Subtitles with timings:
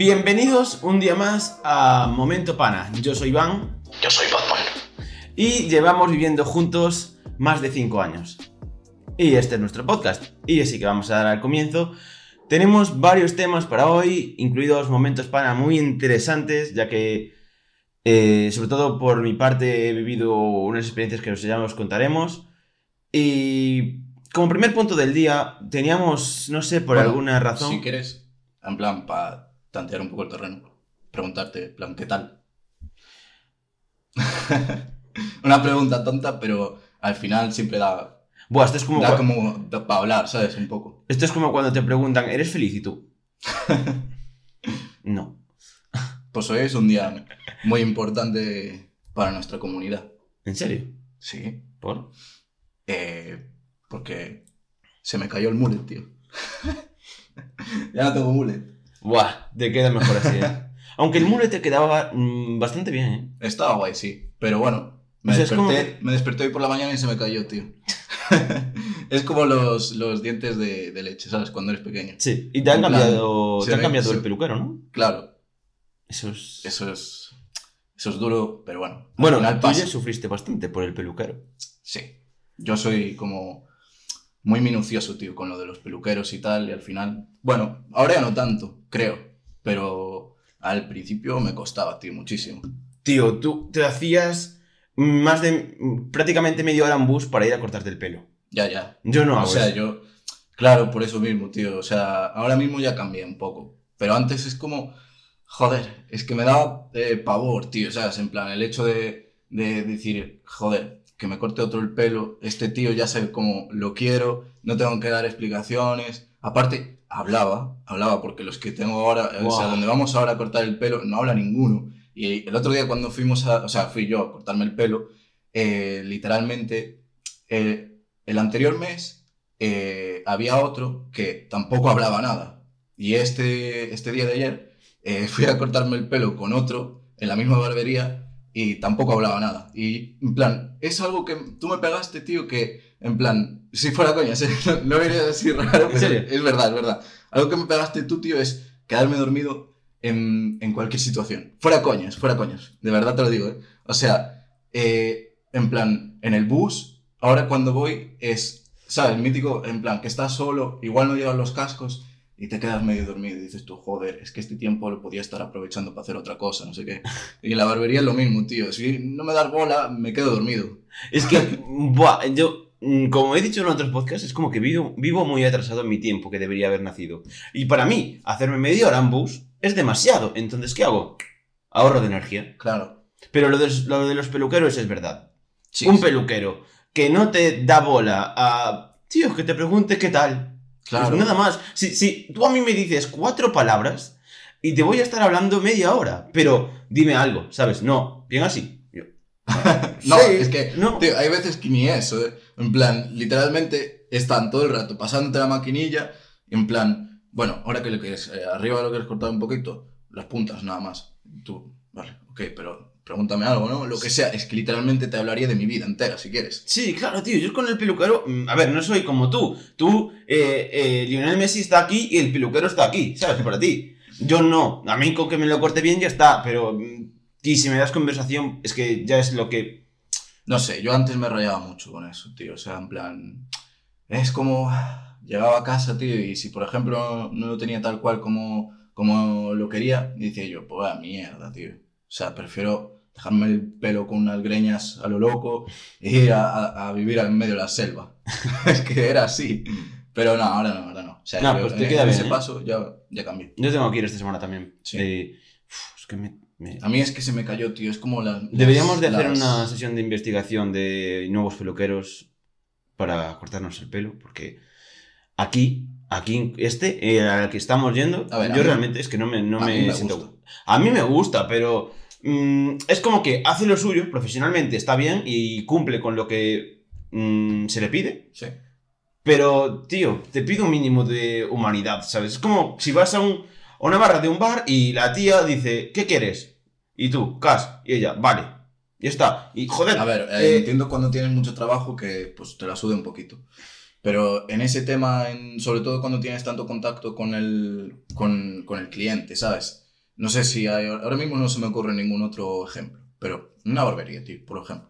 [0.00, 2.90] Bienvenidos un día más a Momento Pana.
[3.02, 4.64] Yo soy Iván Yo soy Batman.
[5.36, 8.38] y llevamos viviendo juntos más de 5 años.
[9.18, 10.28] Y este es nuestro podcast.
[10.46, 11.92] Y así que vamos a dar al comienzo.
[12.48, 17.34] Tenemos varios temas para hoy, incluidos momentos pana muy interesantes, ya que,
[18.04, 22.48] eh, sobre todo por mi parte, he vivido unas experiencias que ya os contaremos.
[23.12, 23.98] Y
[24.32, 27.70] como primer punto del día, teníamos, no sé, por Bueno, alguna razón...
[27.70, 28.30] Si quieres,
[28.62, 30.70] en plan, para tantear un poco el terreno,
[31.10, 32.42] preguntarte, plan, ¿qué tal?
[35.44, 40.00] Una pregunta tonta, pero al final siempre da, Buah, esto es como, da como para
[40.00, 40.56] hablar, ¿sabes?
[40.56, 41.04] Un poco.
[41.06, 42.74] esto es como cuando te preguntan, ¿eres feliz?
[42.74, 43.08] Y tú...
[45.04, 45.38] no.
[46.32, 47.26] Pues hoy es un día
[47.64, 50.10] muy importante para nuestra comunidad.
[50.44, 50.92] ¿En serio?
[51.20, 51.62] Sí.
[51.78, 52.10] ¿Por?
[52.88, 53.50] Eh,
[53.88, 54.44] porque
[55.02, 56.08] se me cayó el mullet, tío.
[57.94, 58.79] ya no tengo mullet.
[59.00, 60.66] Buah, te queda mejor así, ¿eh?
[60.96, 63.28] Aunque el mule te quedaba mm, bastante bien, ¿eh?
[63.40, 64.32] Estaba guay, sí.
[64.38, 67.16] Pero bueno, me, O sea, desperté, me desperté hoy por la mañana y se me
[67.16, 67.64] cayó, tío.
[69.10, 71.50] es como los, los dientes de, de leche, ¿sabes?
[71.50, 72.14] Cuando eres pequeño.
[72.18, 72.50] Sí.
[72.52, 74.82] Y te han En cambiado, te han cambiado el peluquero, ¿no?
[74.92, 75.38] Claro,
[76.08, 76.60] Eso es...
[76.64, 77.30] eso es,
[77.96, 79.08] eso es duro, pero bueno.
[79.16, 81.42] Bueno, tú ya sufriste bastante por el peluquero.
[81.82, 82.00] Sí.
[82.56, 83.69] Yo soy como
[84.42, 87.28] muy minucioso, tío, con lo de los peluqueros y tal, y al final...
[87.42, 89.18] Bueno, ahora ya no tanto, creo,
[89.62, 92.62] pero al principio me costaba, tío, muchísimo.
[93.02, 94.60] Tío, tú te hacías
[94.96, 95.76] más de...
[96.12, 98.26] prácticamente media hora en bus para ir a cortarte el pelo.
[98.50, 98.98] Ya, ya.
[99.04, 99.76] Yo no o hago sea, eso.
[99.76, 100.02] yo,
[100.56, 101.78] claro, por eso mismo, tío.
[101.78, 103.78] O sea, ahora mismo ya cambié un poco.
[103.96, 104.92] Pero antes es como,
[105.44, 107.90] joder, es que me daba eh, pavor, tío.
[107.92, 108.18] ¿Sabes?
[108.18, 112.70] En plan, el hecho de, de decir, joder, que me corte otro el pelo, este
[112.70, 116.30] tío ya sabe cómo lo quiero, no tengo que dar explicaciones.
[116.40, 120.64] Aparte, hablaba, hablaba, porque los que tengo ahora, o sea, donde vamos ahora a cortar
[120.64, 121.92] el pelo, no habla ninguno.
[122.14, 125.08] Y el otro día cuando fuimos a, o sea, fui yo a cortarme el pelo,
[125.52, 127.04] eh, literalmente,
[127.50, 129.26] eh, el anterior mes
[129.58, 132.64] eh, había otro que tampoco hablaba nada.
[132.96, 134.78] Y este, este día de ayer
[135.28, 138.19] fui a cortarme el pelo con otro en la misma barbería
[138.52, 139.70] y tampoco hablaba nada.
[139.74, 144.14] Y en plan, es algo que tú me pegaste, tío, que en plan, si fuera
[144.14, 144.34] coña,
[144.84, 147.00] no, iría así raro, ¿En pero es verdad, es verdad.
[147.30, 151.54] Algo que me pegaste tú, tío, es quedarme dormido en, en cualquier situación.
[151.60, 152.72] Fuera coñas, fuera coñas.
[152.82, 153.60] De verdad te lo digo, ¿eh?
[153.84, 159.18] O sea, eh, en plan, en el bus, ahora cuando voy es, ¿sabes?
[159.18, 162.06] Mítico, en plan, que estás solo, igual no llevas los cascos
[162.40, 165.20] y te quedas medio dormido y dices tú, joder, es que este tiempo lo podía
[165.20, 167.02] estar aprovechando para hacer otra cosa, no sé qué.
[167.42, 168.72] Y en la barbería es lo mismo, tío.
[168.72, 170.78] Si no me das bola, me quedo dormido.
[171.12, 174.94] Es que, buah, yo, mm, como he dicho en otros podcasts, es como que vivo,
[174.96, 177.22] vivo muy atrasado en mi tiempo que debería haber nacido.
[177.52, 180.32] Y para mí, hacerme media hora en bus es demasiado.
[180.34, 181.18] Entonces, ¿qué hago?
[181.70, 182.56] Ahorro de energía.
[182.56, 183.04] Claro.
[183.32, 185.30] Pero lo de, lo de los peluqueros es verdad.
[185.70, 188.96] Sí, Un sí, peluquero que no te da bola a...
[189.08, 190.59] Tío, que te pregunte qué tal.
[190.90, 191.16] Claro.
[191.16, 191.58] Pues nada más.
[191.74, 194.18] Si, si tú a mí me dices cuatro palabras
[194.60, 197.82] y te voy a estar hablando media hora, pero dime algo, ¿sabes?
[197.82, 198.84] No, bien así.
[198.92, 199.04] Yo,
[200.04, 200.98] No, sí, es que, no.
[200.98, 202.34] tío, hay veces que ni eso, ¿eh?
[202.58, 206.12] En plan, literalmente están todo el rato pasándote la maquinilla,
[206.48, 209.92] y en plan, bueno, ahora que lo quieres, eh, arriba lo quieres cortar un poquito,
[210.10, 211.14] las puntas nada más.
[211.44, 213.86] Tú, vale, ok, pero pregúntame algo, ¿no?
[213.86, 216.62] Lo que sea, es que literalmente te hablaría de mi vida entera, si quieres.
[216.64, 217.38] Sí, claro, tío.
[217.38, 218.22] Yo con el peluquero.
[218.24, 219.58] mm, A ver, no soy como tú.
[219.74, 223.42] Tú, eh, eh, Lionel Messi está aquí y el peluquero está aquí, ¿sabes?
[223.42, 223.96] Para ti.
[224.20, 224.84] Yo no.
[224.86, 226.72] A mí con que me lo corte bien ya está, pero.
[226.74, 227.10] mm,
[227.42, 229.88] Y si me das conversación, es que ya es lo que.
[230.46, 232.54] No sé, yo antes me rayaba mucho con eso, tío.
[232.54, 233.48] O sea, en plan.
[234.08, 234.70] Es como.
[235.24, 239.54] Llegaba a casa, tío, y si por ejemplo no lo tenía tal cual como, como
[239.54, 241.70] lo quería, decía yo, pues mierda, tío.
[241.72, 245.66] O sea, prefiero dejarme el pelo con unas greñas a lo loco
[246.00, 248.14] e ir a, a- a vivir en medio de la selva.
[248.66, 249.64] es que era así.
[250.12, 251.12] Pero no, ahora no, ahora no.
[251.12, 252.30] O sea, No, yo pues te en- queda en bien, ese ¿eh?
[252.30, 252.78] paso ya,
[253.10, 253.54] ya cambié.
[253.56, 254.74] Yo tengo que ir esta semana también.
[254.82, 254.96] Sí.
[254.98, 255.36] Eh,
[255.66, 256.36] uf, es que me.
[256.58, 257.90] me- A mí es que se me cayó, tío.
[257.90, 258.50] Es como las.
[258.50, 262.30] Deberíamos de las- hacer una sesión de investigación de nuevos peluqueros
[262.96, 264.58] para cortarnos el pelo, porque
[265.36, 269.08] aquí, aquí, este, eh, al que estamos yendo, A ver, a yo mí- realmente es
[269.08, 270.16] que no me, no a me, me siento...
[270.18, 270.32] gusta.
[270.66, 275.22] A mí me gusta, pero mm, es como que hace lo suyo, profesionalmente está bien
[275.26, 278.46] y cumple con lo que mm, se le pide, Sí.
[279.22, 282.32] pero, tío, te pido un mínimo de humanidad, ¿sabes?
[282.34, 283.32] Es como si vas a, un,
[283.80, 286.56] a una barra de un bar y la tía dice, ¿qué quieres?
[286.96, 288.42] Y tú, cas, y ella, vale.
[288.98, 289.50] Ya está.
[289.54, 289.96] Y joder.
[289.98, 293.02] A ver, eh, eh, entiendo cuando tienes mucho trabajo que pues te la sude un
[293.02, 293.38] poquito.
[294.02, 298.78] Pero en ese tema, en- sobre todo cuando tienes tanto contacto con el, con, con
[298.78, 299.79] el cliente, ¿sabes?
[300.20, 303.84] No sé si hay, ahora mismo no se me ocurre ningún otro ejemplo, pero una
[303.84, 304.88] barbería, tío, por ejemplo.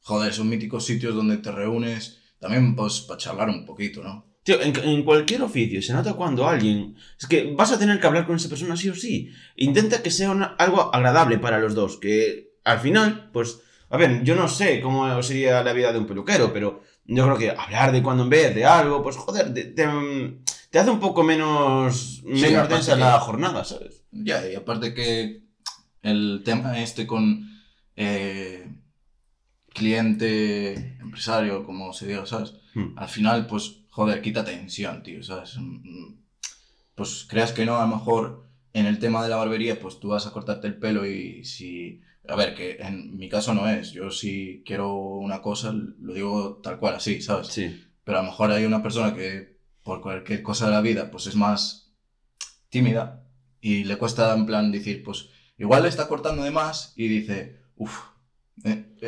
[0.00, 4.26] Joder, son míticos sitios donde te reúnes también pues para charlar un poquito, ¿no?
[4.42, 6.96] Tío, en, en cualquier oficio se nota cuando alguien...
[7.16, 9.30] Es que vas a tener que hablar con esa persona sí o sí.
[9.54, 11.98] Intenta que sea una- algo agradable para los dos.
[11.98, 13.60] Que al final, pues...
[13.88, 17.38] A ver, yo no sé cómo sería la vida de un peluquero, pero yo creo
[17.38, 19.86] que hablar de cuando en vez de algo, pues joder, te, te,
[20.70, 24.01] te hace un poco menos, menos aparte densa la jornada, ¿sabes?
[24.12, 25.42] Ya, y aparte que
[26.02, 27.48] el tema este con
[27.96, 28.66] eh,
[29.68, 32.54] cliente, empresario, como se diga, ¿sabes?
[32.74, 32.92] Hmm.
[32.96, 35.56] Al final, pues, joder, quita tensión, tío, ¿sabes?
[35.58, 36.16] Mm,
[36.94, 40.08] Pues creas que no, a lo mejor en el tema de la barbería, pues tú
[40.08, 42.00] vas a cortarte el pelo y si...
[42.28, 43.92] A ver, que en mi caso no es.
[43.92, 47.48] Yo si quiero una cosa, lo digo tal cual, así, ¿sabes?
[47.48, 47.84] Sí.
[48.04, 51.26] pero a lo mejor hay una persona que por cualquier cosa de la vida pues
[51.26, 51.92] es más
[52.68, 53.21] tímida
[53.62, 57.56] y le cuesta en plan decir pues igual le está cortando de más y dice
[57.76, 57.98] uff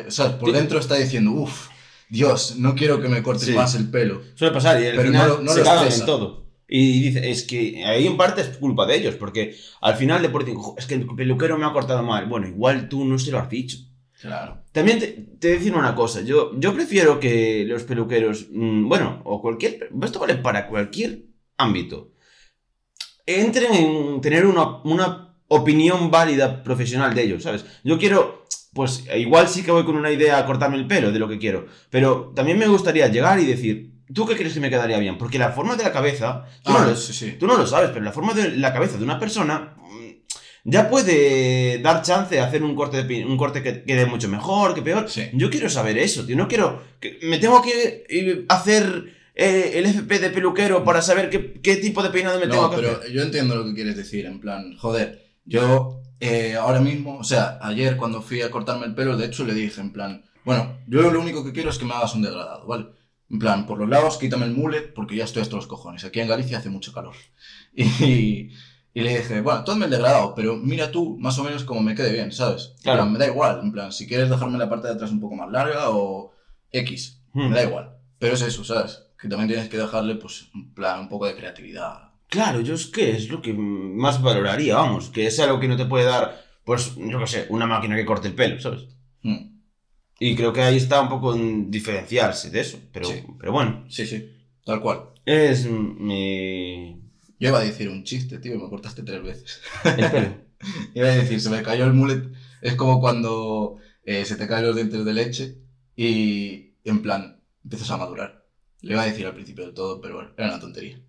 [0.09, 0.33] ¿sabes?
[0.35, 0.55] por Sí.
[0.55, 1.67] dentro está diciendo uff
[2.09, 3.53] Dios no quiero que me cortes Sí.
[3.53, 6.05] más el pelo Suele pasar y al Pero final no no se lo cagan en
[6.05, 6.45] todo.
[6.67, 10.29] Y dice, es que ahí en parte es culpa de ellos, porque al final de
[10.29, 12.25] por decir, "Jo, es que el peluquero me ha cortado mal.
[12.25, 13.77] Bueno, igual tú no se lo has dicho.
[14.19, 15.07] claro También te,
[15.39, 20.19] te decir una cosa, yo, yo prefiero que los peluqueros, mm, bueno, o cualquier, esto
[20.19, 21.25] vale para cualquier
[21.57, 22.13] ámbito,
[23.25, 27.65] entren en tener una, una opinión válida profesional de ellos, ¿sabes?
[27.83, 31.19] Yo quiero, pues igual sí que voy con una idea a cortarme el pelo de
[31.19, 34.69] lo que quiero, pero también me gustaría llegar y decir, ¿tú qué crees que me
[34.69, 35.17] quedaría bien?
[35.17, 37.35] Porque la forma de la cabeza, tú, no Ah, lo, sí, sí.
[37.39, 40.09] tú no lo sabes, pero la forma de la cabeza de una persona mm,
[40.65, 44.73] ya puede dar chance a hacer un corte, de, un corte que quede mucho mejor,
[44.73, 45.07] que peor.
[45.09, 45.29] Sí.
[45.33, 46.35] Yo quiero saber eso, tío.
[46.35, 46.81] No quiero.
[46.99, 52.01] Que me tengo que hacer eh, el FP de peluquero para saber qué, qué tipo
[52.01, 53.11] de peinado me tengo No, que pero hacer.
[53.11, 57.59] yo entiendo lo que quieres decir, en plan, joder, yo eh, ahora mismo, o sea,
[57.61, 61.11] ayer cuando fui a cortarme el pelo, de hecho le dije, en plan, bueno, yo
[61.11, 62.85] lo único que quiero es que me hagas un degradado, ¿vale?
[63.29, 66.03] En plan, por los lados, quítame el mullet porque ya estoy hasta los cojones.
[66.05, 67.15] Aquí en Galicia hace mucho calor.
[67.75, 68.51] Y,
[68.93, 71.95] y le dije, bueno, hazme el degradado, pero mira tú más o menos como me
[71.95, 72.73] quede bien, ¿sabes?
[72.83, 73.05] Claro.
[73.07, 75.51] me da igual, en plan, si quieres dejarme la parte de atrás un poco más
[75.51, 76.31] larga o
[76.71, 77.49] X, Hmm.
[77.49, 77.97] me da igual.
[78.19, 79.01] Pero es eso, ¿sabes?
[79.25, 82.11] Que también tienes que dejarle, pues, en plan, un poco de creatividad.
[82.27, 85.09] Claro, yo es que es lo que más valoraría, vamos.
[85.09, 88.05] Que es algo que no te puede dar, pues, yo qué sé, una máquina que
[88.05, 88.81] corte el pelo, ¿sabes?
[89.23, 89.61] Hmm.
[90.19, 92.77] Y creo que ahí está un poco en diferenciarse de eso.
[92.93, 93.23] Pero, Sí.
[93.39, 94.29] pero bueno, Sí, sí,
[94.63, 95.09] tal cual.
[95.25, 97.01] es mi.
[97.39, 99.59] Yo iba a decir un chiste, tío, y me cortaste tres veces.
[99.83, 100.35] El pelo.
[100.93, 102.29] Iba a decir, se me cayó el mullet.
[102.61, 105.57] Es como cuando eh, se te caen los dientes de leche
[105.95, 108.44] y, en plan, empiezas a madurar.
[108.85, 110.99] Le iba a decir al principio de todo, pero bueno, era una tontería.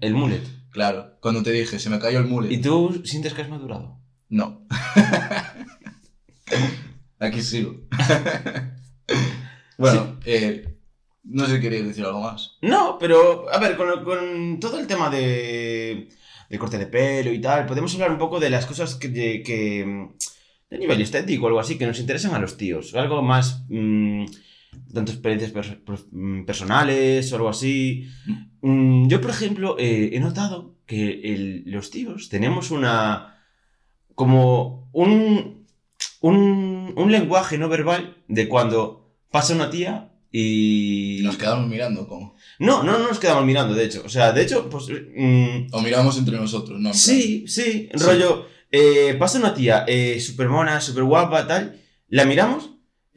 [0.00, 0.42] El mullet.
[0.70, 2.52] Claro, cuando te dije, se me cayó el mullet.
[2.52, 3.98] ¿Y tú sientes que has madurado?
[4.28, 4.64] No.
[7.18, 7.74] Aquí sigo.
[9.78, 10.78] bueno, eh,
[11.24, 12.56] no sé si querías decir algo más.
[12.62, 16.10] No, pero a ver, con, con todo el tema de,
[16.48, 19.42] de corte de pelo y tal, podemos hablar un poco de las cosas que, de,
[19.42, 20.14] que, mm,
[20.70, 22.94] de nivel estético o algo así que nos interesan a los tíos.
[22.94, 24.26] Algo más, mm,
[24.92, 28.08] tanto experiencias per- per- mm, personales o algo así.
[28.62, 33.36] Mm, yo, por ejemplo, eh, he notado que el- los tíos tenemos una...
[34.14, 35.64] como un,
[36.20, 41.20] un, un lenguaje no verbal de cuando pasa una tía y...
[41.22, 42.34] Nos quedamos mirando como...
[42.58, 44.02] No, no nos quedamos mirando, de hecho.
[44.04, 44.86] O sea, de hecho, pues.
[45.16, 46.90] mm, O miramos entre nosotros, ¿no?
[46.90, 48.04] En plan, sí, sí, Sí.
[48.04, 48.46] rollo.
[48.70, 51.80] eh, pasa una tía eh, súper mona, súper guapa, tal.
[52.08, 52.70] La miramos.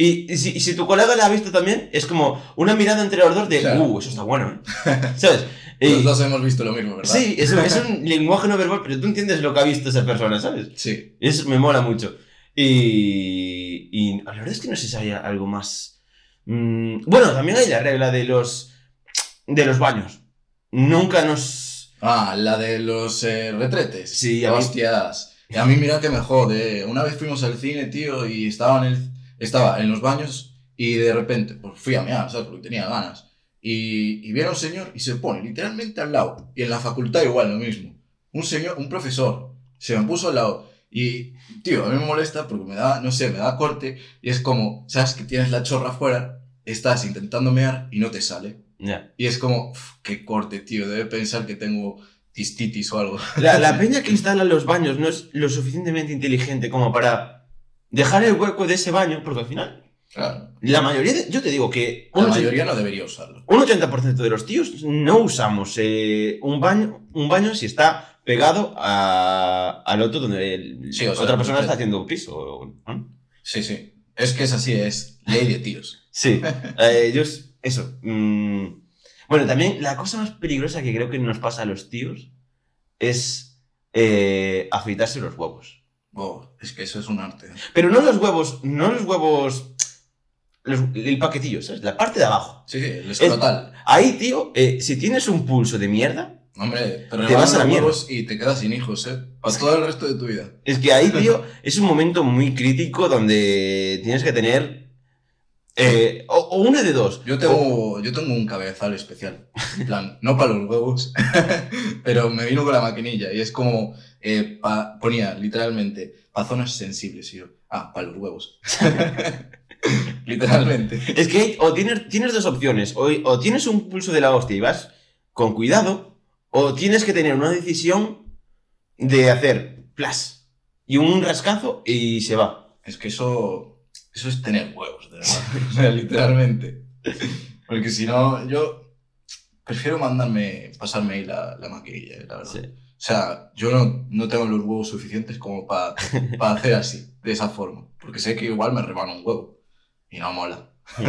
[0.05, 3.01] Y, y si, y si tu colega la ha visto también, es como una mirada
[3.03, 3.59] entre los dos de.
[3.61, 3.83] Claro.
[3.83, 5.01] Uh, eso está bueno, ¿eh?
[5.17, 5.45] ¿Sabes?
[5.79, 7.11] Los Y- dos hemos visto lo mismo, ¿verdad?
[7.13, 9.89] sí, es, un- es un lenguaje no verbal, pero tú entiendes lo que ha visto
[9.89, 10.69] esa persona, ¿sabes?
[10.75, 11.15] Sí.
[11.19, 12.15] Eso me mola mucho.
[12.55, 16.01] Y, y la verdad es que no sé si hay algo más.
[16.45, 18.73] mm, bueno, también hay la regla de los
[19.47, 20.19] de los baños.
[20.71, 21.93] Nunca nos.
[22.01, 24.09] Ah, la de los eh, retretes.
[24.17, 25.31] Sí, a mí- Hostias.
[25.49, 26.83] Y a mí mira que me jode.
[26.85, 29.09] Una vez fuimos al cine, tío, y estaba en, el,
[29.45, 32.47] estaba en los baños y de repente, pues fui a mear, ¿sabes?
[32.47, 33.27] Porque tenía ganas.
[33.61, 36.51] Y, y viene un señor y se pone literalmente al lado.
[36.55, 37.95] Y en la facultad igual, lo mismo.
[38.31, 40.69] Un señor, un profesor, se me puso al lado.
[40.91, 41.33] Y,
[41.63, 43.99] tío, a mí me molesta porque me da, no sé, me da corte.
[44.21, 45.13] Y es como, ¿sabes?
[45.13, 48.57] Que tienes la chorra afuera, estás intentando mear y no te sale.
[49.17, 50.89] Y es como, "Uf, qué corte, tío.
[50.89, 52.01] Debe pensar que tengo
[52.33, 53.17] cistitis o algo.
[53.37, 57.42] La, la peña que instala los baños no es lo suficientemente inteligente como para
[57.93, 59.79] dejar el hueco de ese baño, porque al final,
[60.13, 60.49] Claro.
[60.61, 61.27] la mayoría de.
[61.29, 62.09] Yo te digo que.
[62.13, 63.43] La un mayoría no debería usarlo.
[63.47, 68.73] Un 80% de los tíos no usamos eh, un, baño, un baño si está pegado
[68.77, 72.73] a- al otro donde el- Sí, o sea, otra persona está haciendo piso.
[72.87, 73.09] ¿no?
[73.41, 73.93] Sí, sí.
[74.15, 76.07] Es que es así, es ley de tíos.
[76.11, 76.41] Sí,
[76.79, 77.97] eh, yo es- eso.
[78.01, 78.67] mm,
[79.29, 82.29] bueno, también la cosa más peligrosa que creo que nos pasa a los tíos
[82.99, 83.61] es
[83.93, 85.82] eh, afeitarse los huevos.
[86.15, 87.47] Oh, es que eso es un arte.
[87.73, 89.71] Pero no los huevos, no los huevos,
[90.63, 91.81] los- el paquetillo, ¿sabes?
[91.83, 92.63] La parte de abajo.
[92.67, 93.73] Sí, sí, el escrotal.
[93.85, 97.63] Ahí, tío, eh, si tienes un pulso de mierda, Hombre, te, Te vas a la
[97.63, 97.85] los mierda.
[97.87, 99.17] huevos y te quedas sin hijos, ¿eh?
[99.41, 100.51] Para todo el resto de tu vida.
[100.63, 104.87] es que ahí, tío, es un momento muy crítico donde tienes que tener...
[105.75, 107.25] eh, o, o una de dos.
[107.25, 109.47] Yo tengo, yo tengo un cabezal especial.
[109.79, 111.11] En plan, no para los huevos,
[112.03, 116.73] pero me vino con la maquinilla y es como eh, pa- ponía literalmente para zonas
[116.73, 118.59] sensibles y yo, ah, para los huevos.
[120.25, 120.99] literalmente.
[121.15, 122.95] Es que o tienes, tienes dos opciones.
[122.95, 124.89] O, o tienes un pulso de la hostia y vas
[125.33, 126.17] con cuidado,
[126.51, 128.19] o tienes que tener una decisión
[128.97, 130.47] de hacer plas
[130.85, 132.77] y un rascazo y se va.
[132.83, 133.79] Es que eso,
[134.13, 135.41] eso es tener huevos, de verdad.
[135.69, 136.83] O sea, literalmente.
[137.67, 138.93] Porque si no, yo
[139.63, 142.51] prefiero mandarme, pasarme ahí la, la maquinilla, eh, la verdad.
[142.51, 142.61] Sí.
[143.03, 145.93] O sea, yo no, no tengo los huevos suficientes como para
[146.53, 147.85] hacer así, de esa forma.
[147.99, 149.59] Porque sé que igual me rebano un huevo.
[150.09, 150.69] Y no mola.
[150.99, 151.03] o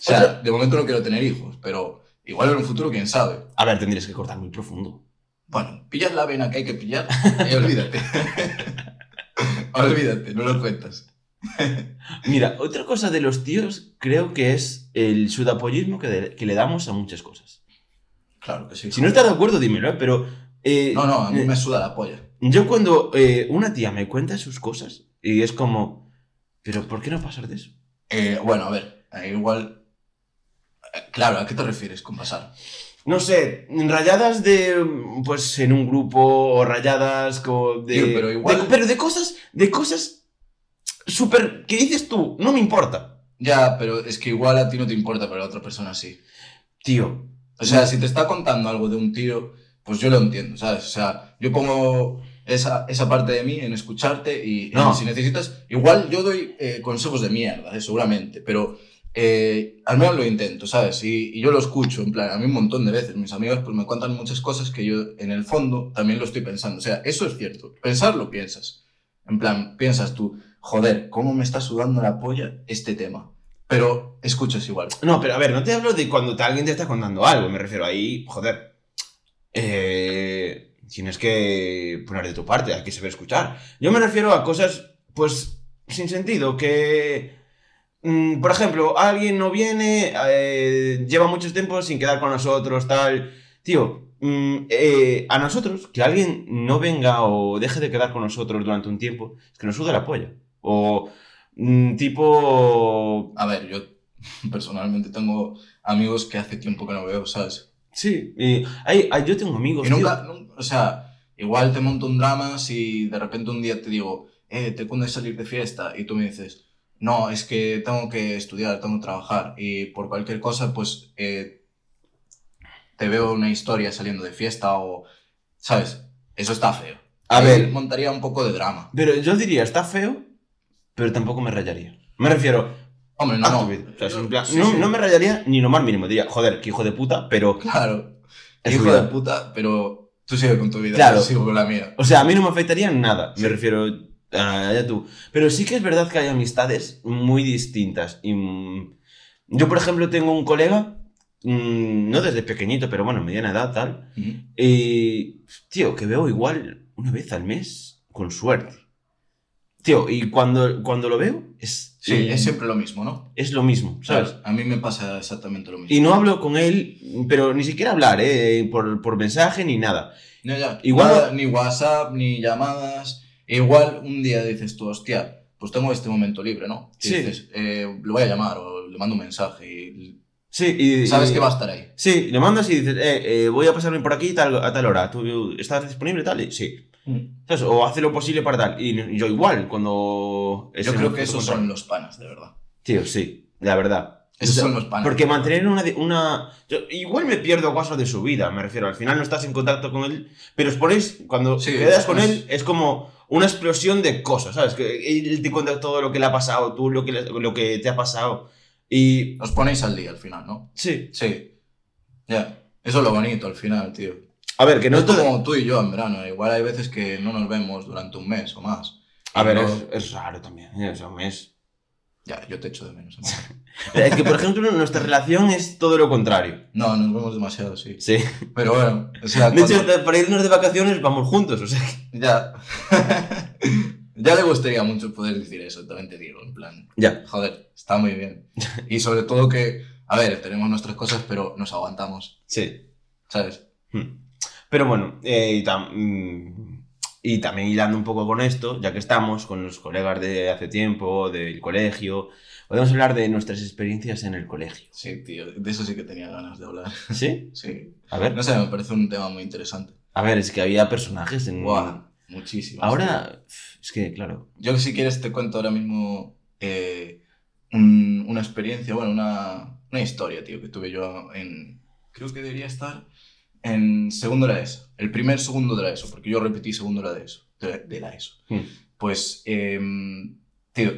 [0.00, 3.44] sea, de momento no quiero tener hijos, pero igual en un futuro, quién sabe.
[3.56, 5.04] A ver, tendrías que cortar muy profundo.
[5.48, 7.06] Bueno, pillas la vena que hay que pillar
[7.50, 8.00] y olvídate.
[9.74, 11.12] olvídate, no lo cuentas.
[12.26, 16.54] Mira, otra cosa de los tíos creo que es el sudapollismo que, de- que le
[16.54, 17.62] damos a muchas cosas.
[18.40, 18.90] Claro que sí.
[18.90, 19.96] Si no estás de acuerdo, dímelo, ¿eh?
[19.98, 20.45] pero...
[20.68, 22.20] eh, No, no, a mí eh, me suda la polla.
[22.40, 26.10] Yo cuando eh, una tía me cuenta sus cosas y es como...
[26.62, 27.70] ¿Pero por qué no pasar de eso?
[28.44, 29.84] Bueno, a ver, igual.
[31.12, 32.52] Claro, ¿a qué te refieres con pasar?
[33.04, 34.84] No sé, rayadas de.
[35.24, 36.20] Pues en un grupo,
[36.54, 37.94] o rayadas co- de.
[37.94, 39.36] Tío, pero igual- de- pero de cosas.
[39.52, 40.24] De cosas.
[41.06, 41.64] Súper.
[41.66, 43.22] que dices tú, no me importa.
[43.38, 46.20] Ya, pero es que igual a ti no te importa, pero a otra persona sí.
[46.82, 47.28] Tío.
[47.60, 49.52] O sea, si te está contando algo de un tío,
[49.86, 50.84] pues yo lo entiendo, ¿sabes?
[50.84, 54.90] O sea, yo pongo esa, esa parte de mí en escucharte y No.
[54.90, 58.76] en- si necesitas, igual yo doy eh, consejos de mierda, eh, seguramente, pero
[59.14, 61.02] eh, al menos lo intento, ¿sabes?
[61.02, 63.60] Y, y yo lo escucho, en plan, a mí un montón de veces, mis amigos
[63.64, 66.82] pues me cuentan muchas cosas que yo en el fondo también lo estoy pensando, o
[66.82, 68.84] sea, eso es cierto, pensar lo piensas,
[69.26, 73.32] en plan, piensas tú, joder, ¿cómo me está sudando la polla este tema?
[73.68, 74.88] Pero escuchas igual.
[75.02, 77.48] No, pero a ver, no te hablo de cuando te- alguien te está contando algo.
[77.48, 78.75] Me refiero ahí, joder.
[79.58, 83.58] Eh, tienes que poner de tu parte, hay que saber escuchar.
[83.80, 87.34] Yo me refiero a cosas, pues, sin sentido, que.
[88.02, 93.32] mm, por ejemplo, alguien no viene, eh, lleva mucho tiempo sin quedar con nosotros, tal.
[93.62, 98.62] Tío, mm, eh, a nosotros, que alguien no venga o deje de quedar con nosotros
[98.64, 100.32] durante un tiempo, es que nos suda la polla.
[100.60, 101.10] O,
[101.56, 103.32] mm, tipo.
[103.36, 103.78] A ver, yo
[104.52, 107.72] personalmente tengo amigos que hace tiempo que no veo, ¿sabes?
[107.96, 109.86] Sí, y hay- hay- yo tengo amigos.
[109.86, 113.88] Y nunca, o sea, igual te monto un drama si de repente un día te
[113.88, 116.66] digo, eh, te cuando salir de fiesta y tú me dices,
[116.98, 121.64] no, es que tengo que estudiar, tengo que trabajar y por cualquier cosa, pues eh,
[122.96, 125.04] te veo una historia saliendo de fiesta o,
[125.56, 126.02] ¿sabes?
[126.36, 126.96] Eso está feo.
[127.28, 127.68] A Ahí ver.
[127.70, 128.90] montaría un poco de drama.
[128.94, 130.22] Pero yo diría, está feo,
[130.94, 131.98] pero tampoco me rayaría.
[132.18, 132.74] Me refiero,
[133.18, 133.60] Hombre, no, haz no.
[133.60, 133.84] tu vida.
[133.94, 134.76] O sea, es en plan, Sí, no, sí.
[134.78, 136.06] no me rayaría ni lo más mínimo.
[136.08, 137.58] Diría, joder, qué hijo de puta, pero.
[137.58, 138.20] Claro.
[138.62, 141.16] Es Hijo de puta, pero tú sigue con tu vida, Claro.
[141.18, 141.94] yo sigo con la mía.
[141.98, 143.32] O sea, a mí no me afectaría en nada.
[143.36, 143.86] Me refiero
[144.32, 145.06] a ya tú.
[145.32, 148.18] Pero sí que es verdad que hay amistades muy distintas.
[148.22, 148.96] Y, mm,
[149.48, 150.98] yo, por ejemplo, tengo un colega,
[151.44, 154.10] mm, no desde pequeñito, pero bueno, mediana edad, tal.
[154.16, 154.30] Ujú.
[154.56, 158.74] Y, tío, que veo igual una vez al mes, con suerte.
[159.86, 163.30] Tío, y cuando, cuando lo veo, es, Sí, es siempre lo mismo, ¿no?
[163.36, 164.34] es lo mismo, ¿sabes?
[164.42, 165.96] A mí me pasa exactamente lo mismo.
[165.96, 168.68] Y no hablo con él, pero ni siquiera hablar, ¿eh?
[168.70, 170.12] Por, por mensaje ni nada.
[170.42, 170.80] Ya, ya.
[170.82, 173.22] Igual- Nada, ni WhatsApp, ni llamadas.
[173.46, 176.90] Igual un día dices tú, hostia, pues tengo este momento libre, ¿no?
[177.00, 177.14] Y Sí.
[177.18, 181.06] dices, eh, le voy a llamar o le mando un mensaje y Sí, y.
[181.06, 181.92] sabes y- que va a estar ahí.
[181.94, 184.86] Sí, le mandas y dices, eh, eh, voy a pasarme por aquí tal, a tal
[184.86, 185.12] hora.
[185.12, 186.40] ¿Tú estás disponible tal?
[186.40, 186.76] Y, sí.
[187.46, 187.62] ¿Sabes?
[187.62, 188.80] O hace lo posible para tal.
[188.80, 190.72] Y yo igual, cuando...
[190.74, 192.52] Yo creo que esos son los panas, de verdad.
[192.82, 194.24] Tío, sí, la verdad.
[194.38, 195.04] Esos O sea, son los panas.
[195.06, 195.82] Porque mantener una...
[195.96, 198.86] una yo- igual me pierdo cosas de su vida, me refiero.
[198.88, 202.18] Al final no estás en contacto con él, pero os ponéis, cuando Sí, quedas con
[202.18, 204.74] él, es como una explosión de cosas, ¿sabes?
[204.74, 207.54] Que él te cuenta todo lo que le ha pasado, tú lo que, le- lo
[207.54, 208.50] que te ha pasado.
[208.90, 209.40] Y...
[209.40, 210.70] Os ponéis al día al final, ¿no?
[210.74, 211.08] Sí.
[211.12, 211.54] Sí.
[212.28, 212.62] Ya.
[212.84, 214.25] Eso es lo bonito al final, tío.
[214.58, 215.22] A ver, que no es todo...
[215.24, 216.26] como tú y yo en verano.
[216.26, 219.00] Igual hay veces que no nos vemos durante un mes o más.
[219.34, 220.70] A ver, No- es, es raro también.
[220.80, 220.90] ¿eh?
[220.90, 221.52] O sea, un mes.
[222.24, 223.16] Ya, yo te echo de menos.
[223.94, 226.64] Es que, por ejemplo, nuestra relación es todo lo contrario.
[226.72, 227.98] No, nos vemos demasiado, sí.
[228.00, 228.16] Sí.
[228.54, 231.78] Pero bueno, o sea, De hecho, cuando- para irnos de vacaciones vamos juntos, o sea
[232.10, 232.54] que- ya.
[234.14, 236.88] ya le gustaría mucho poder decir eso, también te digo, en plan.
[236.96, 237.22] Ya.
[237.28, 238.48] Joder, está muy bien.
[238.88, 242.90] Y sobre todo que, a ver, tenemos nuestras cosas, pero nos aguantamos, Sí.
[243.28, 243.66] ¿sabes?
[243.92, 244.24] Hmm.
[244.70, 246.84] Pero bueno, eh, y, tam- mm,
[247.22, 250.68] y también hilando un poco con esto, ya que estamos con los colegas de hace
[250.68, 252.28] tiempo, del colegio,
[252.68, 254.88] podemos hablar de nuestras experiencias en el colegio.
[254.92, 256.90] Sí, tío, de eso sí que tenía ganas de hablar.
[257.12, 257.50] ¿Sí?
[257.54, 257.94] Sí.
[258.10, 258.34] A ver.
[258.34, 259.94] No sé, me parece un tema muy interesante.
[260.14, 261.62] A ver, es que había personajes en...
[261.62, 262.82] Guau, muchísimo.
[262.82, 263.42] Ahora,
[263.80, 264.48] es que, claro.
[264.56, 267.22] Yo si quieres te cuento ahora mismo eh,
[267.72, 271.80] un- una experiencia, bueno, una, una historia, tío, que tuve yo en...
[272.12, 273.04] Creo que debería estar
[273.62, 274.88] en segundo de la ESO.
[274.96, 277.42] El primer segundo de la ESO, porque yo repetí segundo de la ESO.
[277.60, 278.34] De, de la ESO.
[278.48, 278.60] Hmm.
[278.98, 280.38] Pues, em,
[280.72, 280.92] tío,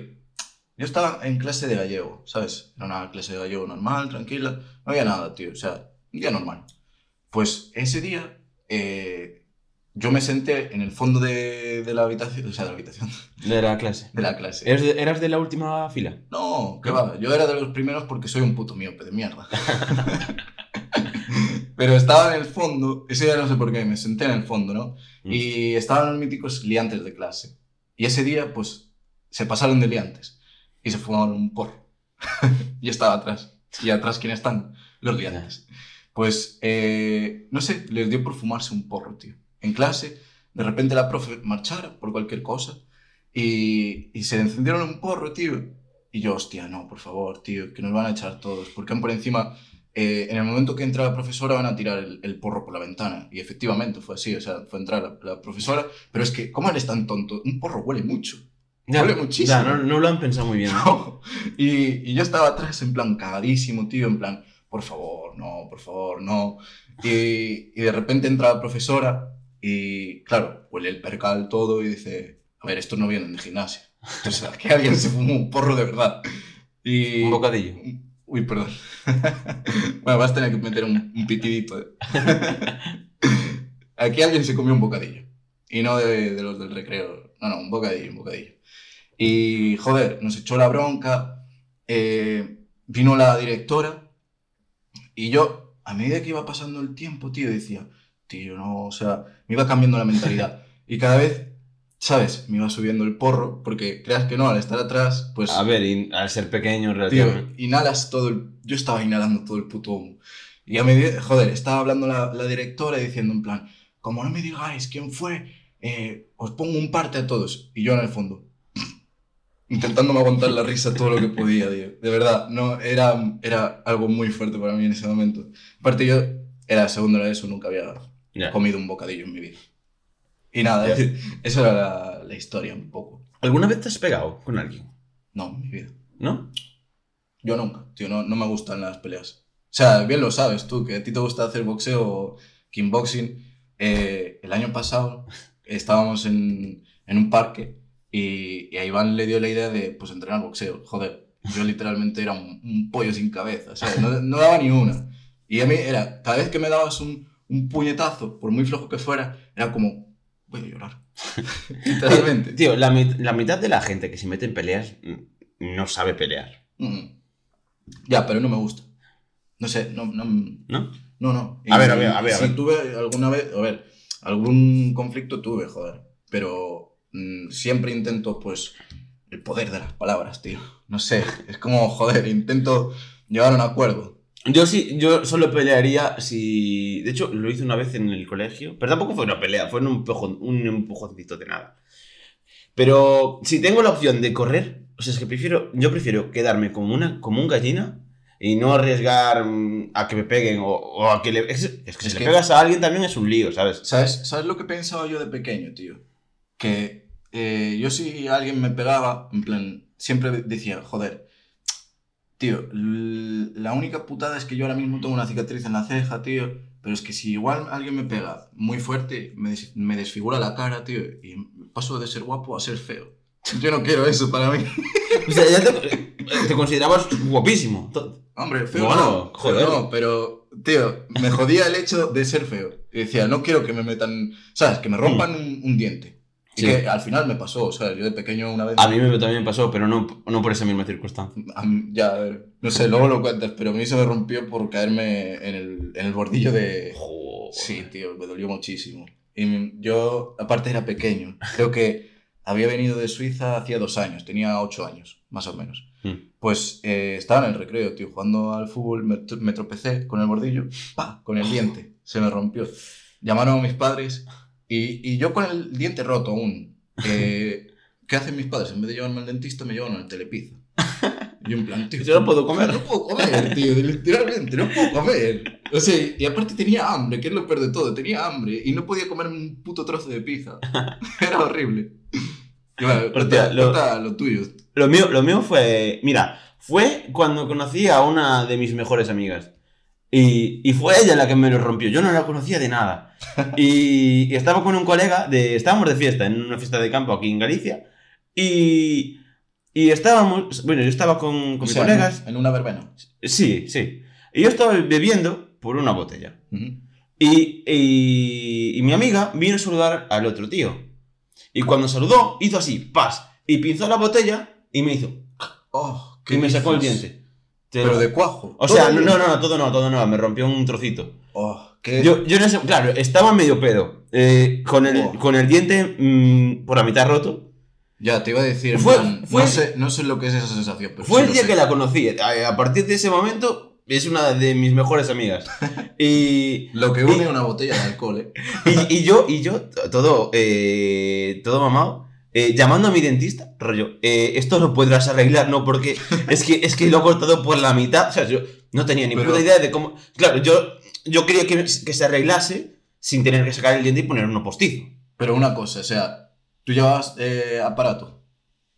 [0.77, 2.73] yo estaba en clase de gallego, ¿sabes?
[2.77, 4.53] Era una clase de gallego normal, tranquila.
[4.85, 5.51] No había nada, tío.
[5.53, 6.65] O sea, un día normal.
[7.31, 8.39] Pues ese día
[8.69, 9.45] eh,
[9.95, 13.11] yo me senté en el fondo de, de la habitación, o sea, de la habitación,
[13.45, 14.11] De la clase.
[14.13, 14.69] de la clase.
[14.71, 16.19] ¿Eras de, eras de la última fila?
[16.31, 17.19] No, que va.
[17.19, 19.49] Yo era de los primeros porque soy un puto miope de mierda.
[21.79, 24.43] Pero estaba en el fondo, ese día no sé por qué, me senté en el
[24.43, 24.97] fondo, ¿no?
[25.23, 25.33] Mm.
[25.33, 27.57] Y estaban los míticos liantes de clase.
[27.97, 28.91] Y ese día, pues,
[29.31, 30.41] se pasaron de liantes
[30.83, 31.89] y se fumaron un porro.
[32.81, 33.61] y estaba atrás.
[33.81, 34.75] ¿Y atrás quién están?
[34.99, 35.69] Los liantes.
[36.15, 39.37] Pues, eh, no sé, les dio por fumarse un porro, tío.
[39.61, 40.21] En clase,
[40.55, 42.77] de repente la profe marchara por cualquier cosa
[43.33, 45.63] y, y se encendieron un porro, tío.
[46.11, 48.69] Y yo, hostia, no, por favor, tío, que nos van a echar todos.
[48.71, 49.57] Porque por encima,
[50.01, 52.73] eh, en el momento que entra la profesora van a tirar el, el porro por
[52.73, 53.29] la ventana.
[53.33, 55.89] Y efectivamente fue así, o sea, fue entrar la, la profesora.
[56.13, 57.43] Pero es que, ¿cómo eres tan tonto?
[57.45, 58.37] Un porro huele mucho.
[58.87, 59.49] Ya, Huele muchísimo.
[59.49, 60.71] ya, no, no lo han pensado muy bien.
[60.85, 61.21] ¿no?
[61.57, 65.81] y, y yo estaba atrás en plan cagadísimo, tío, en plan, por favor, no, por
[65.81, 66.59] favor, no.
[67.03, 72.45] Y, y de repente entra la profesora y, claro, huele el percal todo y dice,
[72.61, 73.83] a ver, estos no vienen de gimnasia.
[74.19, 76.23] Entonces, que alguien se fumó un porro de verdad.
[76.85, 77.25] Y...
[77.25, 77.75] Un bocadillo.
[78.31, 78.69] Uy, perdón.
[80.03, 81.81] bueno, vas a tener que meter un, un pitidito.
[81.81, 81.87] eh.
[83.97, 85.23] Aquí alguien se comió un bocadillo.
[85.69, 87.33] Y no de, de los del recreo.
[87.41, 88.53] No, no, un bocadillo, un bocadillo.
[89.19, 91.47] Y, joder, nos echó la bronca.
[91.89, 94.11] eh, vino la directora.
[95.15, 97.89] Y yo, a medida que iba pasando el tiempo, tío, decía,
[98.27, 100.65] tío, no, o sea, me iba cambiando la mentalidad.
[100.91, 101.48] Y cada vez,
[101.99, 102.47] ¿sabes?
[102.49, 103.63] Me iba subiendo el porro.
[103.63, 105.51] Porque creas que no, al estar atrás, pues.
[105.51, 107.63] A ver, y al ser pequeño, Tío, relativamente.
[107.63, 108.51] inhalas todo el...
[108.65, 110.19] Yo estaba inhalando todo el puto humo.
[110.67, 111.21] Y a medida...
[111.23, 113.69] Joder, estaba hablando la, la directora y diciendo en plan,
[114.01, 117.71] como no me digáis quién fue, eh, os pongo un parte a todos.
[117.75, 118.45] Y yo en el fondo,
[119.69, 121.91] intentándome aguantar la risa todo lo que podía, tío.
[122.01, 125.47] De verdad, no, era, era algo muy fuerte para mí en ese momento.
[125.81, 126.23] Aparte yo
[126.67, 127.95] era segundo de eso, nunca había
[128.35, 128.51] Ya.
[128.51, 129.59] comido un bocadillo en mi vida.
[130.53, 131.05] Y nada, Ya.
[131.43, 133.27] esa era la, la historia un poco.
[133.41, 134.91] ¿Alguna vez te has pegado con alguien?
[135.33, 135.89] No, en mi vida.
[136.19, 136.51] ¿No?
[137.43, 139.47] Yo nunca, tío, no, no me gustan las peleas.
[139.65, 142.37] O sea, bien lo sabes tú, que a ti te gusta hacer boxeo o
[142.71, 143.45] kickboxing.
[143.79, 145.27] Eh, el año pasado
[145.65, 147.79] estábamos en, en un parque
[148.11, 150.83] y, y a Iván le dio la idea de pues entrenar boxeo.
[150.85, 154.71] Joder, yo literalmente era un, un pollo sin cabeza, o sea, no, no daba ni
[154.71, 155.09] una.
[155.47, 158.89] Y a mí era, cada vez que me dabas un, un puñetazo, por muy flojo
[158.89, 160.08] que fuera, era como,
[160.49, 161.03] voy a llorar.
[161.85, 162.53] literalmente.
[162.53, 164.95] Tío, la, mit- la mitad de la gente que se mete en peleas
[165.61, 167.19] no sabe pelear, Mm.
[168.07, 168.83] Ya, pero no me gusta.
[169.59, 170.93] No sé, no, no, ¿no?
[171.19, 171.63] No, no.
[171.71, 172.55] A ver, a ver, a ver, a Si ver.
[172.57, 173.91] tuve alguna vez, a ver,
[174.23, 176.03] algún conflicto tuve, joder.
[176.31, 178.75] Pero mm, siempre intento, pues,
[179.31, 180.61] el poder de las palabras, tío.
[180.87, 182.95] No sé, es como, joder, intento
[183.29, 184.18] llegar a un acuerdo.
[184.53, 187.03] Yo sí, yo solo pelearía si...
[187.03, 189.81] De hecho, lo hice una vez en el colegio, pero tampoco fue una pelea, fue
[189.81, 191.77] un, empujón, un empujoncito de nada.
[192.75, 196.73] Pero si tengo la opción de correr, o sea, es que prefiero, yo prefiero quedarme
[196.73, 198.01] como, una, como un gallina
[198.41, 201.51] y no arriesgar mm, a que me peguen o, o a que le...
[201.51, 203.81] Es, es que si Es le que- pegas a alguien también es un lío, ¿sabes?
[203.85, 206.01] ¿Sabes, ¿Sabes lo que pensaba yo de pequeño, tío?
[206.57, 211.28] Que eh, yo si alguien me pegaba, en plan, siempre decía, joder,
[212.39, 216.23] tío, la única putada es que yo ahora mismo tengo una cicatriz en la ceja,
[216.23, 220.39] tío, pero es que si igual alguien me pega muy fuerte, me, des- me desfigura
[220.39, 221.37] la cara, tío, y
[221.75, 223.07] paso de ser guapo a ser feo.
[223.61, 224.65] Yo no quiero eso para mí.
[225.27, 226.15] O sea, ya te,
[226.49, 227.91] te considerabas guapísimo.
[228.37, 229.69] Hombre, feo Bueno, no, joder.
[229.69, 232.71] no, pero, tío, me jodía el hecho de ser feo.
[232.93, 234.79] Y decía, no quiero que me metan, ¿sabes?
[234.79, 236.18] Que me rompan un, un diente.
[236.59, 236.67] Y Sí.
[236.67, 238.75] que al final me pasó, o sea, yo de pequeño una vez...
[238.79, 241.41] A mí me, también me pasó, pero no, no por esa misma circunstancia.
[241.65, 244.49] mí- ya, a ver, no sé, luego lo cuentas, pero a mí se me rompió
[244.49, 246.93] por caerme en el, en el bordillo de...
[246.97, 247.53] Joder.
[247.53, 249.07] Sí, tío, me dolió muchísimo.
[249.35, 251.39] Y yo, aparte, era pequeño.
[251.57, 252.11] Creo que
[252.45, 255.93] había venido de Suiza hacía dos años, tenía ocho años, más o menos.
[256.03, 256.13] Mm.
[256.41, 260.65] Pues eh, estaba en el recreo, tío, jugando al fútbol, me tropecé con el bordillo,
[260.95, 262.67] pa, con el diente, se me rompió.
[263.21, 264.27] Llamaron a mis padres
[264.69, 266.77] y, y yo con el diente roto aún.
[267.05, 267.67] eh,
[268.07, 268.71] ¿Qué hacen mis padres?
[268.73, 270.57] En vez de llevarme al dentista, me llevan al telepizza.
[271.47, 272.73] Y en plan, tío, Yo no puedo comer.
[272.73, 275.61] no puedo comer, tío, literalmente, no puedo comer.
[275.73, 278.73] O sea, y aparte tenía hambre, que es lo peor de todo, tenía hambre y
[278.73, 280.59] no podía comer un puto trozo de pizza.
[281.21, 281.93] Era horrible.
[282.79, 284.43] Y bueno, Hostia, lo- lo tuyo.
[284.75, 286.01] Lo mío, lo mío fue.
[286.03, 289.51] Mira, fue cuando conocí a una de mis mejores amigas.
[290.11, 291.89] Y, y fue ella la que me lo rompió.
[291.91, 293.08] Yo no la conocía de nada.
[293.57, 297.13] Y, y estaba con un colega, de, estábamos de fiesta, en una fiesta de campo
[297.13, 297.85] aquí en Galicia.
[298.35, 299.21] Y,
[299.75, 300.65] y estábamos.
[300.65, 302.23] Bueno, yo estaba con, con mis sea, colegas.
[302.27, 302.93] En una verbena.
[303.23, 304.03] Sí, sí.
[304.33, 306.41] Y yo estaba bebiendo por una botella.
[307.19, 310.77] Y, y, y mi amiga vino a saludar al otro tío.
[311.53, 313.29] Y cuando saludó, hizo así, pas.
[313.47, 315.11] Y pinzó la botella y me hizo.
[315.71, 317.25] Oh, ¿qué Y me sacó el diente.
[317.71, 318.57] Te Pero lo- de cuajo.
[318.59, 321.15] O sea, no, no, no, todo no, todo no, me rompió un trocito.
[321.33, 322.03] Oh, qué...
[322.03, 326.65] Yo, yo en ese, claro, estaba medio pedo, eh, con, el, con el diente mm,
[326.67, 327.45] por la mitad roto.
[328.01, 330.35] Ya, te iba a decir, Fue- plan, fue- no, sé, no sé lo que es
[330.35, 331.49] esa sensación, pero Fue sí el día sé.
[331.49, 335.47] que la conocí, a, a partir de ese momento es una de mis mejores amigas.
[336.01, 338.33] Y, Lo que une una botella de alcohol, ¿eh?
[338.89, 343.97] y, y yo, y yo, todo, eh, todo mamado, eh, llamando a mi dentista, rollo,
[344.03, 345.65] eh, esto lo podrás arreglar, ¿no?
[345.65, 345.97] Porque
[346.29, 348.41] es que, es que lo he cortado por la mitad, o sea, yo
[348.73, 349.97] no tenía ni Pero- puta idea de cómo...
[350.17, 354.05] Claro, yo, yo quería que, que se arreglase sin tener que sacar el diente y
[354.05, 354.87] poner uno postizo.
[355.17, 356.31] Pero una cosa, o sea,
[356.65, 358.23] tú llevabas eh, aparato.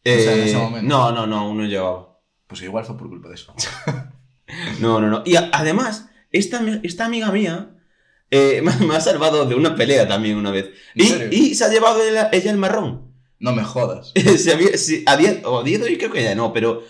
[0.04, 0.88] sea, en ese Eh, momento.
[0.88, 2.18] No, no, no, uno llevaba.
[2.46, 3.54] Pues igual fue por culpa de eso.
[4.80, 5.22] No, no, no.
[5.24, 7.70] Y a- además, esta, esta amiga mía
[8.32, 10.70] eh, me, me ha salvado de una pelea también una vez.
[10.96, 13.12] ¿En Y, y se ha llevado ella, ella el marrón.
[13.38, 14.12] No me jodas.
[14.38, 16.82] Se había- se- a día, o a día de hoy creo que ya no, pero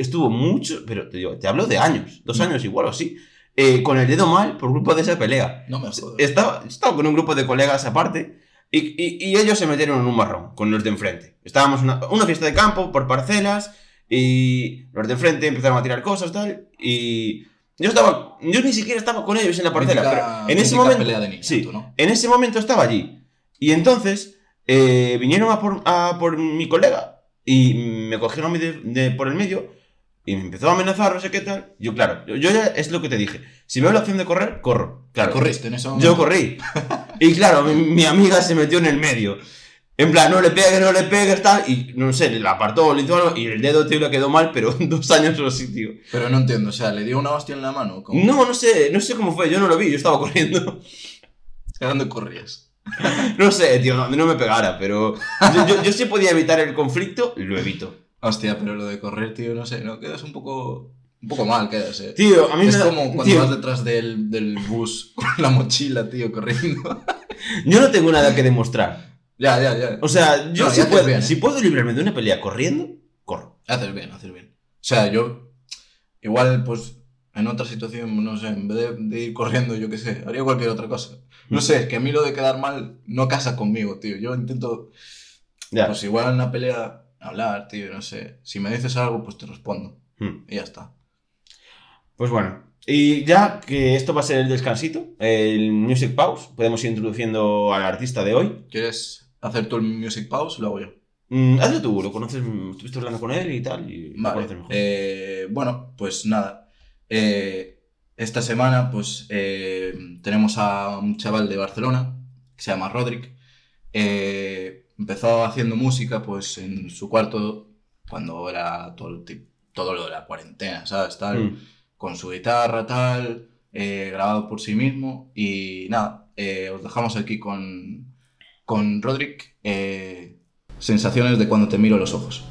[0.00, 2.42] estuvo mucho, pero te, digo, te hablo de años, dos Mm.
[2.42, 3.16] años igual o así,
[3.56, 5.64] eh, con el dedo mal por culpa de esa pelea.
[5.68, 6.14] No me jodas.
[6.18, 8.40] Estaba, estaba con un grupo de colegas aparte
[8.70, 11.36] y, y- y ellos se metieron en un marrón con los de enfrente.
[11.44, 13.70] Estábamos en una, una fiesta de campo por parcelas
[14.08, 17.44] y los de enfrente empezaron a tirar cosas tal y
[17.78, 20.76] yo estaba, yo ni siquiera estaba con ellos en la parcela, Mítica- pero en ese
[20.76, 21.92] momento, pelea de niños, sí, tú, ¿no?
[21.96, 23.26] en ese momento estaba allí
[23.58, 29.10] y entonces eh, vinieron a por, a por mi colega y me cogieron de, de
[29.10, 29.72] por el medio
[30.26, 31.74] y me empezó a amenazar, no sé qué tal.
[31.78, 33.42] Yo, claro, yo, yo ya es lo que te dije.
[33.66, 35.08] Si veo la opción de correr, corro.
[35.12, 36.06] Claro, Corriste en ese momento.
[36.06, 36.58] yo corrí.
[37.20, 39.38] Y claro, mi, mi amiga se metió en el medio.
[39.96, 41.62] En plan, no le pegues, no le pegues, tal.
[41.70, 43.36] Y no sé, le apartó, le hizo algo.
[43.36, 45.90] Y el dedo, tío, le quedó mal, pero dos años o así, tío.
[46.10, 48.02] Pero no entiendo, o sea, ¿le dio una hostia en la mano?
[48.02, 48.24] ¿Cómo?
[48.24, 49.48] No, no sé, no sé cómo fue.
[49.50, 50.80] Yo no lo vi, yo estaba corriendo.
[51.80, 52.70] ¿A dónde corrías?
[53.38, 55.14] No sé, tío, no, no me pegara, pero
[55.54, 58.03] yo, yo, yo sí podía evitar el conflicto, lo evito.
[58.26, 60.92] Hostia, pero lo de correr, tío, no sé, no quedas un poco.
[61.22, 62.12] Un poco mal, quedas, eh.
[62.12, 65.26] Tío, a mí es me da- como cuando tío, vas detrás del, del bus con
[65.38, 67.02] la mochila, tío, corriendo.
[67.66, 69.18] Yo no tengo nada que demostrar.
[69.38, 69.98] ya, ya, ya.
[70.02, 71.22] O sea, yo No, si, puedo, bien, ¿eh?
[71.22, 72.90] si puedo librarme de una pelea corriendo,
[73.24, 73.58] corro.
[73.66, 74.54] Haces bien, haces bien.
[74.56, 75.50] O sea, yo.
[76.22, 76.98] Igual, pues.
[77.34, 80.44] En otra situación, no sé, en vez de, de ir corriendo, yo qué sé, haría
[80.44, 81.18] cualquier otra cosa.
[81.48, 84.16] No sé, es que a mí lo de quedar mal no casa conmigo, tío.
[84.18, 84.90] Yo intento,
[85.72, 85.86] Ya.
[85.88, 88.38] pues igual en una pelea, hablar, tío, no sé.
[88.42, 89.98] Si me dices algo, pues te respondo.
[90.18, 90.44] Hmm.
[90.48, 90.92] Y ya está.
[92.16, 96.82] Pues bueno, y ya que esto va a ser el descansito, el Music Pause, podemos
[96.84, 98.64] ir introduciendo al artista de hoy.
[98.70, 100.58] ¿Quieres hacer tú el music pause?
[100.60, 100.86] Lo hago yo.
[101.28, 104.34] Mm, hazlo tú, lo conoces, estuviste hablando con él y tal, y lo Vale.
[104.34, 104.70] conoces mejor.
[104.74, 106.70] eh, bueno, pues nada.
[107.08, 107.82] Eh,
[108.16, 112.16] esta semana, pues eh, tenemos a un chaval de Barcelona
[112.56, 113.34] que se llama Rodrick.
[113.92, 117.70] Eh, empezó haciendo música, pues en su cuarto
[118.08, 119.24] cuando era todo,
[119.72, 121.18] todo lo de la cuarentena, ¿sabes?
[121.18, 121.56] Tal, Mm.
[121.96, 125.32] Con su guitarra, tal, eh, grabado por sí mismo.
[125.34, 128.14] Y nada, eh, os dejamos aquí con,
[128.64, 129.56] con Rodrick.
[129.62, 130.38] eh,
[130.78, 132.44] sensaciones de cuando te miro los ojos.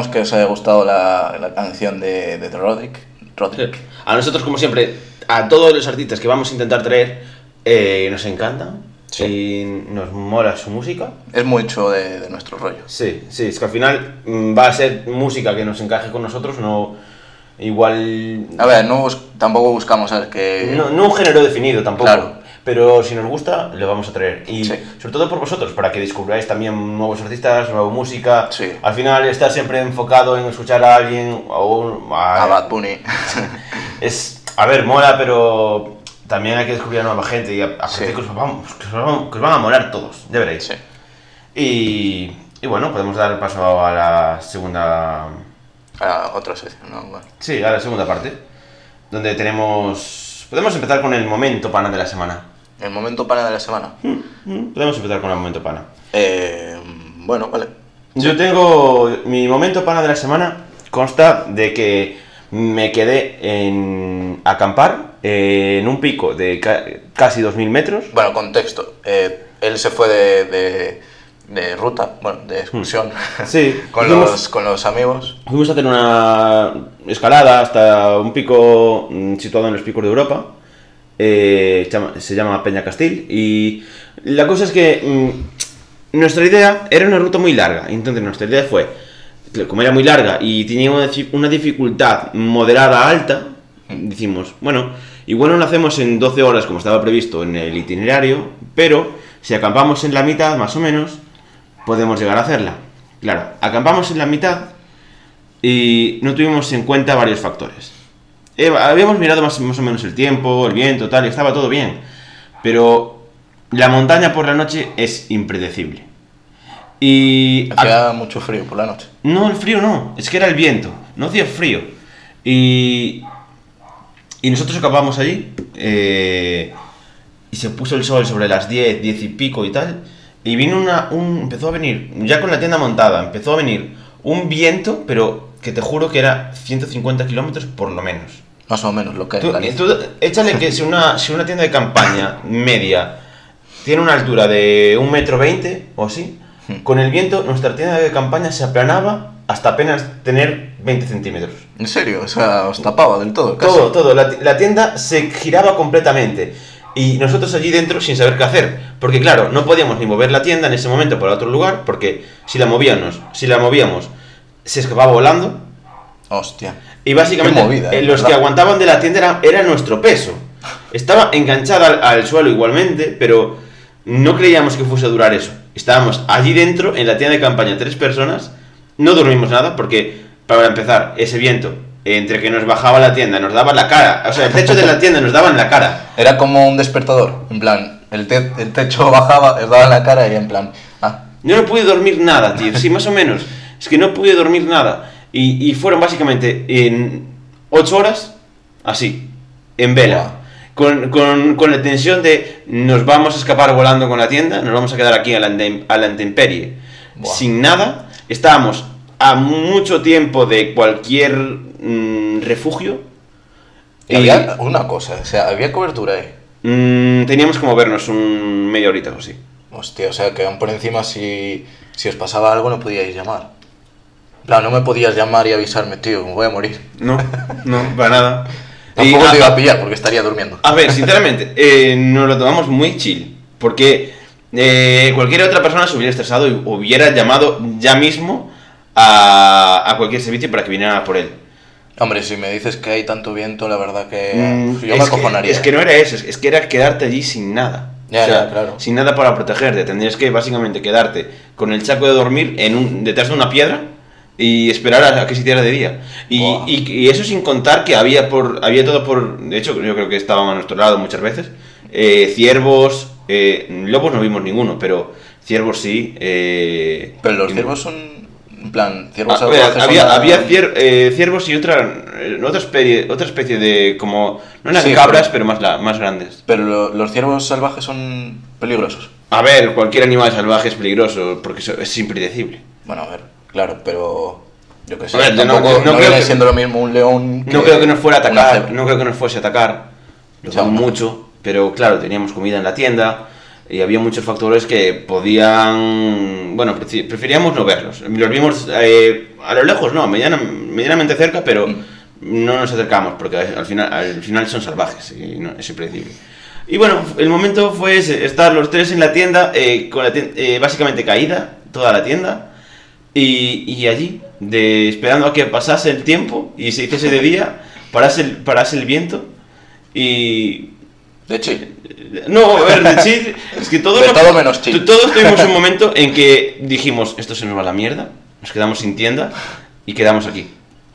[0.00, 2.98] Esperemos que os haya gustado la, la canción de, de Roderick.
[3.36, 3.76] Roderick.
[4.04, 4.94] A nosotros, como siempre,
[5.28, 7.22] a todos los artistas que vamos a intentar traer,
[7.64, 8.74] eh, nos encanta.
[9.10, 9.24] Sí.
[9.24, 11.10] Y nos mola su música.
[11.32, 12.82] Es mucho de, de nuestro rollo.
[12.86, 16.22] Sí, sí, es que al final mm, va a ser música que nos encaje con
[16.22, 16.96] nosotros, no
[17.58, 18.46] igual...
[18.58, 19.06] A ver, no
[19.38, 20.28] tampoco buscamos ¿sabes?
[20.28, 20.74] que...
[20.76, 22.04] No, no un género definido tampoco.
[22.04, 22.45] Claro.
[22.66, 24.42] Pero si nos gusta, lo vamos a traer.
[24.48, 24.74] Y Sí.
[25.00, 28.48] sobre todo por vosotros, para que descubráis también nuevos artistas, nueva música.
[28.50, 28.72] Sí.
[28.82, 32.98] Al final, estar siempre enfocado en escuchar a alguien o a- A Bad Bunny.
[34.00, 37.86] es, a ver, mola, pero también hay que descubrir a nueva gente y a, a
[37.86, 38.04] Sí.
[38.06, 40.68] que, os van, que os van- que os van a molar todos, ya veréis.
[41.54, 45.28] y bueno, podemos dar paso a la segunda...
[46.00, 47.00] A otra sección, ¿no?
[47.02, 47.24] Bueno.
[47.38, 48.36] Sí, a la segunda parte,
[49.10, 50.46] donde tenemos...
[50.50, 52.40] Podemos empezar con el momento pana de la semana.
[52.80, 53.94] El momento pana de la semana.
[54.02, 55.84] Mm, Podemos empezar con el momento pana.
[56.12, 56.76] Eh,
[57.18, 57.66] bueno, vale.
[58.14, 59.10] Yo tengo...
[59.24, 60.58] Mi momento pana de la semana
[60.90, 62.18] consta de que
[62.50, 66.84] me quedé en acampar eh, en un pico de ca-
[67.14, 68.04] casi 2.000 metros.
[68.12, 68.94] Bueno, contexto.
[69.04, 71.02] Eh, él se fue de, de,
[71.48, 73.10] de ruta, bueno, de excursión.
[73.46, 75.38] Sí, con, fuimos- los, con los amigos.
[75.46, 76.74] Fuimos a hacer una
[77.06, 80.46] escalada hasta un pico mm, situado en los picos de Europa.
[81.18, 83.26] Eh, se llama Peña Castil.
[83.28, 83.84] Y
[84.24, 87.86] la cosa es que mm, nuestra idea era una ruta muy larga.
[87.88, 88.86] Entonces nuestra idea fue,
[89.66, 93.48] como era muy larga y tenía una dificultad moderada alta,
[93.88, 94.90] decimos, bueno,
[95.26, 99.54] igual no lo hacemos en 12 horas como estaba previsto en el itinerario, pero si
[99.54, 101.18] acampamos en la mitad, más o menos,
[101.84, 102.74] podemos llegar a hacerla.
[103.20, 104.70] Claro, acampamos en la mitad
[105.62, 107.95] y no tuvimos en cuenta varios factores.
[108.56, 111.68] Eh, habíamos mirado más, más o menos el tiempo, el viento, tal, y estaba todo
[111.68, 112.00] bien.
[112.62, 113.26] Pero
[113.70, 116.04] la montaña por la noche es impredecible.
[117.00, 117.68] Y...
[117.76, 119.06] Hacía mucho frío por la noche.
[119.22, 121.82] No, el frío no, es que era el viento, no hacía frío.
[122.44, 123.22] Y,
[124.40, 126.72] y nosotros acampamos allí eh,
[127.50, 130.04] y se puso el sol sobre las 10, 10 y pico y tal.
[130.44, 133.96] Y vino una, un, empezó a venir, ya con la tienda montada, empezó a venir
[134.22, 138.45] un viento, pero que te juro que era 150 kilómetros por lo menos.
[138.68, 139.86] Más o menos lo que Tú, es tú
[140.20, 143.18] échale que si una, si una tienda de campaña media
[143.84, 146.82] tiene una altura de un metro veinte o así, Hmm.
[146.82, 151.52] con el viento nuestra tienda de campaña se aplanaba hasta apenas tener 20 centímetros.
[151.78, 153.56] En serio, o sea, os tapaba del todo.
[153.56, 153.72] Casi.
[153.72, 154.14] Todo, todo.
[154.14, 156.56] La, la tienda se giraba completamente.
[156.96, 158.80] Y nosotros allí dentro sin saber qué hacer.
[158.98, 162.24] Porque claro, no podíamos ni mover la tienda en ese momento para otro lugar, porque
[162.46, 164.08] si la movíamos, si la movíamos,
[164.64, 165.60] se escapaba volando.
[166.30, 166.74] Hostia.
[167.06, 170.32] Y básicamente movida, eh, eh, los que aguantaban de la tienda era, era nuestro peso.
[170.92, 173.58] Estaba enganchada al, al suelo igualmente, pero
[174.04, 175.52] no creíamos que fuese a durar eso.
[175.74, 178.50] Estábamos allí dentro, en la tienda de campaña, tres personas,
[178.98, 183.52] no dormimos nada porque, para empezar, ese viento, entre que nos bajaba la tienda, nos
[183.52, 186.06] daba la cara, o sea, el techo de la tienda nos daba en la cara.
[186.16, 187.46] Era como un despertador.
[187.50, 190.72] En plan, el, te- el techo bajaba, os daba en la cara y en plan.
[191.02, 193.42] Ah, no pude dormir nada, tío, sí, más o menos.
[193.78, 195.12] Es que no pude dormir nada.
[195.36, 197.26] Y, y fueron básicamente en
[197.68, 198.34] ocho horas,
[198.84, 199.28] así,
[199.76, 200.32] en vela.
[200.74, 204.72] Con, con, con la tensión de nos vamos a escapar volando con la tienda, nos
[204.72, 205.48] vamos a quedar aquí a la,
[205.88, 206.74] a la intemperie.
[207.22, 208.84] Sin nada, estábamos
[209.18, 213.00] a mucho tiempo de cualquier mm, refugio.
[214.08, 216.34] y había una cosa, o sea, había cobertura ahí.
[216.62, 219.34] mm, teníamos que movernos un media horita o así.
[219.70, 223.55] Hostia, o sea, que aún por encima si, si os pasaba algo no podíais llamar.
[224.46, 226.80] Plan, no me podías llamar y avisarme, tío, me voy a morir.
[227.00, 227.18] No,
[227.64, 228.46] no, para nada.
[228.94, 230.58] Tampoco Y, te iba a- pillar porque estaría durmiendo.
[230.62, 233.36] A ver, sinceramente, eh, nos lo tomamos muy chill.
[233.58, 234.14] Porque
[234.52, 238.50] eh, cualquier otra persona se hubiera estresado y hubiera llamado ya mismo
[238.94, 241.30] a, a cualquier servicio para que viniera por él.
[241.98, 245.02] Hombre, si me dices que hay tanto viento, la verdad que Mm, yo me que-
[245.02, 245.50] acojonaría.
[245.50, 247.92] Es que no era eso, es- que era quedarte allí sin nada.
[248.10, 248.74] Ya, O sea, ya, claro.
[248.78, 249.82] Sin nada para protegerte.
[249.84, 253.80] Tendrías que básicamente quedarte con el chaco de dormir en un, detrás de una piedra
[254.38, 256.00] y esperar a, que se hiciera de día.
[256.28, 259.38] Y, y- y eso sin contar que había por había todo por.
[259.40, 261.50] De hecho, yo creo que estaban a nuestro lado muchas veces.
[261.92, 266.14] eh, ciervos, eh, lobos no vimos ninguno, pero ciervos sí.
[266.20, 267.94] eh, Pero los ciervos son,
[268.62, 269.46] en plan, ciervos Ah,
[269.80, 272.04] había, había cier- ciervos y otra,
[272.44, 275.98] otra, especie, otra especie de como no eran Sí, cabras pero- pero más, la- más
[275.98, 279.08] grandes Pero lo- los ciervos salvajes son peligrosos.
[279.30, 283.20] a ver cualquier animal salvaje es peligroso porque es impredecible Bueno, a ver,
[283.56, 284.44] claro, pero
[284.86, 285.16] yo qué sé.
[285.16, 287.62] Ver, no- tampoco- yo no no creo viene que- siendo lo mismo un león no
[287.64, 289.90] creo que nos fuera a atacar no creo que nos fuese a atacar
[290.42, 290.64] lo no.
[290.66, 293.28] mucho pero claro teníamos comida en la tienda
[293.68, 299.64] y había muchos factores que podían bueno preferíamos no verlos los vimos eh, a lo
[299.64, 301.76] lejos no mediana- medianamente cerca pero Mm.
[302.20, 306.12] no nos acercamos porque al final, al final son salvajes y no, es impredecible.
[306.68, 310.12] Y bueno, el momento fue ese, estar los tres en la tienda, eh, con la
[310.12, 312.55] tien- eh, básicamente caída, toda la tienda,
[313.18, 317.62] y, y allí, de, esperando a que pasase el tiempo y se hiciese de día,
[317.90, 319.24] parase el, parase el viento
[319.94, 320.72] y...
[321.26, 321.74] De chill.
[322.28, 324.84] No, a ver, de chill, es que todos, De todo menos chill.
[324.84, 328.10] todos tuvimos un momento en que dijimos, esto se nos va a la mierda,
[328.42, 329.32] nos quedamos sin tienda
[329.86, 330.48] y quedamos aquí.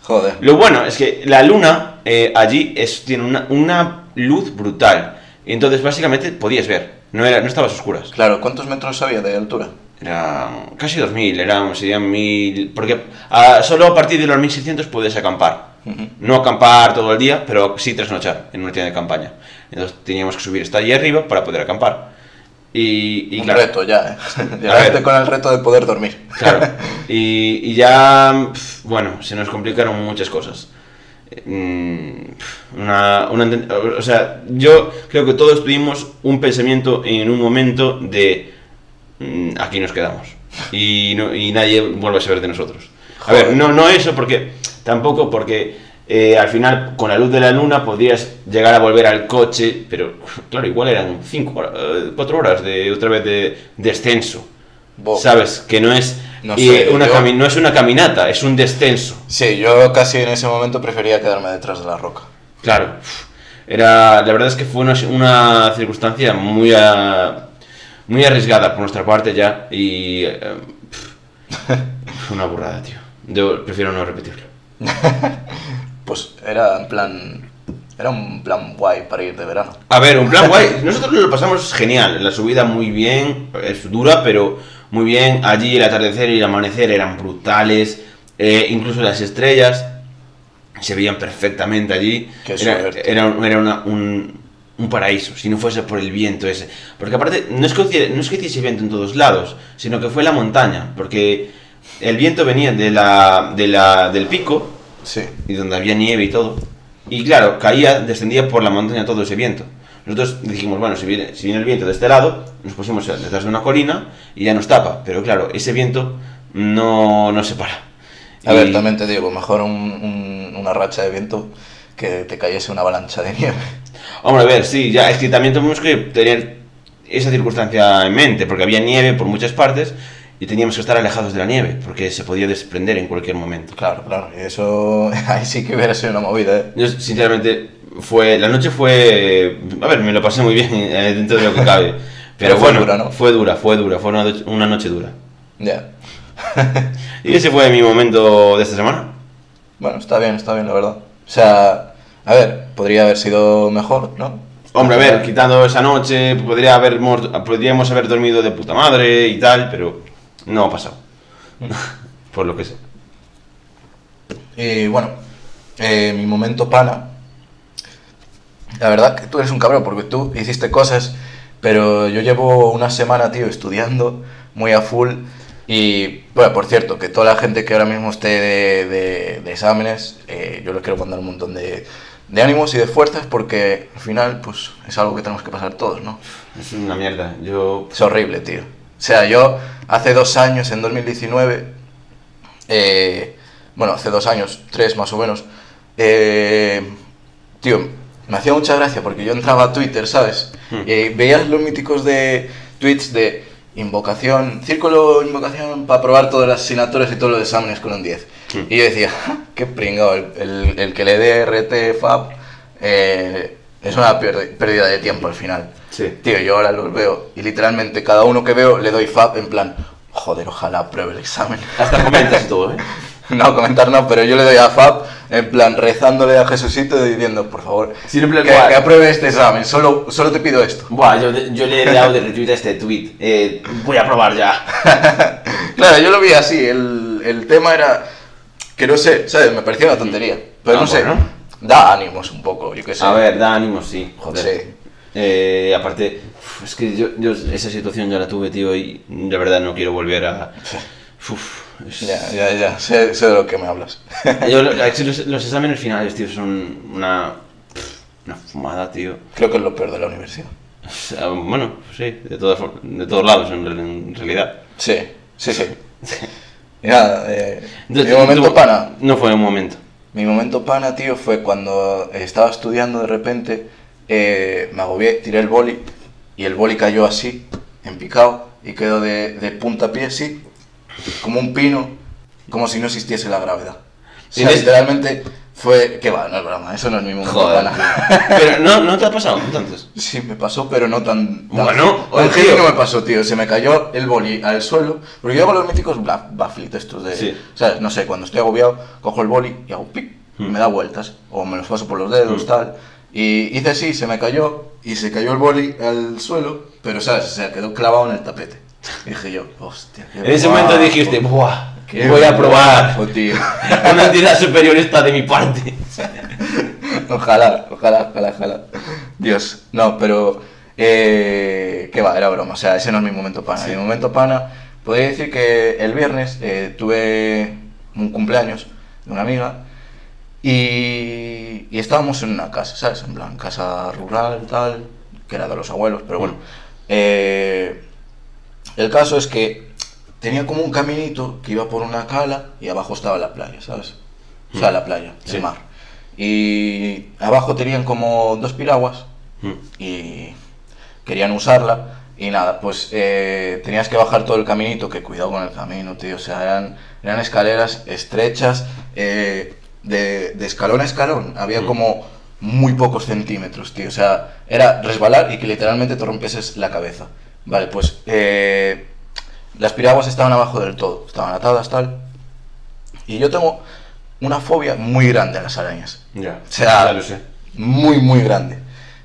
[0.03, 0.35] Joder.
[0.41, 5.17] Lo bueno es que la luna eh, allí es, tiene una, una luz brutal.
[5.47, 7.01] Entonces básicamente podías ver.
[7.13, 8.11] No, era, no estabas oscuras.
[8.11, 9.69] Claro, ¿cuántos metros había de altura?
[10.01, 12.71] Era casi 2000, eran, serían 1000.
[12.73, 15.71] Porque ah, solo a partir de los 1600 puedes acampar.
[16.19, 19.33] No acampar todo el día, pero sí trasnochar en una tienda de campaña.
[19.71, 22.11] Entonces teníamos que subir hasta allí arriba para poder acampar.
[22.73, 24.43] Y, y un claro, reto ya, ¿eh?
[24.61, 26.17] Llegaste con el reto de poder dormir.
[26.37, 26.67] Claro.
[27.07, 30.69] Y, y ya, pf, bueno, se nos complicaron muchas cosas.
[31.45, 32.11] Mm,
[32.77, 33.49] Una, una-
[33.97, 38.53] o sea, yo creo que todos tuvimos un pensamiento en un momento de
[39.59, 40.27] aquí nos quedamos.
[40.71, 42.89] Y, no- y nadie vuelve a saber de nosotros.
[43.25, 44.51] A ver, no, no eso, porque
[44.83, 49.05] tampoco porque eh, al final con la luz de la luna podrías llegar a volver
[49.07, 50.15] al coche, pero
[50.49, 51.53] claro, igual eran 5
[52.15, 54.47] 4 horas de otra vez de descenso.
[54.97, 55.17] Bo.
[55.17, 55.63] ¿Sabes?
[55.67, 59.15] Que no es, No sé, una yo- cami- no es una caminata, es un descenso.
[59.27, 62.21] Sí, yo casi en ese momento prefería quedarme detrás de la roca.
[62.61, 62.95] Claro.
[63.67, 67.47] Era, la verdad es que fue una, una circunstancia muy, a-
[68.11, 70.39] muy arriesgada por nuestra parte ya y eh,
[72.31, 72.97] una burrada, tío.
[73.27, 74.43] Yo prefiero no repetirlo.
[76.05, 77.49] Pues era en plan...
[77.97, 79.77] Era un plan guay para ir de verano.
[79.89, 80.77] A ver, un plan guay.
[80.83, 82.21] Nosotros lo pasamos genial.
[82.21, 84.59] La subida muy bien, es dura, pero
[84.89, 85.45] muy bien.
[85.45, 88.01] Allí el atardecer y el amanecer eran brutales.
[88.39, 89.85] eh, incluso las estrellas
[90.81, 92.29] se veían perfectamente allí.
[92.43, 94.40] Qué era era, era una- un,
[94.81, 96.67] un paraíso, si no fuese por el viento ese.
[96.97, 100.09] Porque aparte, no es que, no es que hiciese viento en todos lados, sino que
[100.09, 100.93] fue la montaña.
[100.97, 101.51] Porque
[101.99, 104.69] el viento venía de la, de la, del pico
[105.03, 105.21] Sí.
[105.47, 106.57] y donde había nieve y todo.
[107.09, 109.65] Y claro, caía, descendía por la montaña todo ese viento.
[110.05, 113.43] Nosotros dijimos, bueno, si viene, si viene el viento de este lado, nos pusimos detrás
[113.43, 115.03] de una colina y ya nos tapa.
[115.05, 116.17] Pero claro, ese viento
[116.53, 117.81] no, no se para.
[118.45, 121.49] A Y- ver, también te digo, mejor un- un- una racha de viento
[121.95, 123.55] que te cayese una avalancha de nieve.
[124.23, 126.57] Hombre, a ver, sí, ya es que también tenemos que tener
[127.09, 129.93] esa circunstancia en mente, porque había nieve por muchas partes
[130.39, 133.75] y teníamos que estar alejados de la nieve, porque se podía desprender en cualquier momento.
[133.75, 136.65] Claro, claro, eso ahí sí que hubiera sido una movida, ¿eh?
[136.75, 139.59] Yo, sinceramente, fue la noche fue...
[139.81, 141.93] A ver, me lo pasé muy bien eh, dentro de lo que cabe.
[142.37, 143.11] Pero, Pero fue bueno, dura, ¿no?
[143.11, 145.11] fue dura, fue dura, fue una, una noche dura.
[145.59, 145.91] Ya.
[147.23, 149.11] Y ese fue mi momento de esta semana.
[149.77, 150.97] Bueno, está bien, está bien, la verdad.
[150.97, 151.90] O sea,
[152.25, 154.39] a ver, podría haber sido mejor, ¿no?
[154.73, 156.99] Hombre, a ver, quitando esa noche, podría haber,
[157.45, 160.01] podríamos haber dormido de puta madre y tal, pero
[160.45, 160.95] no ha pasado.
[162.33, 162.75] Por lo que sé.
[164.55, 165.09] Y bueno,
[165.77, 167.09] eh, mi momento pana.
[168.79, 171.15] La verdad que tú eres un cabrón porque tú hiciste cosas,
[171.59, 174.23] pero yo llevo una semana, tío, estudiando
[174.55, 175.09] muy a full.
[175.67, 179.51] Y, bueno, por cierto, que toda la gente que ahora mismo esté de, de- de
[179.51, 181.85] exámenes, eh, yo les quiero mandar un montón de,
[182.31, 185.73] de ánimos y de fuerzas porque al final, pues, es algo que tenemos que pasar
[185.73, 186.17] todos, ¿no?
[186.59, 187.35] Es una mierda.
[187.43, 187.89] Yo.
[187.91, 188.61] Es horrible, tío.
[188.61, 191.65] O sea, yo hace dos años, en 2019,
[192.69, 193.35] eh,
[193.75, 195.43] bueno, hace dos años, tres más o menos,
[195.97, 196.81] eh,
[197.59, 197.89] tío,
[198.27, 200.53] me hacía mucha gracia porque yo entraba a Twitter, ¿sabes?
[200.69, 200.83] Hmm.
[200.87, 203.43] Y veías los míticos de tweets de
[203.75, 208.27] invocación, círculo invocación para probar todas las asignaturas y todos los exámenes con un 10.
[208.53, 208.65] Hmm.
[208.69, 212.29] Y yo decía, "Ja, qué pringado, el, el- el que le dé RT FAB
[212.81, 215.69] eh, es una pérdida de tiempo al final.
[215.89, 216.17] Sí.
[216.23, 219.47] Tío, yo ahora los veo y literalmente cada uno que veo le doy FAB en
[219.47, 219.75] plan,
[220.11, 221.59] joder, ojalá apruebe el examen.
[221.77, 222.77] Hasta comentas todo, ¿eh?
[223.29, 227.11] No, comentar no, pero yo le doy a FAB en plan rezándole a Jesucito y
[227.11, 227.93] diciendo, por favor,
[228.43, 230.85] que apruebe este examen, solo, solo te pido esto.
[230.89, 233.11] Buah, yo, yo le he dado de retweet a este tweet.
[233.21, 234.65] Eh, voy a probar ya.
[235.77, 238.03] Claro, yo lo vi así, el, el tema era
[238.81, 239.53] que no sé, ¿sabes?
[239.53, 241.19] Me parecía una tontería, pero Ah, no sé, bueno.
[241.61, 243.03] da ánimos un poco, yo qué sé.
[243.05, 244.43] A ver, da ánimo, sí, joder.
[244.43, 244.69] Sí.
[245.13, 246.19] Eh, aparte,
[246.63, 249.91] es que yo, yo esa situación ya la tuve, tío, y de verdad no quiero
[249.91, 250.51] volver a...
[251.29, 254.01] Uf, es- Ya, ya, ya, sé, sé de lo que me hablas.
[254.49, 257.33] Yo, los, los exámenes finales, tío, son una...
[258.25, 259.17] Una fumada, tío.
[259.35, 260.47] Creo que es lo peor de la universidad.
[260.85, 264.61] O sea, bueno, sí, de, todas de todos lados en, en realidad.
[264.77, 264.95] Sí,
[265.37, 265.65] sí, sí.
[266.83, 268.91] Y nada, eh, mi momento tú- pana.
[268.99, 269.75] No fue un momento.
[270.13, 273.67] Mi momento pana, tío, fue cuando estaba estudiando de repente,
[274.09, 275.79] eh, me agobié, tiré el boli
[276.35, 277.45] y el boli cayó así,
[277.85, 280.41] en picado, y quedó de, de punta a pie así,
[281.21, 281.89] como un pino,
[282.49, 283.77] como si no existiese la gravedad.
[283.77, 285.23] O sea, ¿Tienes- literalmente
[285.61, 285.99] fue...
[285.99, 287.67] que va, no es broma, eso no es mi momento Joder.
[288.29, 289.87] Pero no, no te ha pasado entonces.
[289.95, 291.47] Sí, me pasó, pero no tan...
[291.49, 292.57] tan Bueno, tan tío.
[292.57, 293.23] no me pasó, tío.
[293.23, 294.99] Se me cayó el boli al suelo.
[295.21, 297.15] Porque yo hago los míticos backflip estos de...
[297.15, 297.37] Sí.
[297.55, 297.79] ¿Sabes?
[297.81, 300.11] No sé, cuando estoy agobiado, cojo el boli y hago pic.
[300.39, 300.51] y Hmm.
[300.51, 301.13] Me da vueltas.
[301.29, 302.47] O me los paso por los dedos, Hmm.
[302.47, 302.75] tal.
[303.13, 304.65] Y hice así, se me cayó.
[304.83, 306.65] Y se cayó el boli al suelo.
[306.81, 307.25] Pero, ¿sabes?
[307.25, 308.59] Se quedó clavado en el tapete.
[309.05, 311.70] Y dije yo, hostia, qué En ese momento dijiste, ¡buah!
[311.93, 313.05] Voy a probar.
[313.07, 313.35] tío.
[313.91, 315.73] Una entidad superior está de mi parte.
[317.09, 318.61] Ojalá, ojalá, ojalá, ojalá.
[319.17, 320.41] Dios, no, pero.
[320.77, 322.53] Eh, que va, era broma.
[322.53, 323.67] O sea, ese no es mi momento pana.
[323.67, 324.49] Mi momento pana,
[324.85, 327.57] podría decir que el viernes eh, tuve
[327.95, 328.67] un cumpleaños
[329.05, 329.65] de una amiga
[330.41, 333.03] y, y estábamos en una casa, ¿sabes?
[333.03, 334.85] En plan, casa rural, tal,
[335.27, 336.35] que era de los abuelos, pero bueno.
[336.87, 337.81] Eh,
[338.77, 339.70] el caso es que
[340.21, 343.95] tenía como un caminito que iba por una cala y abajo estaba la playa, ¿sabes?
[344.53, 345.35] O sea, la playa, Sí.
[345.37, 345.55] el mar.
[346.17, 349.05] Y abajo tenían como dos piraguas
[349.41, 349.51] Mm.
[349.79, 350.33] y
[351.03, 351.97] querían usarla.
[352.17, 355.97] Y nada, pues eh, tenías que bajar todo el caminito, que cuidado con el camino,
[355.97, 356.17] tío.
[356.17, 358.65] O sea, eran, eran escaleras estrechas,
[358.95, 361.33] eh, de, de escalón a escalón.
[361.37, 361.65] Había Mm.
[361.65, 362.05] como
[362.39, 363.87] muy pocos centímetros, tío.
[363.87, 367.07] O sea, era resbalar y que literalmente te rompieses la cabeza.
[367.45, 368.85] Vale, pues eh,
[369.59, 371.97] las piraguas estaban abajo del todo, estaban atadas, tal.
[373.07, 373.61] Y yo tengo
[374.21, 376.03] una fobia muy grande a las arañas.
[376.13, 377.21] Ya, O sea, ya lo sé.
[377.55, 378.59] muy, muy grande.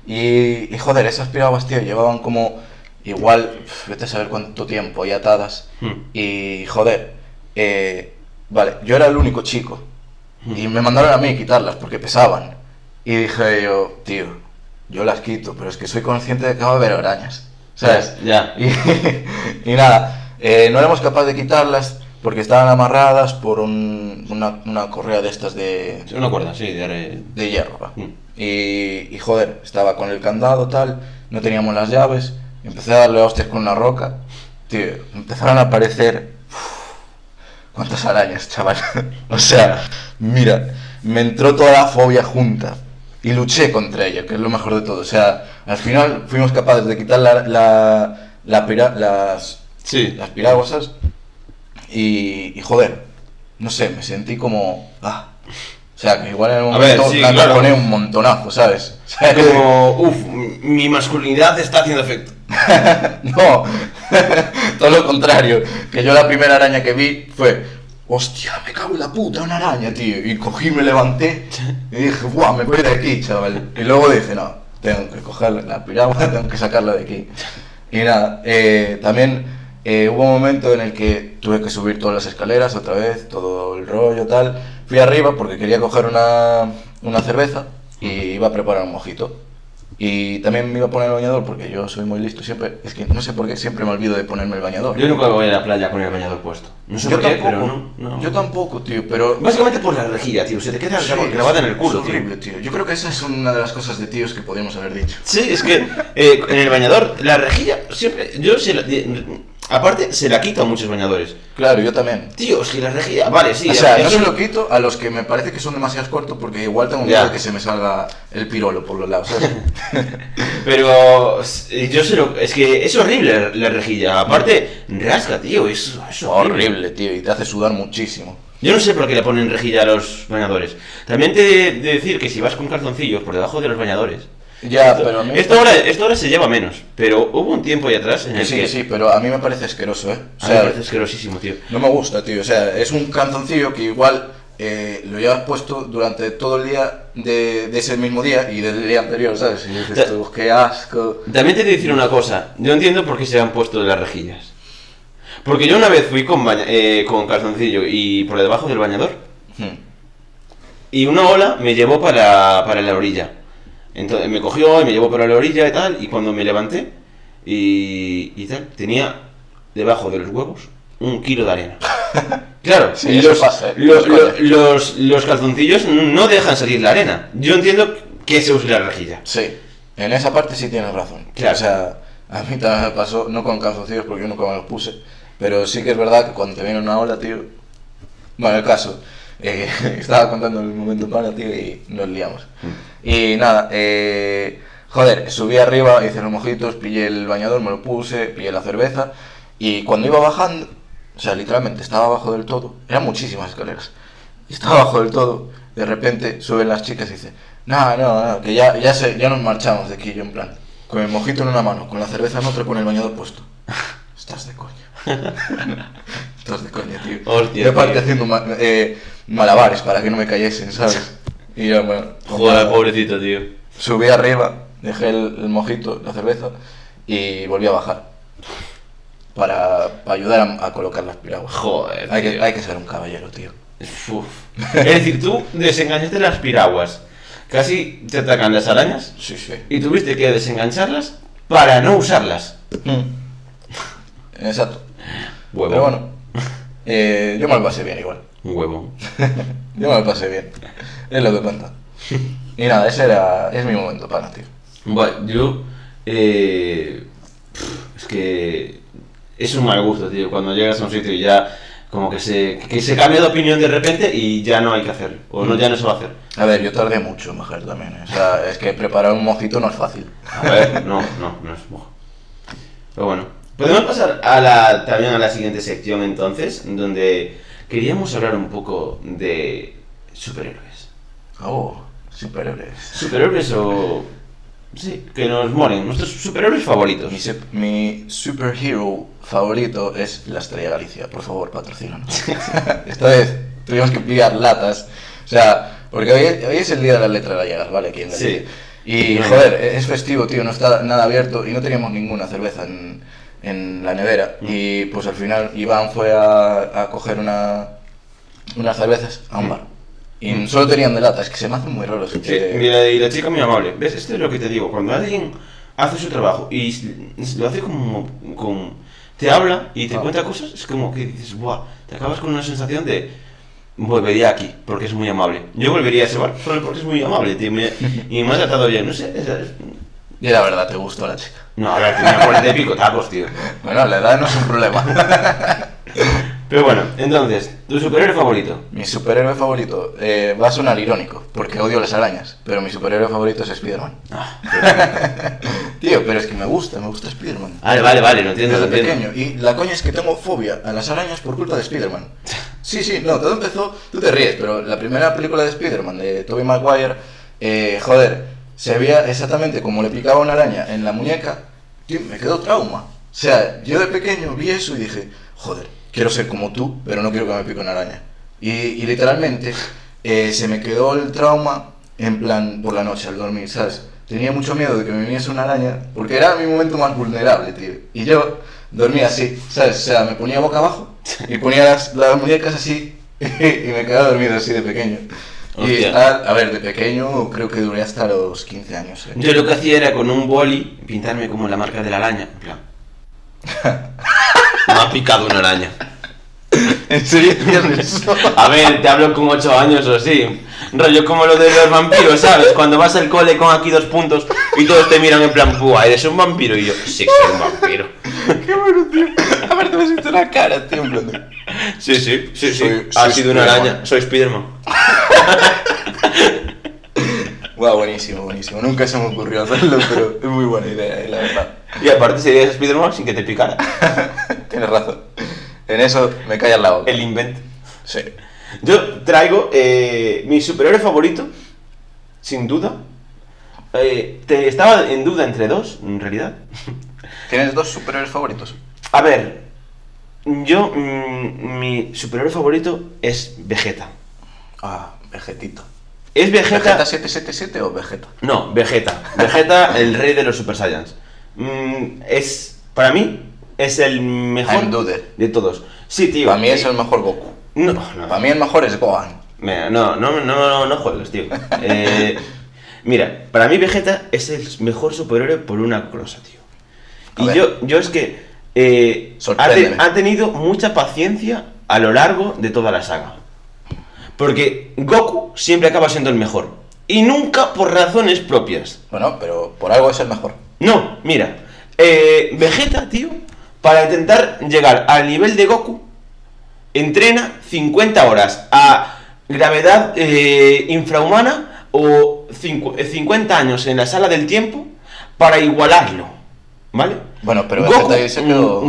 [0.05, 2.61] Y, y, joder, esas piraguas, tío, llevaban como
[3.03, 5.69] igual, pf, vete a saber cuánto tiempo ahí atadas.
[5.81, 5.91] Mm.
[6.13, 7.13] Y, joder,
[7.55, 8.15] eh,
[8.49, 9.83] vale, yo era el único chico.
[10.55, 12.55] Y me mandaron a mí quitarlas porque pesaban.
[13.03, 14.27] Y dije yo, tío,
[14.87, 17.47] yo las quito, pero es que soy consciente de que va a haber arañas.
[17.75, 18.15] ¿Sabes?
[18.23, 18.53] Ya.
[18.57, 18.67] Y,
[19.65, 24.89] y nada, eh, no éramos capaces de quitarlas porque estaban amarradas por un- una, una
[24.89, 27.91] correa de estas de, Sí, Una cuerda, sí, de hierro.
[27.95, 28.03] Mm.
[28.35, 32.33] Y, y joder, estaba con el candado tal, no teníamos las llaves,
[32.63, 34.17] empecé a darle hostias con una roca,
[34.67, 36.91] tío, empezaron a aparecer uf,
[37.73, 38.77] cuántas arañas, chaval.
[39.29, 39.81] o sea,
[40.19, 40.67] mira,
[41.03, 42.75] me entró toda la fobia junta
[43.23, 45.01] y luché contra ella, que es lo mejor de todo.
[45.01, 50.07] O sea, al final fuimos capaces de quitar la, la, la pira- las, Sí.
[50.17, 50.91] las piraguas ¿sabes?
[51.89, 53.05] y, y joder,
[53.59, 54.91] no sé, me sentí como...
[55.01, 55.29] ah.
[55.95, 57.55] O sea, que igual en un ver, momento sí, me claro.
[57.55, 58.99] pone un montonazo, ¿sabes?
[59.03, 60.15] O sea, Como, uff,
[60.61, 62.33] mi masculinidad está haciendo efecto.
[63.23, 63.63] no,
[64.77, 65.63] todo lo contrario.
[65.91, 67.65] Que yo la primera araña que vi fue,
[68.07, 70.23] hostia, me cago en la puta, una araña, tío.
[70.23, 71.47] Y cogí, me levanté
[71.91, 73.71] y dije, guau, me voy de aquí, chaval.
[73.75, 77.27] Y luego dije, no, tengo que coger la piragua, tengo que sacarla de aquí.
[77.91, 79.45] Y nada, eh, también
[79.89, 83.29] eh, hubo un momento en el que tuve que subir todas las escaleras otra vez,
[83.29, 84.61] todo el rollo, tal.
[84.85, 86.73] Fui arriba porque quería coger una,
[87.03, 87.67] una cerveza
[88.01, 89.37] y iba a preparar un mojito.
[89.99, 92.77] Y también me iba a poner el bañador porque yo soy muy listo siempre.
[92.83, 94.95] Es que no sé por qué siempre me olvido de ponerme el bañador.
[94.97, 96.69] Yo nunca voy a la playa con el bañador puesto.
[96.87, 97.67] No sé Yo por qué, tampoco, pero
[97.97, 98.21] no, no.
[98.21, 99.39] yo tampoco, tío, pero...
[99.39, 100.59] Básicamente por la rejilla, tío.
[100.61, 102.09] Se te queda Sí, grabada en el es culo, tío.
[102.11, 102.59] horrible, tío.
[102.59, 105.17] Yo creo que esa es una de las cosas de tíos que podríamos haber dicho.
[105.23, 108.33] Sí, es que eh, en el bañador, la rejilla, siempre.
[108.39, 109.23] Yo la- de-
[109.69, 111.35] Aparte, se la quito a muchos bañadores.
[111.55, 112.29] Claro, yo también.
[112.35, 113.29] Tío, es que la rejilla.
[113.29, 113.69] Vale, sí.
[113.69, 116.09] o sea, no eso- se lo quito a los que me parece que son demasiado
[116.09, 119.27] cortos porque igual tengo miedo de que se me salga el pirolo por los lados,
[119.27, 119.49] ¿sabes?
[120.65, 124.19] Pero yo sé lo es que es horrible la rejilla.
[124.21, 126.65] Aparte, rasca, tío, es, es horrible.
[126.67, 128.37] horrible, tío, y te hace sudar muchísimo.
[128.61, 130.75] Yo no sé por qué le ponen rejilla a los bañadores.
[131.05, 134.21] También te he de decir que si vas con calzoncillos por debajo de los bañadores.
[134.63, 135.31] Ya, esto, pero a mí...
[135.35, 138.45] esto ahora, esto ahora se lleva menos, pero hubo un tiempo ahí atrás en el
[138.45, 138.67] Sí, que.
[138.67, 140.17] sí, pero a mí me parece asqueroso, ¿eh?
[140.41, 141.55] O a mí me parece asquerosísimo, tío.
[141.69, 142.41] no me gusta, tío.
[142.41, 147.03] O sea, es un calzoncillo que igual eh, lo llevas puesto durante todo el día
[147.13, 149.67] de, de ese mismo día y del día anterior, ¿sabes?
[149.69, 151.21] Y dices tú, qué asco.
[151.31, 152.55] También te de decir una cosa.
[152.57, 154.53] Yo entiendo por qué se han puesto las rejillas.
[155.43, 159.11] Porque yo una vez fui con, baña- eh, con calzoncillo y por debajo del bañador.
[159.59, 159.77] Hmm.
[160.89, 163.31] Y una ola me llevó para, para la orilla.
[163.93, 165.97] Entonces me cogió y me llevó para la orilla y tal.
[166.03, 166.91] Y cuando me levanté
[167.45, 169.21] y, y tal, tenía
[169.75, 170.69] debajo de los huevos
[170.99, 171.77] un kilo de arena.
[172.63, 173.73] Claro, Sí, los, pasa, ¿eh?
[173.77, 177.29] lo- Los los, los calzoncillos no dejan salir la arena.
[177.33, 179.21] Yo entiendo que se use la rejilla.
[179.23, 179.53] Sí,
[179.95, 181.27] en esa parte sí tienes razón.
[181.33, 181.55] Claro.
[181.55, 181.97] O sea,
[182.29, 184.95] a mí también me pasó, no con calzoncillos porque yo nunca me los puse,
[185.39, 187.45] pero sí que es verdad que cuando te viene una ola, tío.
[188.37, 189.01] Bueno, el caso,
[189.39, 189.69] eh,
[189.99, 192.47] estaba contando el momento para, tío, y nos liamos.
[193.03, 198.25] Y nada, eh, joder, subí arriba, hice los mojitos, pillé el bañador, me lo puse,
[198.27, 199.13] pillé la cerveza,
[199.59, 200.67] y cuando iba bajando,
[201.15, 203.91] o sea, literalmente estaba abajo del todo, eran muchísimas escaleras,
[204.49, 207.33] y estaba abajo del todo, de repente suben las chicas y dicen,
[207.65, 210.55] no, no, no, que ya, ya, se, ya nos marchamos de aquí, yo en plan,
[210.87, 213.41] con el mojito en una mano, con la cerveza en otra, con el bañador puesto.
[214.17, 215.93] Estás de coña.
[216.47, 217.19] Estás de coña, tío.
[217.25, 218.01] Hostia, aparte tío.
[218.01, 221.13] haciendo ma- eh, malabares para que no me cayesen, ¿sabes?
[221.57, 223.39] Y yo, bueno, Joder, pobrecito, tío.
[223.79, 226.51] subí arriba, dejé el, el mojito, la cerveza,
[227.07, 228.03] y volví a bajar.
[229.33, 231.51] Para, para ayudar a, a colocar las piraguas.
[231.53, 232.43] Joder, Hay que, tío.
[232.43, 233.51] hay que ser un caballero, tío.
[234.09, 234.25] Uf.
[234.75, 237.01] Es decir, tú desenganchaste las piraguas.
[237.49, 239.53] Casi te atacan las arañas Sí, sí.
[239.69, 241.15] y tuviste que desengancharlas
[241.47, 242.55] para no usarlas.
[244.39, 244.81] Exacto.
[245.53, 245.69] Huevo.
[245.71, 246.09] Pero bueno,
[246.87, 248.19] eh, yo me lo pasé bien igual.
[248.43, 248.91] Un huevo.
[249.77, 250.49] Yo me lo pasé bien.
[251.09, 251.71] Es lo que cuenta.
[252.55, 254.43] Y nada, ese era, es mi momento pana, tío.
[254.85, 255.63] Bueno, yo.
[256.05, 257.03] eh,
[257.95, 258.79] es que.
[259.37, 260.29] Es un mal gusto, tío.
[260.31, 261.55] Cuando llegas a un sitio y ya.
[261.91, 264.91] Como que se, que se cambia de opinión de repente y ya no hay que
[264.91, 265.19] hacer.
[265.31, 266.09] O no, ya no se va a hacer.
[266.35, 267.93] A ver, yo tardé mucho bajar también.
[267.93, 268.03] ¿eh?
[268.03, 270.05] O sea, es que preparar un mojito no es fácil.
[270.29, 271.89] A ver, no, no, no es mojo.
[272.93, 273.25] Pero bueno,
[273.57, 277.37] podemos pasar a la, también a la siguiente sección entonces, donde
[277.69, 279.75] queríamos hablar un poco de
[280.13, 280.89] superhéroes.
[281.41, 281.81] Oh,
[282.13, 282.73] superhéroes.
[282.93, 284.05] Superhéroes o...
[284.75, 287.11] Sí, que nos molen, nuestros superhéroes favoritos.
[287.11, 291.09] Mi, sup- mi superhero favorito es la Estrella Galicia.
[291.09, 292.27] Por favor, patrocínanos.
[292.85, 293.35] Esta vez
[293.65, 294.87] tuvimos que pillar latas.
[295.25, 297.89] O sea, porque hoy, hoy es el día de las letras gallegas, ¿vale?
[297.89, 298.45] Aquí en Sí.
[298.85, 300.43] Y, joder, es festivo, tío.
[300.43, 303.01] No está nada abierto y no teníamos ninguna cerveza en,
[303.43, 304.37] en la nevera.
[304.41, 307.67] Y pues al final Iván fue a, a coger una,
[308.55, 309.61] unas cervezas a un bar.
[310.19, 311.21] Y solo tenían de lata.
[311.21, 312.07] Es que se me hace muy raro.
[312.07, 313.73] Sí, que- y la, y la chica muy amable.
[313.77, 313.95] ¿Ves?
[313.95, 314.71] Esto es lo que te digo.
[314.71, 315.31] Cuando alguien
[315.77, 316.71] hace su trabajo y
[317.37, 318.73] lo hace como con...
[319.17, 320.01] Te habla y te Ah.
[320.01, 321.61] cuenta cosas, es como que dices, ¡buah!
[321.87, 323.11] Te acabas con una sensación de...
[323.79, 325.43] Volvería aquí, porque es muy amable.
[325.53, 327.51] Yo volvería a ese bar solo porque es muy amable, tío.
[327.51, 327.71] me-
[328.09, 328.87] y me ha tratado bien.
[328.87, 329.27] No sé, es-
[330.19, 331.37] Y la verdad, te gustó la chica.
[331.55, 333.27] No, a ver, tenía 40 y pico tacos, tío.
[333.63, 334.83] Bueno, la edad no es un problema.
[336.49, 338.61] Pero bueno, entonces, tu superhéroe favorito.
[338.71, 343.09] Mi superhéroe favorito eh, va a sonar irónico, porque odio las arañas, pero mi superhéroe
[343.09, 343.95] favorito es Spider-Man.
[344.11, 344.39] Ah,
[345.81, 347.59] Tío, pero es que me gusta, me gusta Spider-Man.
[347.61, 349.11] Vale, vale, vale, lo entiendo, Desde pequeño.
[349.13, 352.07] Y la coña es que tengo fobia a las arañas por culpa de Spider-Man.
[352.67, 356.25] Sí, sí, no, todo empezó, tú te ríes, pero la primera película de Spider-Man, de
[356.25, 356.95] Tobey Maguire,
[357.39, 358.25] eh, joder,
[358.57, 361.43] se veía exactamente como le picaba una araña en la muñeca,
[361.85, 362.79] tío, me quedó trauma.
[362.79, 367.03] O sea, yo de pequeño vi eso y dije, joder, quiero ser como tú, pero
[367.03, 368.01] no quiero que me pique una araña.
[368.41, 369.53] Y, literalmente
[370.03, 373.83] eh, se me quedó el trauma en plan por la noche al dormir, ¿sabes?
[374.07, 377.53] Tenía mucho miedo de que me viniese una araña, porque era mi momento más vulnerable,
[377.53, 377.73] tío.
[377.93, 378.39] Y yo
[378.71, 379.77] dormía así, ¿sabes?
[379.77, 380.95] O sea, me ponía boca abajo
[381.27, 384.97] y ponía las, las muñecas así y me quedaba dormido así de pequeño.
[385.57, 385.97] Y Hostia.
[385.97, 389.07] a, a ver, de pequeño creo que duré hasta los 15 años.
[389.07, 389.13] ¿eh?
[389.15, 392.27] Yo lo que hacía era con un boli pintarme como la marca de la araña.
[392.33, 392.59] En plan.
[394.67, 395.71] Me ha picado una araña.
[396.89, 398.15] ¿En serio hacías eso?
[398.35, 400.41] A ver, te hablo con 8 años o así.
[400.73, 402.47] Rollo como lo de los vampiros, ¿sabes?
[402.53, 404.27] Cuando vas al cole con aquí dos puntos
[404.57, 405.85] y todos te miran en plan, ¡buah!
[405.85, 406.55] ¿Eres un vampiro?
[406.57, 407.87] Y yo, sí, soy un vampiro.
[408.45, 409.07] Qué bueno, tío.
[409.49, 410.83] Aparte me siento la cara, tío.
[410.83, 411.36] en plan de-
[411.79, 412.59] Sí, sí, sí, sí.
[412.59, 413.85] Soy- ha soy sido una araña.
[413.85, 414.45] Soy Spiderman.
[417.55, 418.61] Guau, buenísimo, buenísimo.
[418.61, 421.47] Nunca se me ocurrió hacerlo, pero es muy buena idea, eh, la verdad.
[421.81, 423.57] Y aparte serías Spiderman sin que te picara.
[424.49, 425.01] Tienes razón.
[425.67, 426.91] En eso me callas la boca.
[426.91, 427.39] El invento.
[427.83, 427.99] Sí.
[428.61, 431.27] Yo traigo eh, mi superhéroe favorito,
[432.21, 432.77] sin duda.
[433.73, 436.35] Eh, te, estaba en duda entre dos, en realidad.
[437.29, 438.55] ¿Tienes dos superhéroes favoritos?
[438.91, 439.46] A ver,
[440.45, 443.89] yo, mm, mi superhéroe favorito es Vegeta.
[444.61, 445.63] Ah, Vegetito.
[446.13, 446.57] Es Vegeta.
[446.57, 448.07] ¿Vegeta 777 o Vegeta?
[448.21, 449.01] No, Vegeta.
[449.17, 450.95] Vegeta, el rey de los Super Saiyans.
[451.35, 453.19] Mm, es, para mí,
[453.57, 454.69] es el mejor
[455.17, 455.63] de todos.
[455.87, 456.27] Sí, tío.
[456.27, 457.31] Para mí es el mejor Goku.
[457.55, 458.07] No, no.
[458.07, 459.21] Para mí el mejor es Gohan.
[459.39, 461.25] Mira, no, no, no, no, no juegues, tío.
[461.61, 462.17] Eh,
[462.83, 466.39] mira, para mí Vegeta es el mejor superhéroe por una cosa, tío.
[467.15, 467.35] A Y ver.
[467.35, 468.26] yo, yo es que
[468.59, 469.75] eh, ha, te- Sorpréndeme.
[469.79, 473.15] ha tenido mucha paciencia a lo largo de toda la saga.
[474.15, 476.49] Porque Goku siempre acaba siendo el mejor.
[476.87, 478.79] Y nunca por razones propias.
[478.89, 480.33] Bueno, pero por algo es el mejor.
[480.59, 481.37] No, mira,
[481.77, 483.09] eh, Vegeta, tío,
[483.61, 485.81] para intentar llegar al nivel de Goku,
[486.73, 488.97] entrena 50 horas a
[489.29, 494.65] gravedad eh, infrahumana o cincu- eh, 50 años en la sala del tiempo
[495.17, 496.07] para igualarlo,
[496.71, 496.95] ¿vale?
[497.27, 497.65] Bueno, pero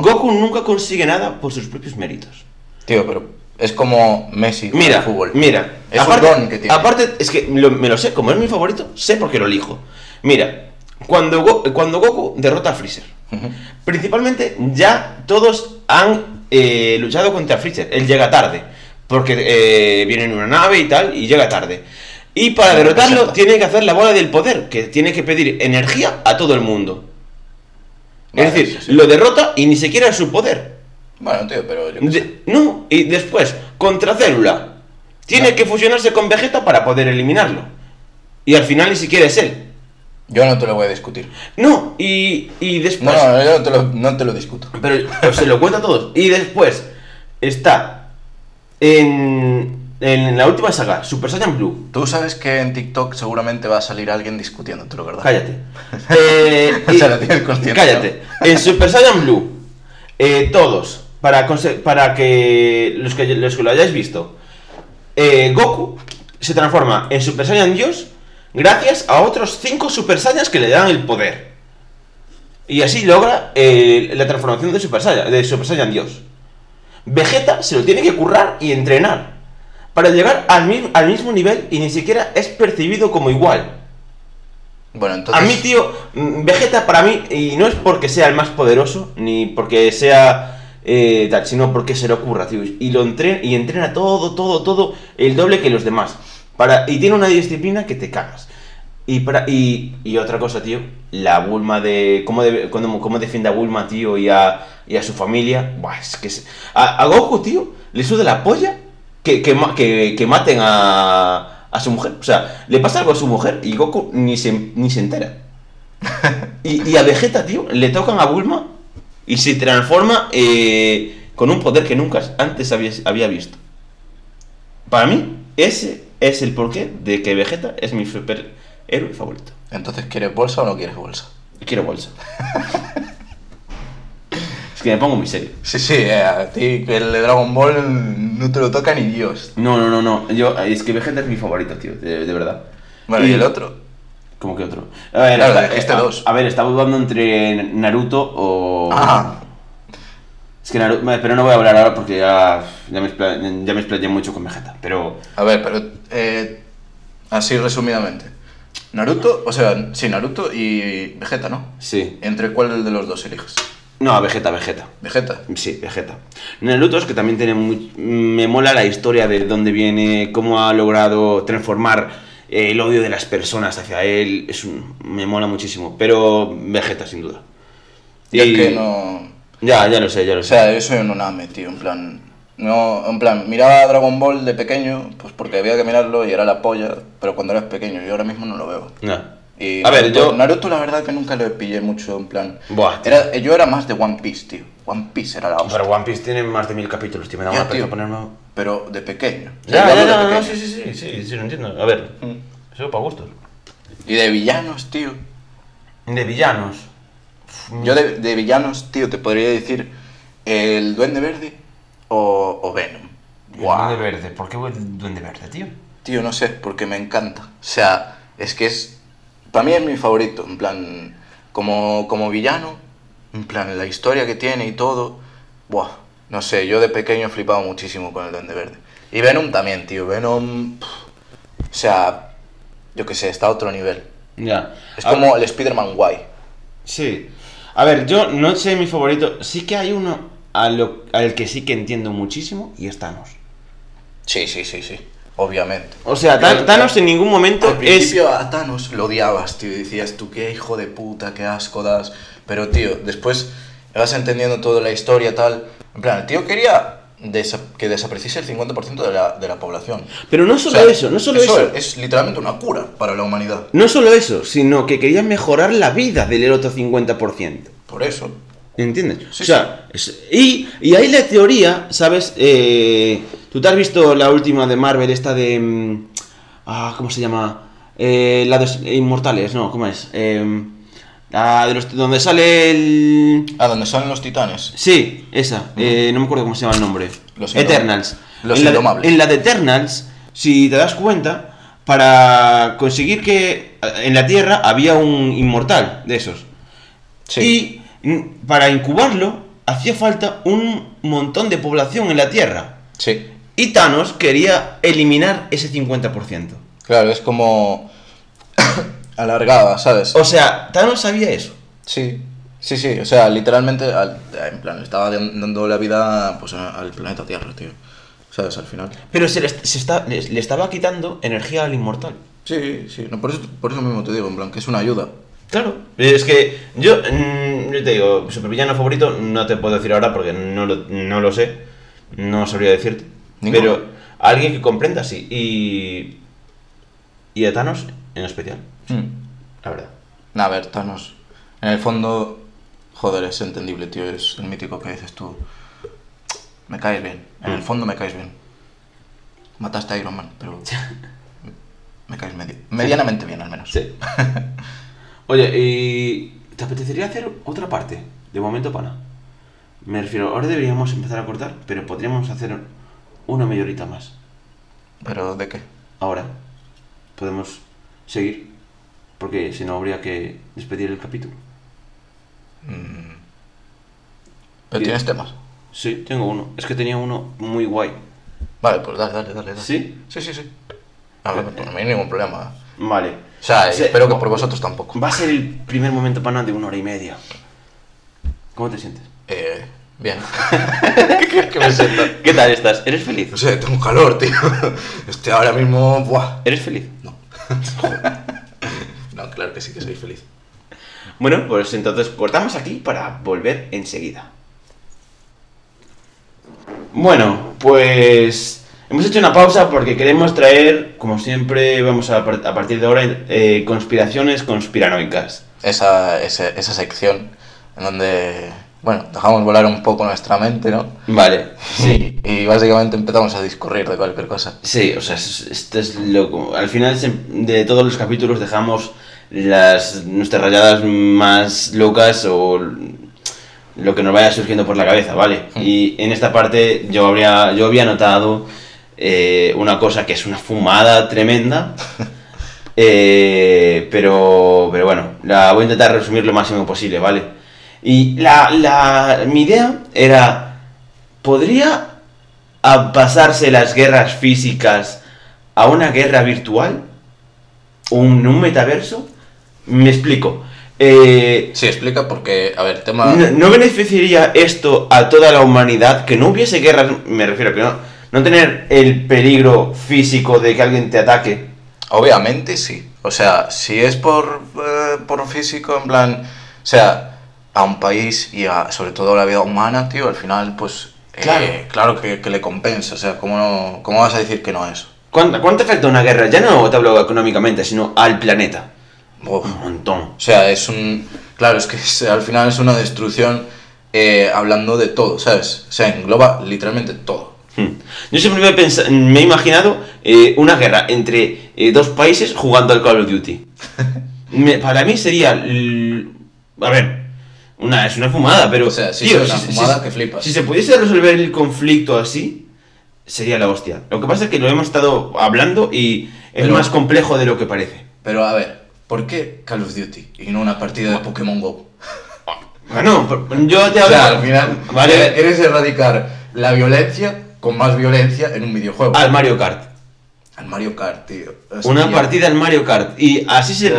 [0.03, 2.45] Goku, nunca consigue nada por sus propios méritos.
[2.85, 3.23] Tío, pero
[3.57, 5.31] es como Messi con Mira, el fútbol.
[5.35, 6.75] mira, Es aparte, un don que tiene.
[6.75, 9.47] aparte, es que lo- me lo sé, como es mi favorito, sé por qué lo
[9.47, 9.79] elijo.
[10.23, 10.71] Mira,
[11.07, 13.05] cuando, Go- cuando Goku derrota a Freezer,
[13.85, 17.89] principalmente ya todos han eh, luchado contra Freezer.
[17.93, 18.63] Él llega tarde,
[19.07, 21.85] porque eh, viene en una nave y tal, y llega tarde.
[22.35, 26.21] Y para derrotarlo tiene que hacer la bola del poder, que tiene que pedir energía
[26.25, 27.05] a todo el mundo.
[28.39, 28.93] Vale, es decir, sí, sí.
[28.93, 30.77] lo derrota y ni siquiera es su poder.
[31.21, 32.01] Bueno, tío, pero yo.
[32.11, 34.75] De- no, y después, contra Célula.
[35.27, 35.57] Tiene No.
[35.57, 37.63] que fusionarse con Vegeta para poder eliminarlo.
[38.45, 39.65] Y al final ni siquiera es él.
[40.29, 41.29] Yo no te lo voy a discutir.
[41.57, 43.15] No, y, y No, después...
[43.15, 44.69] no, yo no te lo, no te lo discuto.
[44.81, 46.13] Pero pues, se lo cuenta a todos.
[46.15, 46.85] Y después
[47.41, 48.09] está
[48.81, 51.89] en, en la última saga, Super Saiyan Blue.
[51.93, 55.23] Tú sabes que en TikTok seguramente va a salir alguien discutiéndotelo, ¿verdad?
[55.23, 55.59] Cállate.
[56.17, 58.23] Eh, O sea, lo tienes consciente, Cállate.
[58.43, 59.51] En Super Saiyan Blue,
[60.19, 61.49] eh, todos, para,
[61.83, 64.37] para que los, que los que lo hayáis visto,
[65.17, 65.99] eh, Goku
[66.39, 68.07] se transforma en Super Saiyan Dios
[68.55, 71.49] gracias a otros 5 Super Saiyans que le dan el poder.
[72.69, 76.21] Y así logra la transformación de Super, Saiyan, de Super Saiyan Dios.
[77.05, 79.38] Vegeta se lo tiene que currar y entrenar
[79.99, 83.69] para llegar al, mi- al mismo nivel y ni siquiera es percibido como igual.
[84.95, 85.43] Bueno, entonces...
[85.43, 89.11] A mí, tío, mm, Vegeta para mí, y no es porque sea el más poderoso,
[89.17, 92.63] ni porque sea eh, tal, sino porque se le ocurra, tío.
[92.63, 96.15] Y lo entrena, y entrena todo, todo, todo, el doble que los demás.
[96.57, 98.47] Para, y tiene una disciplina que te cagas.
[99.05, 100.79] Y, para, y, y otra cosa, tío,
[101.11, 102.23] la Bulma de.
[102.25, 105.75] ¿Cómo, de, cómo, cómo defiende a Bulma, tío, y a, y a su familia?
[105.81, 106.31] Buah, es que.
[106.31, 108.77] se- a, a Goku, tío, le suda la polla
[109.23, 112.15] que, que, que maten a, a su mujer.
[112.21, 115.39] O sea, le pasa algo a su mujer y Goku ni se, ni se entera.
[116.65, 118.67] Y, y a Vegeta, tío, le tocan a Bulma
[119.27, 123.57] y se transforma eh, con un poder que nunca antes había, había visto.
[124.91, 129.53] Para mí, ese es el porqué de que Vegeta es mi superhéroe favorito.
[129.71, 131.31] Entonces, ¿quieres bolsa o no quieres bolsa?
[131.65, 132.11] Quiero bolsa.
[134.89, 135.51] que me pongo muy serio.
[135.63, 139.53] Sí, sí, eh, a ti el de Dragon Ball no te lo toca ni Dios.
[139.57, 140.31] No, no, no, no.
[140.33, 142.63] Yo, es que Vegeta es mi favorito, tío, de, de verdad.
[143.07, 143.77] Bueno, ¿y el otro?
[144.39, 144.85] ¿Cómo que otro?
[145.13, 146.23] A ver, Claro, está- a- dos.
[146.27, 148.91] A ver, estaba dudando entre Naruto o.
[148.93, 149.41] Ah.
[150.65, 151.03] Es que Naruto.
[151.23, 153.09] Pero no voy a hablar ahora porque ya, ya, me,
[153.65, 154.77] ya me explayé mucho con Vegeta.
[154.81, 155.17] Pero.
[155.37, 156.63] A ver, pero eh,
[157.31, 158.27] así resumidamente.
[158.93, 161.65] Naruto, o sea, sí, Naruto y Vegeta, ¿no?
[161.79, 162.19] Sí.
[162.23, 163.55] ¿Entre cuál de los dos eliges?
[164.01, 164.87] No, a Vegeta, Vegeta.
[165.01, 165.41] Vegeta.
[165.57, 166.19] Sí, Vegeta.
[166.61, 167.91] Naruto es que también tiene muy...
[167.97, 172.09] Me mola la historia de dónde viene, cómo ha logrado transformar
[172.49, 174.47] eh, el odio de las personas hacia él.
[174.49, 175.97] Es un- Me mola muchísimo.
[175.99, 177.41] Pero Vegeta, sin duda.
[178.31, 179.29] Y es que no...
[179.61, 180.51] Ya, ya lo sé, ya lo O sé.
[180.51, 182.21] sea, yo soy un uname, tío, en plan...
[182.57, 186.45] No, en plan, miraba Dragon Ball de pequeño, pues porque había que mirarlo y era
[186.45, 188.93] la polla, pero cuando eras pequeño, yo ahora mismo no lo veo.
[189.01, 189.38] Ya.
[189.59, 190.33] Y A ver, yo...
[190.33, 192.59] Naruto la verdad que nunca lo pillé mucho, en plan...
[192.69, 193.01] Buah.
[193.05, 194.65] Era, yo era más de One Piece, tío.
[194.87, 195.79] One Piece era la hostia.
[195.79, 197.39] Pero One Piece tiene más de mil capítulos, tío.
[197.39, 197.91] Me da Ya, una tío.
[197.91, 198.17] ponerme...
[198.55, 199.53] Pero de pequeño.
[199.67, 200.43] Ya, ya, ya, no, pequeño.
[200.55, 201.81] sí, sí, sí, sí, sí, lo entiendo.
[201.81, 202.37] A ver, Mm.
[202.75, 203.29] eso para gustos.
[204.07, 205.13] Y de villanos, tío.
[206.07, 206.77] De villanos.
[207.85, 209.91] Yo de, de villanos, tío, te podría decir
[210.45, 211.55] el Duende Verde
[212.09, 213.03] o, o Venom.
[213.55, 213.61] El.
[213.61, 214.31] Duende verde.
[214.31, 215.67] ¿Por qué el duende verde, tío?
[216.03, 217.43] Tío, no sé, porque me encanta.
[217.43, 218.98] O sea, es que es...
[219.53, 221.17] Para mí es mi favorito, en plan,
[221.53, 222.77] como, como villano,
[223.33, 225.19] en plan, la historia que tiene y todo.
[225.69, 225.91] Buah,
[226.31, 228.77] no sé, yo de pequeño he flipado muchísimo con el Duende Verde.
[229.13, 230.07] Y Venom también, tío.
[230.07, 230.79] Venom.
[230.79, 230.89] pff,
[231.71, 232.31] O sea,
[232.95, 234.03] yo qué sé, está a otro nivel.
[234.37, 234.75] Ya.
[234.97, 236.19] Es A- como el Spider-Man guay.
[236.85, 237.29] Sí.
[237.75, 239.43] A ver, yo no sé mi favorito.
[239.43, 243.31] Sí que hay uno a lo- al que sí que entiendo muchísimo y es Thanos.
[244.27, 244.99] Sí, sí, sí, sí.
[245.41, 245.89] Obviamente.
[246.05, 247.79] O sea, Tan- Thanos en ningún momento Al es.
[247.79, 249.71] principio a Thanos lo odiabas, tío.
[249.73, 252.13] y Decías tú, qué hijo de puta, qué asco das.
[252.47, 253.51] Pero, tío, después
[253.95, 255.65] vas entendiendo toda la historia, tal.
[255.95, 260.03] En plan, el tío quería desa- que desapareciese el 50% de la, de la población.
[260.29, 261.71] Pero no O solo sea, eso, no solo eso.
[261.73, 263.69] Es literalmente una cura para la humanidad.
[263.73, 267.61] No solo eso, sino que quería mejorar la vida del otro 50%.
[267.87, 268.29] Por eso.
[268.77, 269.19] ¿Entiendes?
[269.33, 272.33] Sí, o sea, es- y, y ahí la teoría, ¿sabes?
[272.37, 273.21] Eh,
[273.53, 275.59] Tú te has visto la última de Marvel, esta de...
[275.59, 276.07] mm,
[276.71, 277.63] Ah, ¿Cómo se llama?
[277.97, 280.09] Eh, la de los Inmortales, no, ¿cómo es?
[280.13, 280.45] Eh,
[281.31, 283.47] la de los, donde sale el...
[283.59, 284.73] Ah, donde salen los titanes.
[284.77, 285.71] Sí, esa.
[285.79, 287.09] eh, no me acuerdo cómo se llama el nombre.
[287.37, 288.17] Los Eternals.
[288.43, 289.11] los en, la de, indomables.
[289.11, 294.93] en la de Eternals, si te das cuenta, para conseguir que en la Tierra había
[294.95, 296.45] un inmortal de esos.
[297.27, 297.81] Sí.
[298.03, 302.77] Y mm, para incubarlo hacía falta un montón de población en la Tierra.
[302.99, 303.27] Sí.
[303.59, 306.51] Y Thanos quería eliminar ese 50%.
[306.85, 307.91] Claro, es como.
[309.17, 310.15] alargada, ¿sabes?
[310.15, 311.53] O sea, Thanos sabía eso.
[311.85, 312.23] Sí,
[312.61, 314.19] sí, sí, o sea, literalmente, al-
[314.53, 317.71] en plan, le estaba dan- dando la vida pues, al planeta Tierra, tío.
[318.31, 318.57] ¿Sabes?
[318.59, 318.91] Al final.
[319.11, 322.13] Pero se le, se está, le, le estaba quitando energía al inmortal.
[322.45, 324.79] Sí, sí, no, por, eso, por eso mismo te digo, en plan, que es una
[324.79, 325.09] ayuda.
[325.51, 325.79] Claro.
[325.97, 330.33] Es que yo, mm, yo te digo, supervillano favorito no te puedo decir ahora porque
[330.33, 331.57] no lo, no lo sé.
[332.17, 333.05] No sabría decirte.
[333.41, 333.87] Pero
[334.19, 335.27] alguien que comprenda, sí.
[335.31, 336.19] Y.
[337.35, 338.59] Y a Thanos en especial,
[339.65, 339.91] la verdad.
[340.35, 341.15] A ver, Thanos.
[341.61, 342.41] En el fondo,
[342.95, 344.05] joder, es entendible, tío.
[344.05, 345.37] Es el mítico que dices tú.
[346.69, 347.25] Me caes bien.
[347.43, 347.63] En el Mm.
[347.63, 348.31] fondo me caes bien.
[349.59, 350.61] Mataste a Iron Man, pero.
[352.09, 353.71] me caes medio, medianamente bien, al menos.
[353.71, 353.95] Sí.
[355.29, 358.03] Oye, ¿y te apetecería hacer otra parte?
[358.33, 358.97] De momento para.
[359.85, 362.59] Me refiero, ahora deberíamos empezar a cortar, pero podríamos hacer
[363.29, 364.13] una media horita más.
[365.05, 365.61] ¿Pero de qué?
[366.01, 366.25] Ahora
[367.15, 367.61] podemos
[368.07, 368.51] seguir,
[369.19, 371.35] porque si no habría que despedir el capítulo.
[372.67, 373.13] Mm.
[374.71, 375.33] ¿Pero tienes temas?
[375.73, 376.51] Sí, tengo uno.
[376.57, 377.93] Es que tenía uno muy guay.
[378.61, 379.51] Vale, pues dale, dale, dale.
[379.51, 379.61] dale.
[379.61, 380.03] ¿Sí?
[380.09, 380.51] Sí, sí, sí.
[381.25, 382.53] A ver, por mí ningún problema.
[382.79, 383.11] Vale.
[383.41, 384.99] O sea, espero que por vosotros tampoco.
[384.99, 387.17] Va a ser el primer momento pana de una hora y media.
[388.55, 389.03] ¿Cómo te sientes?
[389.29, 389.65] Eh,
[389.99, 390.19] bien.
[392.23, 392.83] ¿Qué tal estás?
[392.87, 393.31] ¿Eres feliz?
[393.31, 394.31] No sé, tengo calor, tío.
[395.09, 396.05] Estoy ahora mismo...
[396.05, 396.41] Buah.
[396.45, 396.85] ¿Eres feliz?
[397.03, 397.15] No.
[399.15, 400.23] no, claro que sí que soy feliz.
[401.19, 404.31] Bueno, pues entonces cortamos aquí para volver enseguida.
[406.93, 412.81] Bueno, pues hemos hecho una pausa porque queremos traer, como siempre, vamos a, a partir
[412.81, 415.45] de ahora, eh, conspiraciones conspiranoicas.
[415.63, 417.31] Esa, esa, esa sección
[417.77, 418.51] en donde,
[418.89, 420.87] bueno, dejamos volar un poco nuestra mente, ¿no?
[421.09, 422.19] Vale, sí.
[422.25, 424.59] Y básicamente empezamos a discurrir de cualquier cosa.
[424.63, 426.97] Sí, o sea, es- esto es lo al final
[427.29, 428.93] de todos los capítulos dejamos
[429.31, 432.59] las nuestras rayadas más locas o
[433.77, 435.43] lo que nos vaya surgiendo por la cabeza, ¿vale?
[435.55, 435.61] Mm.
[435.63, 438.47] Y en esta parte yo habría yo había notado
[438.97, 441.75] eh, una cosa que es una fumada tremenda,
[442.75, 447.37] eh, pero pero bueno, la voy a intentar resumir lo máximo posible, ¿vale?
[447.83, 450.61] Y la, la mi idea era
[451.23, 451.89] podría
[452.93, 455.03] pasarse las guerras físicas
[455.55, 456.83] a una guerra virtual?
[457.91, 459.09] ¿Un, un metaverso?
[459.67, 460.45] Me explico.
[460.79, 463.07] Eh, Sí, explica porque, a ver, tema...
[463.15, 466.05] ¿no, no beneficiaría esto a toda la humanidad?
[466.05, 467.75] Que no hubiese guerras, me refiero, que no,
[468.13, 471.47] no tener el peligro físico de que alguien te ataque.
[471.91, 472.91] Obviamente sí.
[473.03, 477.08] O sea, si es por, eh, por físico, en plan, o sea,
[477.59, 480.91] a un país y a, sobre todo a la vida humana, tío, al final, pues,
[481.15, 481.47] eh, Claro.
[481.73, 482.95] claro que, que le compensa.
[482.95, 484.87] O sea, ¿cómo, no, ¿cómo vas a decir que no a eso?
[485.11, 486.29] ¿Cuánto, ¿Cuánto afecta una guerra?
[486.31, 488.71] Ya no te hablo económicamente, sino al planeta.
[489.27, 489.45] Uf.
[489.45, 490.01] Un montón.
[490.17, 491.09] O sea, es un...
[491.37, 493.47] Claro, es que es- al final es una destrucción
[493.93, 495.67] eh, hablando de todo, ¿sabes?
[495.69, 497.37] O sea, engloba literalmente todo.
[497.57, 497.73] Hmm.
[498.13, 502.73] Yo siempre me he, pensa- me he imaginado eh, una guerra entre dos países jugando
[502.73, 503.47] al Call of Duty.
[504.31, 505.31] Me- para mí sería.
[505.33, 507.08] A ver,
[507.59, 508.69] una, es una fumada, pero.
[508.69, 510.25] O sea, sí, tío, es una si- fumada si- que flipas.
[510.25, 512.47] Si se pudiese resolver el conflicto así,
[513.07, 513.83] sería la hostia.
[513.91, 517.27] Lo que pasa es que lo hemos estado hablando y es Pero- más complejo de
[517.27, 517.85] lo que parece.
[518.03, 521.67] Pero a ver, ¿por qué Call of Duty y no una partida de Pokémon GO?
[522.73, 523.09] Bueno,
[523.47, 523.97] yo te O hablo.
[523.97, 528.95] sea, al final, Vale, quieres erradicar la violencia con más violencia en un videojuego.
[528.97, 529.69] al Mario Kart.
[530.37, 531.35] Al Mario Kart, tío.
[531.65, 533.01] Una partida al Mario Kart.
[533.01, 533.73] Y así se,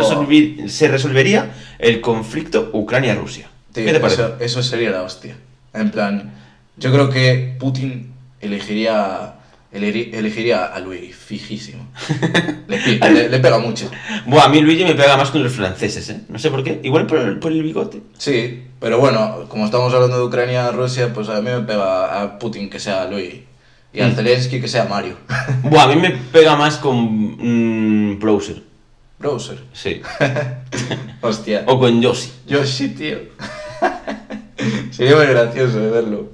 [0.68, 3.48] se resolvería el conflicto Ucrania-Rusia.
[3.72, 4.22] Tío, ¿Qué te parece?
[4.22, 5.36] Eso, eso sería la hostia.
[5.74, 6.32] En plan,
[6.76, 9.34] yo creo que Putin elegiría,
[9.72, 11.86] elegir- elegiría a Luis, fijísimo.
[12.66, 12.78] Le,
[13.10, 13.90] le- le pega mucho.
[14.26, 16.20] Buah, a mí Luigi me pega más con los franceses, ¿eh?
[16.28, 16.80] No sé por qué.
[16.82, 18.00] Igual por el, por el bigote.
[18.18, 22.38] Sí, pero bueno, como estamos hablando de Ucrania, Rusia, pues a mí me pega a
[22.38, 23.34] Putin que sea Luis
[23.92, 24.14] y a Mm.
[24.14, 25.16] Zelensky que sea Mario.
[25.62, 26.96] Buah, a mí me pega más con
[27.38, 28.62] mm, Browser.
[29.18, 29.58] Browser.
[29.74, 30.00] Sí.
[31.20, 31.64] Hostia.
[31.66, 32.32] O con Yoshi.
[32.46, 33.18] Yo sí, tío.
[34.90, 36.30] Sería muy gracioso de verlo.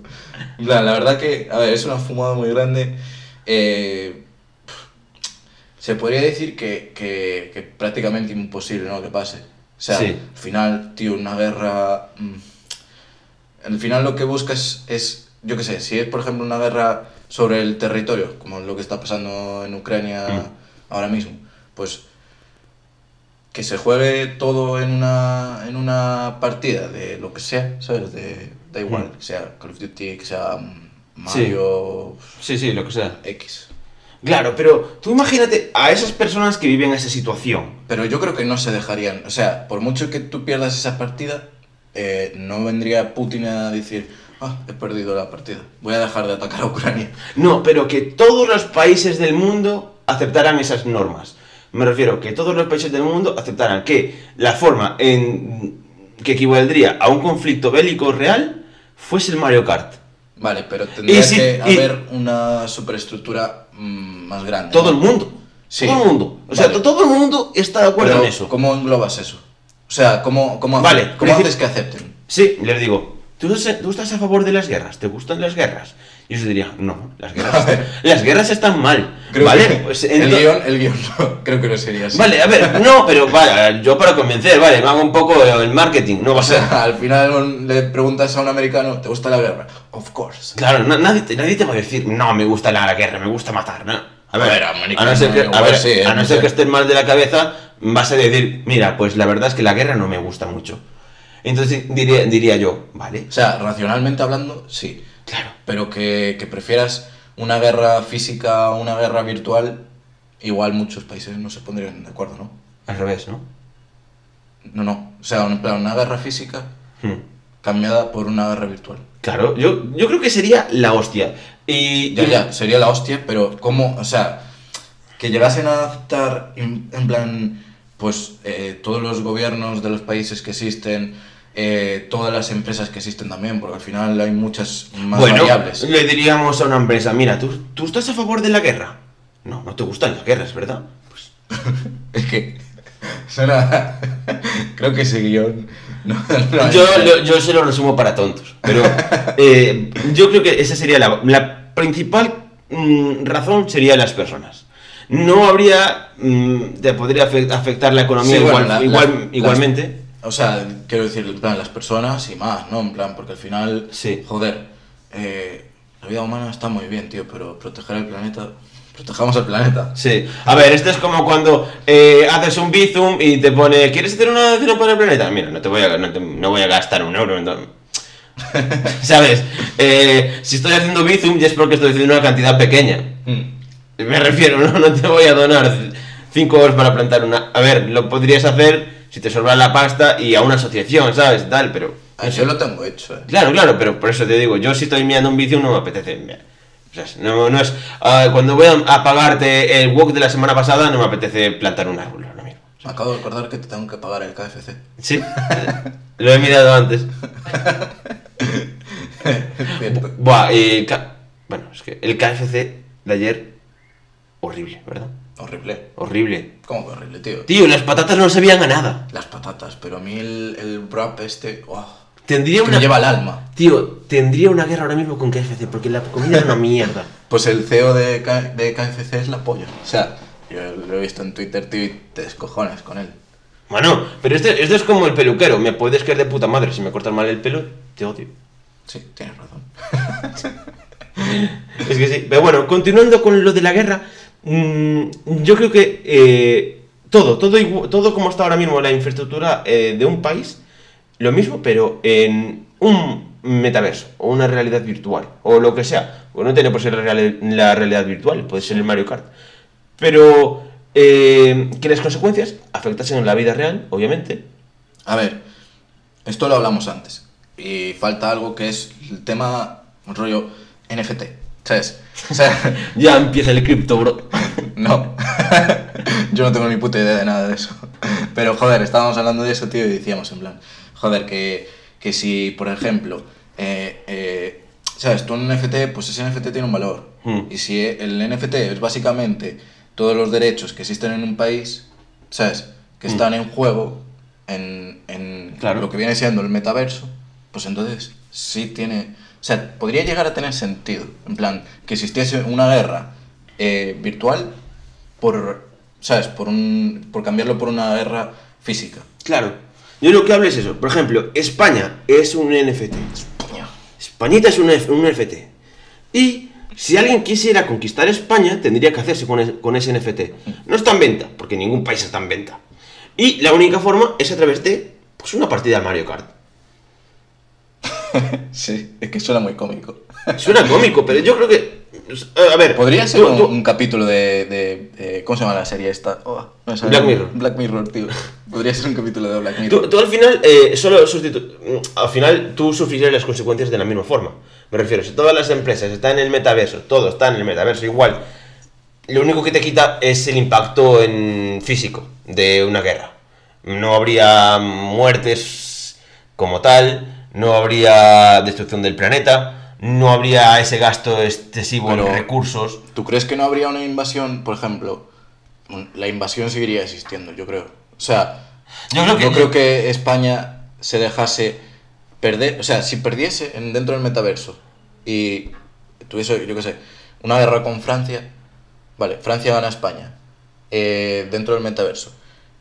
[0.58, 2.96] En plan, la verdad que, a ver, es una fumada muy grande.
[3.46, 4.24] Eh,
[5.78, 9.00] se podría decir que, que, que prácticamente imposible, ¿no?
[9.02, 9.38] Que pase.
[9.38, 10.06] O sea, Sí.
[10.06, 12.08] al final, tío, una guerra...
[12.18, 12.34] mm,
[13.66, 17.10] Al final lo que buscas es, yo qué sé, si es por ejemplo una guerra
[17.28, 20.92] sobre el territorio, como lo que está pasando en Ucrania Mm.
[20.92, 21.32] ahora mismo,
[21.74, 22.02] pues
[23.56, 28.12] que se juegue todo en una, en una partida de lo que sea, ¿sabes?
[28.12, 29.16] De, da igual, Mm.
[29.16, 30.58] que sea Call of Duty, que sea
[31.14, 33.16] Mario Sí, sí, lo que sea.
[33.24, 33.68] X.
[34.22, 37.70] Claro, pero tú imagínate a esas personas que viven esa situación.
[37.88, 40.98] Pero yo creo que no se dejarían, o sea, por mucho que tú pierdas esa
[40.98, 41.44] partida,
[41.94, 44.10] eh, no vendría Putin a decir,
[44.42, 47.10] ah, he perdido la partida, voy a dejar de atacar a Ucrania.
[47.36, 51.35] No, pero que todos los países del mundo aceptaran esas normas.
[51.76, 55.84] Me refiero que todos los países del mundo aceptaran que la forma en
[56.22, 58.64] que equivaldría a un conflicto bélico real
[58.96, 59.94] fuese el Mario Kart.
[60.36, 64.72] Vale, pero tendría si- que y- haber una superestructura mm, más grande.
[64.72, 65.32] Todo el mundo.
[65.68, 65.86] Sí.
[65.86, 66.40] Todo el mundo.
[66.48, 68.48] O sea, todo el mundo está de acuerdo Pero, en eso.
[68.48, 69.38] ¿Cómo englobas eso?
[69.88, 72.14] O sea, ¿cómo, cómo, Vale, cómo decir- haces que acepten?
[72.26, 73.48] Sí, les digo, ¿tú
[73.82, 74.98] tú estás a favor de las guerras?
[74.98, 75.94] ¿Te gustan las guerras?
[76.28, 79.16] Y yo diría, no, las guerras, están, las guerras están mal.
[79.32, 79.68] Creo ¿Vale?
[79.68, 82.18] que Pues el guion, el guion no, creo que no sería así.
[82.18, 85.72] Vale, a ver, no, pero vale, yo para convencer, vale, me hago un poco el
[85.72, 86.60] marketing, no va a ser.
[86.62, 89.66] al final le preguntas a un americano, ¿te gusta la guerra?
[89.92, 90.54] Of course.
[90.56, 93.28] Claro, na- nadie, te- nadie te va a decir, no, me gusta la guerra, me
[93.28, 93.92] gusta matar, ¿no?
[94.32, 96.04] A ver, A ver, a, americano, no ser que, a igual ver, sí, ¿eh?
[96.06, 99.26] a no ser que estés mal de la cabeza, vas a decir, mira, pues la
[99.26, 100.78] verdad es que la guerra no me gusta mucho.
[101.44, 105.04] Entonces diría, diría yo, vale, O sea, racionalmente hablando, sí.
[105.66, 109.84] Pero que, que prefieras una guerra física a una guerra virtual,
[110.40, 112.50] igual muchos países no se pondrían de acuerdo, ¿no?
[112.86, 113.40] Al revés, ¿no?
[114.72, 115.12] No, no.
[115.20, 116.62] O sea, en plan, una guerra física
[117.02, 117.20] Hmm.
[117.60, 118.98] cambiada por una guerra virtual.
[119.20, 121.34] Claro, yo, yo creo que sería la hostia.
[121.66, 123.96] Y, Ya, y- ya, sería la hostia, pero ¿cómo?
[123.98, 124.42] O sea,
[125.18, 127.64] que llegasen a aceptar, en, en plan,
[127.96, 131.14] pues eh, todos los gobiernos de los países que existen,
[131.56, 135.82] eh, todas las empresas que existen también, porque al final hay muchas más bueno, variables.
[135.84, 138.96] le diríamos a una empresa, mira, ¿tú, ¿tú estás a favor de la guerra?
[139.44, 140.82] No, no te gustan las guerras, ¿verdad?
[141.08, 141.30] Pues,
[142.12, 142.58] Es que
[143.28, 143.98] suena...
[144.76, 145.66] Creo que ese guion...
[146.04, 148.82] No, no yo, lo- yo se lo resumo para tontos, pero
[149.38, 152.32] eh, yo creo que esa sería la, la principal
[152.70, 154.66] mm, razón sería las personas.
[155.08, 160.00] No habría, mm, te podría afe- afectar la economía Sí, bueno, igual, la- igual- igualmente.
[160.26, 162.80] O sea, quiero decir, en plan, las personas y más, ¿no?
[162.80, 164.22] En plan, porque al final, Sí.
[164.26, 164.66] joder,
[165.12, 165.64] eh,
[166.02, 168.48] la vida humana está muy bien, tío, pero proteger el planeta,
[168.94, 169.94] protejamos el planeta.
[169.94, 170.26] Sí.
[170.44, 174.28] A ver, esto es como cuando eh, haces un bizum y te pone, ¿quieres hacer
[174.28, 175.30] una donación para el planeta?
[175.30, 177.38] Mira, no te voy a, no te- no voy a gastar un euro.
[177.38, 177.68] entonces-
[179.02, 179.42] ¿Sabes?
[179.78, 182.98] Eh, si estoy haciendo bizum ya es porque estoy haciendo una cantidad pequeña.
[183.24, 184.02] Mm.
[184.04, 185.72] Me refiero, no, no te voy a donar
[186.32, 187.50] 5 euros para plantar una...
[187.54, 191.48] A ver, lo podrías hacer si te sobra la pasta y a una asociación, ¿sabes?
[191.48, 191.94] Tal, pero...
[192.18, 193.22] Ah, yo lo tengo hecho, eh.
[193.26, 195.78] Claro, claro, pero por eso te digo, yo si estoy mirando un vídeo no me
[195.78, 196.16] apetece.
[196.16, 196.38] mira.
[196.90, 197.74] O sea, no, no es.
[198.00, 201.88] ah, cuando voy a, pagarte el walk de la semana pasada, no me apetece plantar
[201.88, 202.60] un árbol, lo mismo.
[202.84, 204.76] Me acabo de acordar que te tengo que pagar el KFC.
[204.98, 205.20] ¿Sí?
[206.18, 207.04] lo he mirado antes.
[210.18, 210.86] Buah, y
[211.48, 213.54] bueno, es que el KFC de ayer,
[214.40, 215.08] horrible, ¿verdad?
[215.38, 215.90] Horrible.
[215.96, 216.52] Horrible.
[216.66, 217.40] ¿Cómo que horrible, tío?
[217.44, 219.08] Tío, las patatas no sabían a nada.
[219.12, 221.86] Las patatas, pero a mí el, el wrap este, oh,
[222.26, 222.76] Tendría que una.
[222.76, 223.50] me lleva al alma.
[223.54, 227.04] Tío, tendría una guerra ahora mismo con KFC, porque la comida era una mierda.
[227.28, 229.64] Pues el CEO de, K- de KFC es la polla.
[229.82, 230.16] O sea,
[230.48, 233.10] yo lo he visto en Twitter, tío, y te descojones con él.
[233.68, 235.58] Bueno, pero este, esto es como el peluquero.
[235.58, 236.72] Me puedes caer de puta madre.
[236.72, 237.64] Si me cortas mal el pelo,
[237.96, 238.28] te odio.
[238.86, 239.62] Sí, tienes razón.
[241.88, 242.26] Es que sí.
[242.28, 244.02] Pero bueno, continuando con lo de la guerra,
[244.46, 246.80] yo creo que eh,
[247.10, 250.60] todo, todo, todo como está ahora mismo la infraestructura eh, de un país,
[251.18, 256.26] lo mismo, pero en un metaverso o una realidad virtual o lo que sea.
[256.34, 259.24] O no tiene por ser la real- la realidad virtual, puede ser el Mario Kart.
[259.98, 260.62] Pero
[260.94, 264.44] eh, que las consecuencias afectasen en la vida real, obviamente.
[265.06, 265.40] A ver,
[266.24, 267.24] esto lo hablamos antes.
[267.56, 270.50] Y falta algo que es el tema rollo
[270.90, 271.22] NFT.
[271.64, 272.00] ¿Sabes?
[272.30, 274.28] O sea, Ya empieza el cripto, bro.
[274.76, 275.14] no.
[276.32, 277.74] Yo no tengo ni puta idea de nada de eso.
[278.34, 280.60] Pero joder, estábamos hablando de eso, tío, y decíamos en plan,
[280.94, 281.68] joder, que,
[282.00, 283.22] que si, por ejemplo,
[283.58, 284.64] eh, eh,
[284.96, 285.24] ¿sabes?
[285.26, 287.10] Tú un NFT, pues ese NFT tiene un valor.
[287.24, 287.42] Hmm.
[287.50, 289.58] Y si el NFT es básicamente
[289.94, 291.86] todos los derechos que existen en un país,
[292.30, 292.66] ¿sabes?
[292.98, 293.10] Que Hmm.
[293.12, 294.02] están en juego
[294.46, 295.80] en, en Claro.
[295.80, 297.08] lo que viene siendo el metaverso,
[297.52, 299.14] pues entonces sí tiene...
[299.46, 301.04] O sea, podría llegar a tener sentido.
[301.28, 303.12] En plan, que existiese una guerra
[303.58, 304.52] eh, virtual
[305.20, 305.68] por,
[306.00, 306.26] ¿sabes?
[306.26, 309.02] Por, un, por cambiarlo por una guerra física.
[309.22, 309.52] Claro.
[310.00, 310.74] Yo lo que hablo es eso.
[310.80, 312.94] Por ejemplo, España es un NFT.
[313.48, 313.68] Coño.
[314.00, 315.34] Españita es un, un NFT.
[316.12, 320.20] Y si alguien quisiera conquistar España, tendría que hacerse con, es- con ese NFT.
[320.66, 322.58] No está en venta, porque ningún país está en venta.
[323.16, 326.30] Y la única forma es a través de pues, una partida de Mario Kart.
[328.52, 329.98] Sí, es que suena muy cómico.
[330.38, 331.56] Suena cómico, pero yo creo que.
[332.08, 335.44] eh, A ver, Podría ser tú- un, tú- un capítulo de, de- de- ¿Cómo se
[335.44, 336.20] llama la serie esta?
[336.24, 336.74] Oh, no.
[336.88, 337.30] Black Mirror.
[337.34, 338.06] Black Mirror, tío.
[338.50, 339.82] Podría ser un capítulo de Black Mirror.
[339.82, 343.84] Tú, tú al final, eh, solo sustitu- al final tú sufrirás las consecuencias de la
[343.84, 344.32] misma forma.
[344.70, 347.84] Me refiero, si todas las empresas están en el metaverso, todo está en el metaverso
[347.86, 348.20] igual,
[349.08, 353.12] lo único que te quita es el impacto en físico de una guerra.
[353.62, 355.98] No habría muertes
[356.34, 362.80] como tal, no habría destrucción del planeta, no habría ese gasto excesivo Pero- en recursos.
[362.94, 365.10] ¿Tú crees que no habría una invasión, por ejemplo?
[365.94, 367.64] La invasión seguiría existiendo, yo creo.
[367.96, 368.42] O sea,
[368.92, 371.60] Yo creo que- no creo que España se dejase
[372.20, 372.58] perder.
[372.58, 374.58] O sea, si perdiese en, dentro del metaverso
[375.04, 375.50] y
[376.08, 376.76] tuviese, yo qué sé,
[377.22, 378.30] una guerra con Francia,
[378.96, 380.14] vale, Francia gana a España
[380.70, 382.12] eh, dentro del metaverso.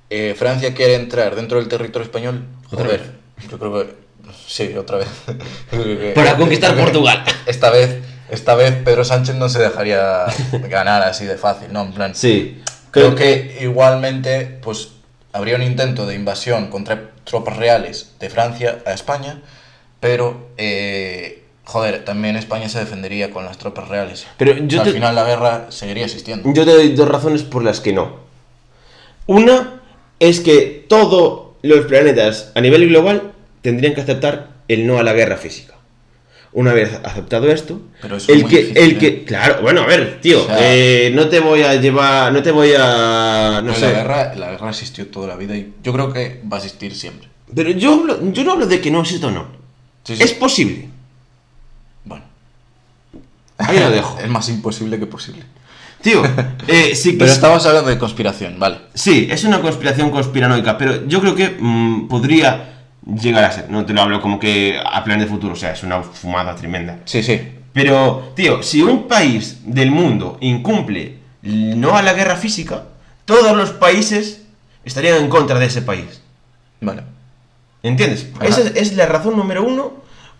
[0.09, 2.45] Eh, Francia quiere entrar dentro del territorio español.
[2.69, 3.13] Joder,
[3.49, 4.04] yo creo que.
[4.47, 5.07] Sí, otra vez.
[6.15, 7.23] Para conquistar Portugal.
[7.45, 7.99] esta vez,
[8.29, 10.25] esta vez Pedro Sánchez no se dejaría
[10.69, 11.81] ganar así de fácil, ¿no?
[11.83, 12.61] En plan, Sí.
[12.91, 14.89] creo que igualmente, pues,
[15.33, 19.41] habría un intento de invasión contra tropas reales de Francia a España,
[19.99, 24.27] pero, eh, joder, también España se defendería con las tropas reales.
[24.37, 26.51] Pero yo Al te- final la guerra seguiría existiendo.
[26.53, 28.17] Yo te doy dos razones por las que no.
[29.27, 29.81] Una
[30.19, 33.31] es que todos los planetas a nivel global
[33.65, 35.73] tendrían que aceptar el no a la guerra física.
[36.53, 38.97] Una vez aceptado esto, Pero eso es el muy que, difícil, el ¿eh?
[38.97, 42.41] que, claro, bueno, a ver, tío, O sea- eh, no te voy a llevar, no
[42.41, 43.81] te voy a, no sé.
[43.81, 46.95] la, guerra, la guerra existió toda la vida y yo creo que va a existir
[46.95, 47.27] siempre.
[47.53, 49.47] Pero yo, hablo- yo no hablo de que no exista o no.
[50.05, 50.23] Sí, sí.
[50.23, 50.87] Es posible.
[52.05, 52.23] Bueno,
[53.57, 54.17] Ahí lo dejo.
[54.19, 55.43] es más imposible que posible.
[56.01, 56.21] Tío,
[56.67, 58.77] eh, sí que Pero es- estamos hablando de conspiración, vale.
[58.93, 62.74] Sí, es una conspiración conspiranoica, pero yo creo que mm, podría
[63.05, 63.69] llegar a ser.
[63.69, 66.55] No te lo hablo como que a plan de futuro, o sea, es una fumada
[66.55, 66.99] tremenda.
[67.05, 67.41] Sí, sí.
[67.73, 72.85] Pero, tío, si un país del mundo incumple no a la guerra física,
[73.25, 74.43] todos los países
[74.83, 76.21] estarían en contra de ese país.
[76.81, 77.03] Vale.
[77.83, 78.29] ¿Entiendes?
[78.35, 78.45] Ajá.
[78.45, 79.93] Esa es, la razón número uno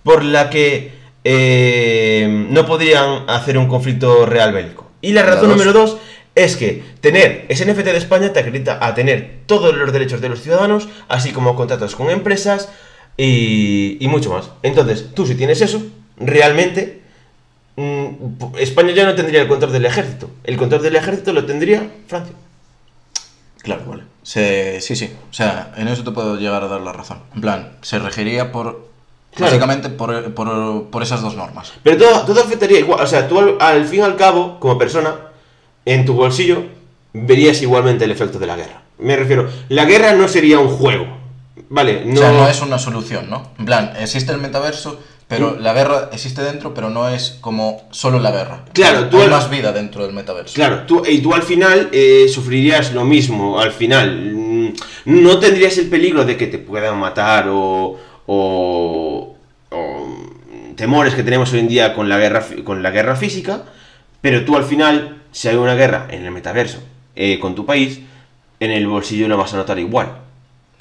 [0.04, 0.94] por la que
[1.24, 4.90] eh, no podrían hacer un conflicto real bélico.
[5.02, 5.98] Y la razón número dos
[6.36, 10.30] es que tener ese NFT de España te acredita a tener todos los derechos de
[10.30, 12.70] los ciudadanos, así como contratos con empresas
[13.18, 14.50] y, y mucho más.
[14.62, 15.82] Entonces, tú si tienes eso,
[16.18, 17.02] realmente
[17.78, 18.08] mm,
[18.60, 20.30] España ya no tendría el control del ejército.
[20.44, 22.34] El control del ejército lo tendría Francia.
[23.62, 24.04] Claro, vale.
[24.24, 25.12] Se- sí, sí.
[25.30, 27.20] O sea, en eso te puedo llegar a dar la razón.
[27.34, 28.86] En plan, se regiría por.
[29.34, 29.52] Claro.
[29.52, 31.74] Básicamente por, por, por esas dos normas.
[31.84, 33.02] Pero todo, todo afectaría igual.
[33.02, 35.16] O sea, tú al, al fin y al cabo, como persona,
[35.86, 36.64] en tu bolsillo,
[37.14, 38.82] verías igualmente el efecto de la guerra.
[38.98, 41.06] Me refiero, la guerra no sería un juego.
[41.70, 42.14] Vale, no.
[42.16, 43.52] O sea, no es una solución, ¿no?
[43.60, 48.20] En plan, existe el metaverso, pero la guerra existe dentro, pero no es como solo
[48.20, 48.66] la guerra.
[48.74, 50.54] Claro, tú Hay al- más vida dentro del metaverso.
[50.54, 53.60] Claro, tú, y tú al final eh, sufrirías lo mismo.
[53.60, 54.74] Al final, mm,
[55.06, 57.98] no tendrías el peligro de que te puedan matar o.
[58.28, 59.36] o,
[59.72, 63.64] o, mm, temores que tenemos hoy en día con la guerra, con la guerra física.
[64.26, 66.80] Pero tú al final, si hay una guerra en el metaverso
[67.16, 68.00] eh, con tu país,
[68.60, 70.18] en el bolsillo lo vas a notar igual.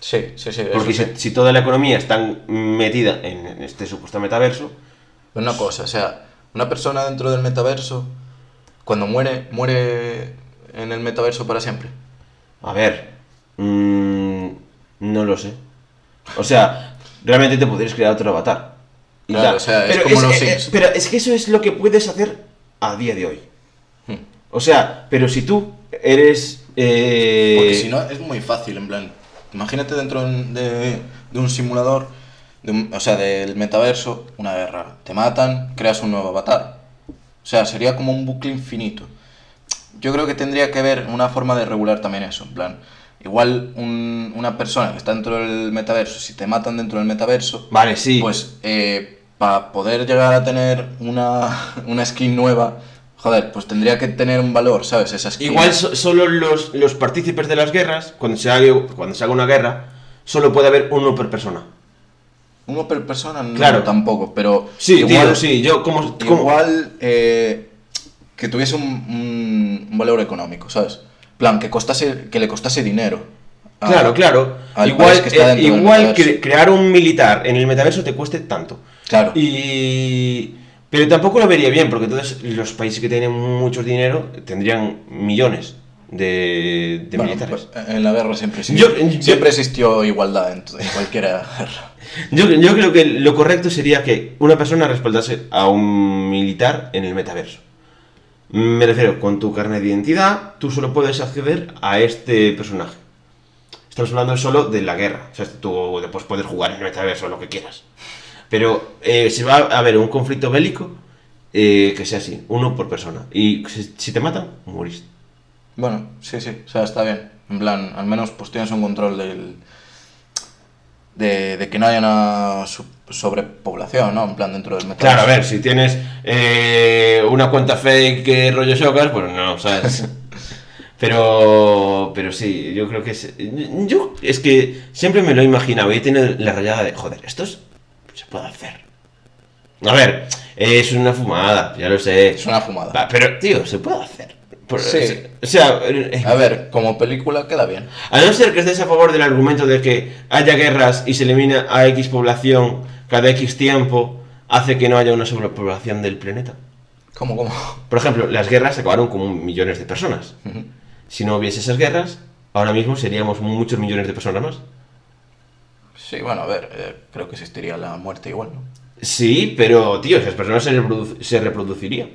[0.01, 0.62] Sí, sí, sí.
[0.72, 1.05] Porque sí.
[1.16, 2.16] si, toda la economía está
[2.47, 4.72] metida en, en este supuesto metaverso,
[5.34, 6.24] una cosa, o sea,
[6.55, 8.07] una persona dentro del metaverso,
[8.82, 10.32] cuando muere, muere
[10.72, 11.90] en el metaverso para siempre.
[12.62, 13.11] a ver,
[13.59, 14.49] mm,
[15.01, 15.53] no lo sé.
[16.38, 18.76] O sea, realmente te podrías crear otro avatar.
[19.26, 21.72] Claro, o sea, es pero como los eh, pero es que eso es lo que
[21.72, 22.43] puedes hacer
[22.91, 23.41] a día de hoy.
[24.51, 26.64] O sea, pero si tú eres...
[26.76, 29.11] eh, Porque si no, es muy fácil, en plan.
[29.53, 30.99] Imagínate dentro de,
[31.32, 32.07] de un simulador,
[32.62, 34.97] de un- o sea, del metaverso, una guerra.
[35.05, 36.78] Te matan, creas un nuevo avatar.
[37.09, 39.07] O sea, sería como un bucle infinito.
[40.01, 42.78] Yo creo que tendría que haber una forma de regular también eso, en plan.
[43.24, 47.68] Igual un- una persona que está dentro del metaverso, si te matan dentro del metaverso,
[47.72, 48.20] Vale, sí.
[48.20, 48.55] pues
[49.39, 52.78] para poder llegar a tener una, una skin nueva,
[53.16, 55.12] joder, pues tendría que tener un valor, ¿sabes?
[55.12, 55.53] Esa skin.
[55.53, 58.66] Igual so- solo los, los partícipes de las guerras, cuando se, haga,
[58.97, 59.87] cuando se haga una guerra,
[60.24, 61.62] solo puede haber uno por persona.
[62.66, 63.82] Uno per persona no Claro.
[63.82, 65.61] tampoco, pero Sí, igual, tío, sí.
[65.61, 66.16] Yo como...
[66.18, 67.68] como- igual eh,
[68.37, 71.01] que tuviese un, un- un valor económico, ¿sabes?
[71.37, 73.22] plan, que costase, que le costase dinero.
[73.80, 74.57] a- Claro, claro.
[74.74, 78.78] al Igual, que eh, igual que crear un militar en el metaverso te cueste tanto.
[79.09, 79.32] Claro.
[79.34, 80.55] Y...
[80.90, 85.74] Pero tampoco lo vería bien, porque entonces los países que tienen mucho dinero tendrían millones
[86.09, 87.66] de, de Bueno, militares.
[87.72, 91.90] pues, en la guerra siempre existió, Yo- yo- siempre existió igualdad en, en cualquier guerra.
[92.30, 97.05] Yo, yo creo que lo correcto sería que una persona respaldase a un militar en
[97.05, 97.59] el metaverso.
[98.50, 102.94] Me refiero, con tu carnet de identidad, tú solo puedes acceder a este personaje.
[103.88, 105.28] Estamos hablando solo de la guerra.
[105.32, 107.82] O sea, tú después puedes jugar en el metaverso lo que quieras.
[108.55, 110.92] Pero eh, si va a haber un conflicto bélico,
[111.52, 113.22] eh, que sea así, uno por persona.
[113.32, 115.02] Y si, si te matan, morís.
[115.74, 117.32] Bueno, sí, sí, o sea, está bien.
[117.50, 119.57] En plan, al menos pues tienes un control del...
[121.16, 122.64] De, de que no haya una
[123.10, 124.22] sobrepoblación, ¿no?
[124.22, 125.16] En plan, dentro del metaverso.
[125.16, 130.05] Claro, a ver, si tienes eh, una cuenta fake que rollo Shokas, pues no, ¿sabes?
[131.01, 133.35] Pero, pero sí, yo creo que es.
[133.89, 137.18] Yo es que siempre me lo he imaginado y he tenido la rayada de, joder,
[137.26, 137.59] esto es-
[138.15, 138.81] se puede hacer.
[139.86, 140.27] A ver,
[140.57, 142.31] es una fumada, ya lo sé.
[142.31, 143.07] Es una fumada.
[143.09, 144.35] Pero, tío, se puede hacer.
[144.66, 144.99] Por- Sí.
[145.43, 147.86] O sea, eh, A ver, como película queda bien.
[148.11, 151.24] a no ser que estés a favor del argumento de que haya guerras y se
[151.24, 156.55] elimina a X población cada X tiempo, hace que no haya una sobrepoblación del planeta.
[157.15, 157.53] ¿Cómo, cómo?
[157.91, 160.35] Por ejemplo, las guerras acabaron con millones de personas.
[161.09, 162.19] Si no hubiese esas guerras,
[162.55, 164.59] ahora mismo seríamos muchos millones de personas más.
[166.09, 168.60] Sí, bueno, a ver, eh, creo que existiría la muerte igual, ¿no?
[169.01, 172.09] Sí, pero, tío, esas personas se, reprodu- se reproducirían.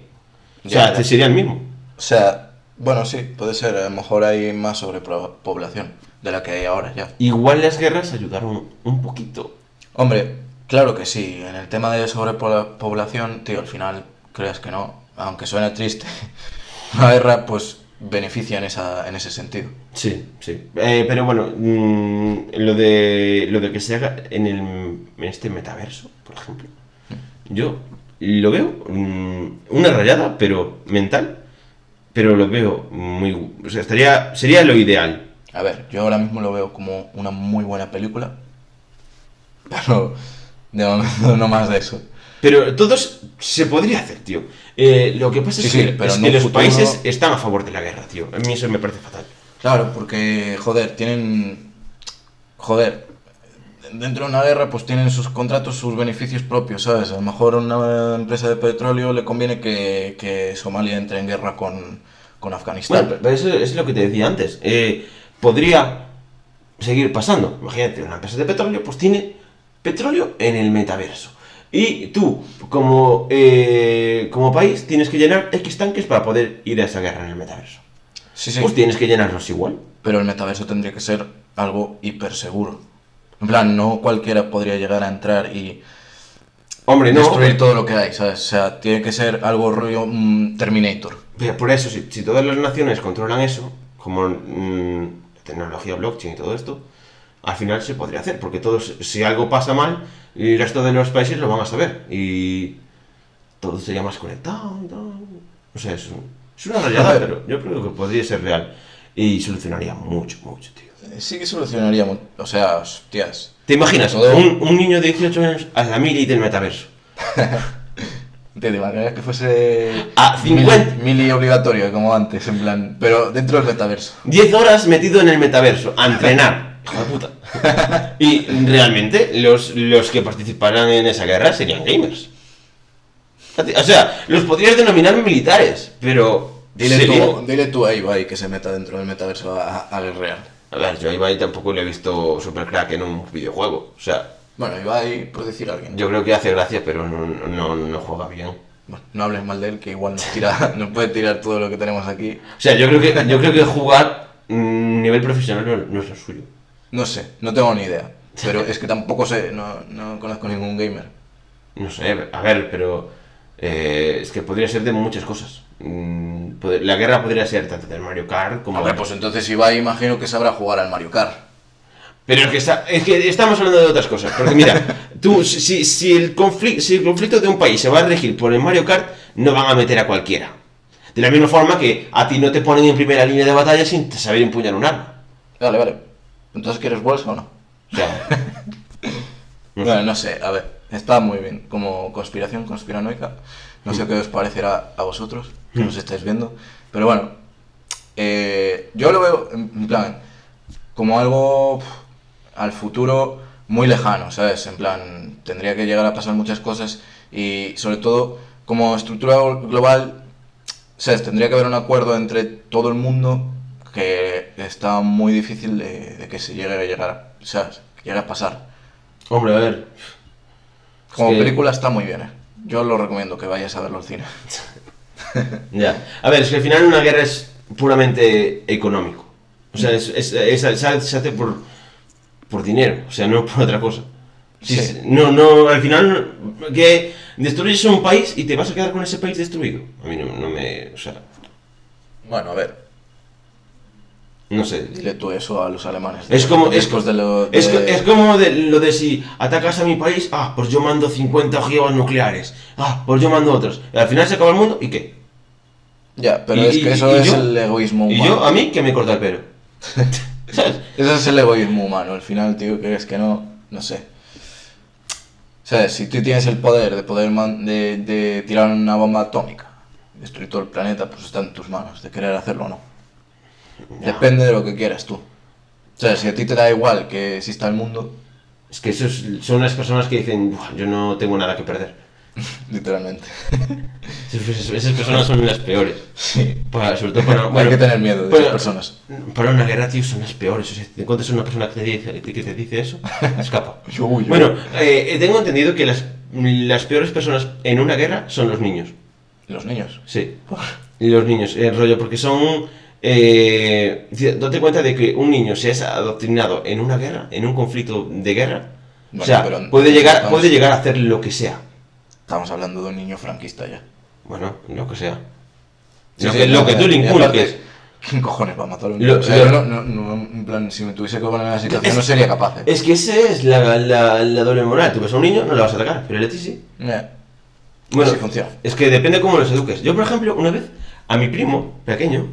[0.65, 1.03] O Ya, sea, ya.
[1.03, 1.61] sería el mismo.
[1.97, 5.91] O sea, bueno, sí, puede ser, a lo mejor hay más sobrepoblación
[6.21, 7.13] de la que hay ahora ya.
[7.19, 9.55] Igual las guerras ayudaron un poquito.
[9.93, 10.37] Hombre,
[10.67, 15.45] claro que sí, en el tema de sobrepoblación, tío, al final, creas que no, aunque
[15.45, 16.05] suene triste,
[16.97, 19.69] una guerra, pues, beneficia en, esa, en ese sentido.
[19.93, 20.69] Sí, sí.
[20.75, 25.49] Eh, pero bueno, mm, lo, de, lo de que se haga en, el, en este
[25.49, 26.67] metaverso, por ejemplo,
[27.49, 27.77] yo
[28.19, 31.39] lo veo mm, una rayada, pero mental,
[32.13, 33.33] pero lo veo muy...
[33.65, 35.27] O sea, estaría, sería lo ideal.
[35.53, 38.35] A ver, yo ahora mismo lo veo como una muy buena película,
[39.69, 40.15] pero
[40.71, 42.01] de momento no más de eso.
[42.41, 44.43] Pero todos se podría hacer, tío.
[44.77, 46.59] Eh, lo que pasa Sí, es sí, que, pero es en que un los futuro-
[46.63, 48.27] países están a favor de la guerra, tío.
[48.33, 49.25] A mí eso me parece fatal.
[49.61, 51.71] Claro, porque, joder, tienen.
[52.57, 53.07] Joder,
[53.93, 57.11] dentro de una guerra, pues tienen sus contratos, sus beneficios propios, ¿sabes?
[57.11, 61.27] A lo mejor a una empresa de petróleo le conviene que, que Somalia entre en
[61.27, 61.99] guerra con,
[62.39, 63.05] con Afganistán.
[63.07, 64.59] Bueno, pero eso es lo que te decía antes.
[64.61, 65.07] Eh,
[65.41, 66.05] podría
[66.79, 67.57] seguir pasando.
[67.61, 69.35] Imagínate, una empresa de petróleo, pues tiene
[69.81, 71.31] petróleo en el metaverso.
[71.71, 76.85] Y tú, como, eh, como país, tienes que llenar X tanques para poder ir a
[76.85, 77.79] esa guerra en el metaverso.
[78.33, 78.59] sí, sí.
[78.61, 79.77] Pues tienes que llenarlos igual.
[80.01, 81.25] Pero el metaverso tendría que ser
[81.55, 82.79] algo hiper seguro.
[83.41, 85.81] En plan, no cualquiera podría llegar a entrar y
[86.85, 87.19] Hombre, no.
[87.19, 88.39] destruir todo lo que hay, ¿sabes?
[88.39, 91.17] O sea, tiene que ser algo rollo mm, Terminator.
[91.37, 95.03] Pero Por eso, si, si todas las naciones controlan eso, como mm,
[95.35, 96.81] la tecnología blockchain y todo esto,
[97.43, 100.03] al final se podría hacer, porque todos, si algo pasa mal,
[100.35, 102.75] el resto de los países lo van a saber y
[103.59, 104.77] todo sería más conectado.
[104.83, 104.99] y tal.
[105.75, 106.09] O sea, es,
[106.57, 108.73] es una rayada, pero yo creo que podría ser real
[109.15, 110.89] y solucionaría mucho, mucho, tío.
[111.11, 112.05] Eh, Sí que solucionaría,
[112.37, 113.53] o sea, hostias.
[113.65, 114.11] ¿Te imaginas?
[114.11, 116.87] Todo- Un, un niño de 18 años a la mili del metaverso.
[118.59, 120.95] ¿Te imaginas que fuese A 50.
[121.01, 124.13] mili, mili obligatorio como antes, en plan, pero dentro del metaverso?
[124.25, 126.68] 10 horas metido en el metaverso, a entrenar.
[126.85, 127.29] Hijo de puta.
[128.19, 132.29] Y realmente los, los que participarán en esa guerra serían gamers.
[133.57, 136.59] O sea, los podrías denominar militares, pero...
[136.75, 140.37] Dile tú, dile tú a Ibai que se meta dentro del metaverso a, a guerrear.
[140.71, 143.93] A ver, yo a Ibai tampoco le he visto super crack en un videojuego.
[143.97, 145.97] O sea, Bueno, Ibai, por decir a alguien.
[145.97, 148.51] Yo creo que hace gracia, pero no, no, no juega bien.
[148.87, 151.69] Bueno, no hables mal de él, que igual nos, tira, nos puede tirar todo lo
[151.69, 152.39] que tenemos aquí.
[152.57, 156.09] O sea, yo creo que, yo creo que jugar mm, nivel profesional no, no es
[156.09, 156.41] lo suyo.
[156.91, 158.11] No sé, no tengo ni idea.
[158.41, 161.05] Pero es que tampoco sé, no, no conozco ningún gamer.
[161.75, 163.09] No sé, a ver, pero
[163.57, 165.61] eh, es que podría ser de muchas cosas.
[165.79, 166.51] Mm,
[166.81, 168.79] La guerra podría ser tanto del Mario Kart como...
[168.79, 171.33] Hombre, pues entonces Ibai imagino que sabrá jugar al Mario Kart.
[172.25, 174.31] Pero es que, está- es que estamos hablando de otras cosas.
[174.37, 174.81] Porque mira,
[175.21, 178.37] tú, si, si, el conflicto, si el conflicto de un país se va a regir
[178.37, 180.51] por el Mario Kart, no van a meter a cualquiera.
[181.15, 183.83] De la misma forma que a ti no te ponen en primera línea de batalla
[183.85, 185.15] sin saber empuñar un arma.
[185.59, 185.95] Vale, vale.
[186.53, 187.47] Entonces, ¿quieres bolsa o no?
[187.91, 188.27] O sea,
[189.75, 191.65] No bueno, no sé, a ver, está muy bien.
[191.69, 193.35] Como conspiración conspiranoica,
[193.85, 196.53] no sé qué os parecerá a vosotros, que nos estáis viendo.
[196.91, 197.29] Pero bueno,
[198.17, 200.19] eh, yo lo veo en plan
[200.95, 201.79] como algo
[202.55, 204.67] al futuro muy lejano, ¿sabes?
[204.67, 206.99] En plan, tendría que llegar a pasar muchas cosas
[207.31, 210.23] y sobre todo como estructura global,
[210.97, 211.23] ¿sabes?
[211.23, 213.45] Tendría que haber un acuerdo entre todo el mundo
[213.93, 217.81] que está muy difícil de, de que se llegue a llegar, ¿sabes?
[217.97, 218.67] Que llegue a pasar.
[219.29, 219.87] hombre, a ver.
[221.15, 222.29] Como Es que- película está muy bien, ¿eh?
[222.65, 224.23] Yo lo recomiendo que vayas a verlo al cine.
[225.71, 226.07] Ya.
[226.23, 229.25] A ver, es que al final una guerra es puramente económico.
[229.73, 231.61] O sea, es, es- es- se hace- por,
[232.49, 234.01] por dinero, o sea, no por otra cosa.
[234.61, 236.33] Sí, No, no, al final,
[236.73, 239.81] que destruyes un país y te vas a quedar con ese país destruido.
[240.03, 240.91] A mí no, no me.
[240.93, 241.21] O sea,
[242.27, 242.75] Bueno, a ver,
[244.49, 244.83] no sé.
[244.87, 246.25] dile tú eso a los alemanes.
[246.29, 249.83] Es como, es, de lo de- es, es como de, lo de si atacas a
[249.85, 253.81] mi país, ah, pues yo mando 50 ojivas nucleares, ah, pues yo mando otros.
[253.93, 255.13] Y al final se acaba el mundo, ¿y qué?
[256.15, 258.35] Ya, pero Y- es y- que eso y es yo- el egoísmo Y humano.
[258.37, 259.39] yo, a mí, que me corta el pelo.
[260.51, 260.79] ¿Sabes?
[260.97, 262.13] Eso es el egoísmo humano.
[262.13, 264.03] Al final, tío, que es que no, no sé.
[265.63, 265.93] ¿Sabes?
[265.93, 269.67] Si tú tienes el poder de poder man- de, de tirar una bomba atómica,
[270.19, 272.88] destruir todo el planeta, pues está en tus manos, de querer hacerlo o no.
[274.01, 275.15] Depende de lo que quieras tú.
[275.15, 275.21] O
[276.01, 278.15] sea, si a ti te da igual que exista el mundo,
[278.71, 281.95] Es que esos son las personas que dicen, "Buah, yo no tengo nada que perder.
[282.71, 283.23] literalmente.
[284.33, 285.95] Esas, esas personas son las peores.
[286.13, 286.55] Sí.
[286.71, 288.97] Para- sobre todo para, Hay bueno, que tener miedo de bueno, esas personas.
[289.33, 290.71] Para una guerra, tío, son las peores.
[290.71, 292.99] O sea, si te encuentras una persona que te dice, que te dice eso,
[293.39, 293.81] escapa.
[293.91, 294.27] Yo huyo.
[294.27, 298.89] Bueno, eh, tengo entendido que las, las peores personas en una guerra son los niños.
[299.47, 299.99] Los niños.
[300.05, 300.35] Sí.
[300.99, 302.67] Los niños, el rollo, porque son...
[303.01, 304.07] Eh,
[304.39, 308.07] date cuenta de que un niño se es adoctrinado en una guerra, en un conflicto
[308.09, 308.65] de guerra,
[309.11, 311.59] Bueno, o sea, pero puede llegar, estamos- puede llegar a hacer lo que sea.
[312.21, 313.81] Estamos hablando de un niño franquista ya.
[314.25, 315.17] Bueno, lo que sea.
[316.17, 317.55] Sí, lo sí, que, no, lo que tú le inculques.
[318.09, 319.19] ¿Quién cojones va a matar a un Lo- niño?
[319.19, 321.51] O sea, lo- yo no, no, no, en plan, si me tuviese que poner en
[321.53, 322.59] la situación Es- no sería capaz.
[322.59, 322.63] ¿eh?
[322.65, 324.93] Es que esa es la, la, la doble moral.
[324.93, 326.61] Tú ves a un niño, no le vas a atacar, pero el Leti sí.
[327.91, 328.49] Bueno, así funciona.
[328.61, 329.81] es que depende cómo los eduques.
[329.81, 330.63] Yo, por ejemplo, una vez
[331.07, 332.27] a mi primo, pequeño,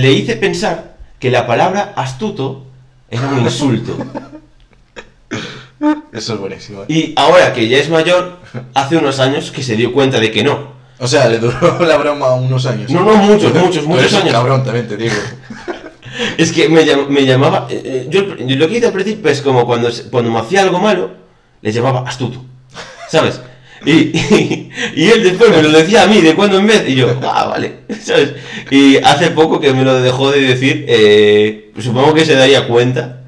[0.00, 2.64] le hice pensar que la palabra astuto
[3.10, 3.96] era un insulto.
[6.12, 6.82] Eso es buenísimo.
[6.82, 6.86] ¿eh?
[6.88, 8.38] Y ahora que ya es mayor,
[8.74, 10.72] hace unos años que se dio cuenta de que no.
[10.98, 12.90] O sea, le duró la broma unos años.
[12.90, 14.32] No, no, muchos, muchos, muchos años.
[14.32, 15.14] cabrón, también te digo.
[16.38, 17.66] Es que me, llam- me llamaba.
[17.68, 20.62] eh, eh, yo, yo lo que hice al principio es como cuando, cuando me hacía
[20.62, 21.10] algo malo,
[21.60, 22.40] le llamaba astuto.
[23.08, 23.40] ¿Sabes?
[23.86, 26.84] Y, y, y él después me lo decía a mí de cuando en vez.
[26.88, 27.80] Y yo, ah, vale.
[28.02, 28.34] ¿Sabes?
[28.70, 32.66] Y hace poco que me lo dejó de decir, eh, pues supongo que se daría
[32.66, 33.20] cuenta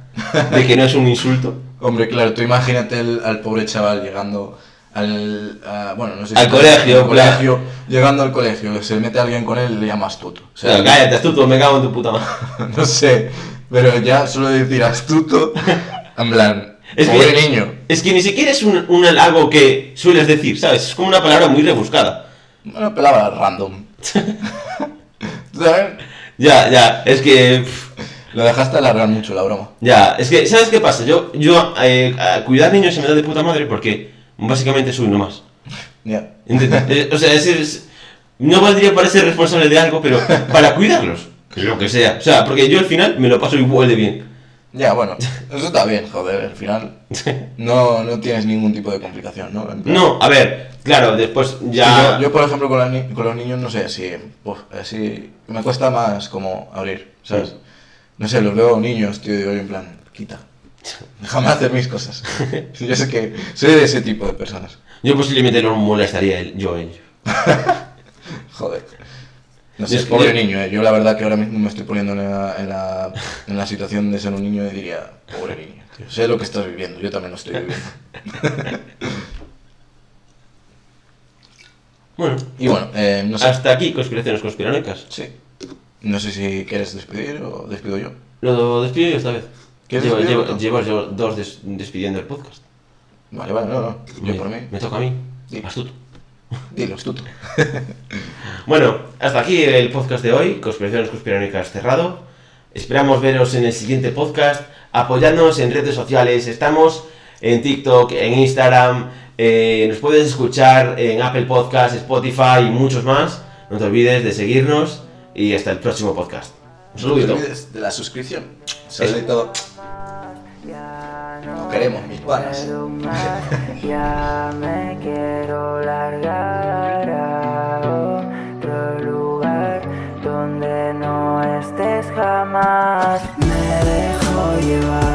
[0.53, 1.55] de que no es un insulto.
[1.81, 4.59] Hombre, claro, tú imagínate el- al pobre chaval llegando
[4.95, 5.61] al.
[5.67, 7.59] a- bueno, no sé Al colegio, al colegio,
[7.89, 10.41] llegando al colegio, se mete alguien con él y le llama astuto.
[10.55, 12.25] O sea, cállate, astuto, me cago en tu puta madre.
[12.77, 13.31] no sé,
[13.71, 15.53] pero ya solo decir astuto,
[16.17, 17.73] en plan, Es pobre que- niño.
[17.89, 20.89] Es que ni siquiera es un, un algo que sueles decir, ¿sabes?
[20.89, 22.31] Es como una palabra muy rebuscada.
[22.65, 23.85] Una palabra random.
[25.53, 25.99] ¿Tú también?
[26.39, 27.65] Ya, ya, es que.
[28.35, 29.71] Lo dejaste alargar mucho la broma.
[29.81, 31.05] Ya, es que, ¿sabes qué pasa?
[31.07, 35.07] Yo, yo eh, a cuidar niños se me da de puta madre porque básicamente soy
[35.07, 35.43] uno más.
[36.05, 36.35] Ya.
[36.47, 37.89] Eh, o sea, es, es-
[38.39, 40.21] no valdría para ser responsable de algo, pero
[40.53, 42.17] para cuidarlos, lo que sea.
[42.19, 44.25] O sea, porque yo al final me lo paso igual de bien.
[44.77, 46.99] Ya, bueno, eso está bien, joder, al final
[47.57, 49.65] no, no tienes ningún tipo de complicación, ¿no?
[49.65, 52.19] Plan- No, a ver, claro, después ya...
[52.19, 54.13] yo, yo, por ejemplo, con, la con los niños, no sé, así,
[54.45, 57.55] uf, así, me cuesta más como abrir, ¿sabes?
[58.19, 60.41] No sé, los veo niños, tío, digo yo en plan, quita,
[61.23, 62.23] déjame hacer mis cosas.
[62.79, 66.75] yo sé que soy de ese tipo de personas, Yo posiblemente no molestaría el- yo
[66.75, 66.97] a ellos.
[68.53, 68.85] joder.
[69.79, 70.71] No sé, Es pobre niño, ¿eh?
[70.71, 73.13] yo la verdad que ahora mismo me estoy poniendo en la, en la,
[73.47, 75.83] en la situación de ser un niño y diría, pobre niño.
[75.97, 77.77] Tío, sé lo que estás viviendo, yo también lo estoy viviendo.
[82.17, 83.47] Bueno, Y bueno, eh, no sé.
[83.47, 85.05] hasta aquí conspiraciones conspiranoicas.
[85.11, 85.25] Sí.
[86.01, 88.13] No sé si quieres despedir o despido yo.
[88.41, 89.45] Lo despido yo esta vez.
[89.89, 90.11] ¿Quieres
[90.59, 92.63] Llevo, llevo, dos des- despidiendo el podcast.
[93.31, 93.99] Vale, vale, no, no.
[94.23, 94.57] Yo me, por mí.
[94.71, 95.13] me toca a mí.
[95.51, 95.61] Sí.
[95.65, 95.91] Astuto.
[96.75, 97.23] Dilo, astuto.
[98.67, 102.21] Bueno, hasta aquí el podcast de hoy, Conspiraciones Conspiranoicas cerrado.
[102.75, 104.63] Esperamos veros en el siguiente podcast.
[104.93, 106.49] Apoyadnos en redes sociales.
[106.49, 107.05] Estamos
[107.41, 109.11] en TikTok, en Instagram.
[109.39, 113.43] eh, nos puedes escuchar en Apple Podcasts, Spotify y muchos más.
[113.71, 115.03] No te olvides de seguirnos
[115.35, 116.53] y hasta el próximo podcast.
[116.55, 117.33] Un No te saludito.
[117.35, 118.45] olvides de la suscripción.
[118.89, 119.53] Saludito.
[121.77, 122.67] Queremos, mis panas.
[123.83, 127.81] ya me quiero largar a
[128.57, 129.83] otro lugar
[130.25, 133.21] donde no estés jamás.
[133.37, 135.06] Me dejo llevar.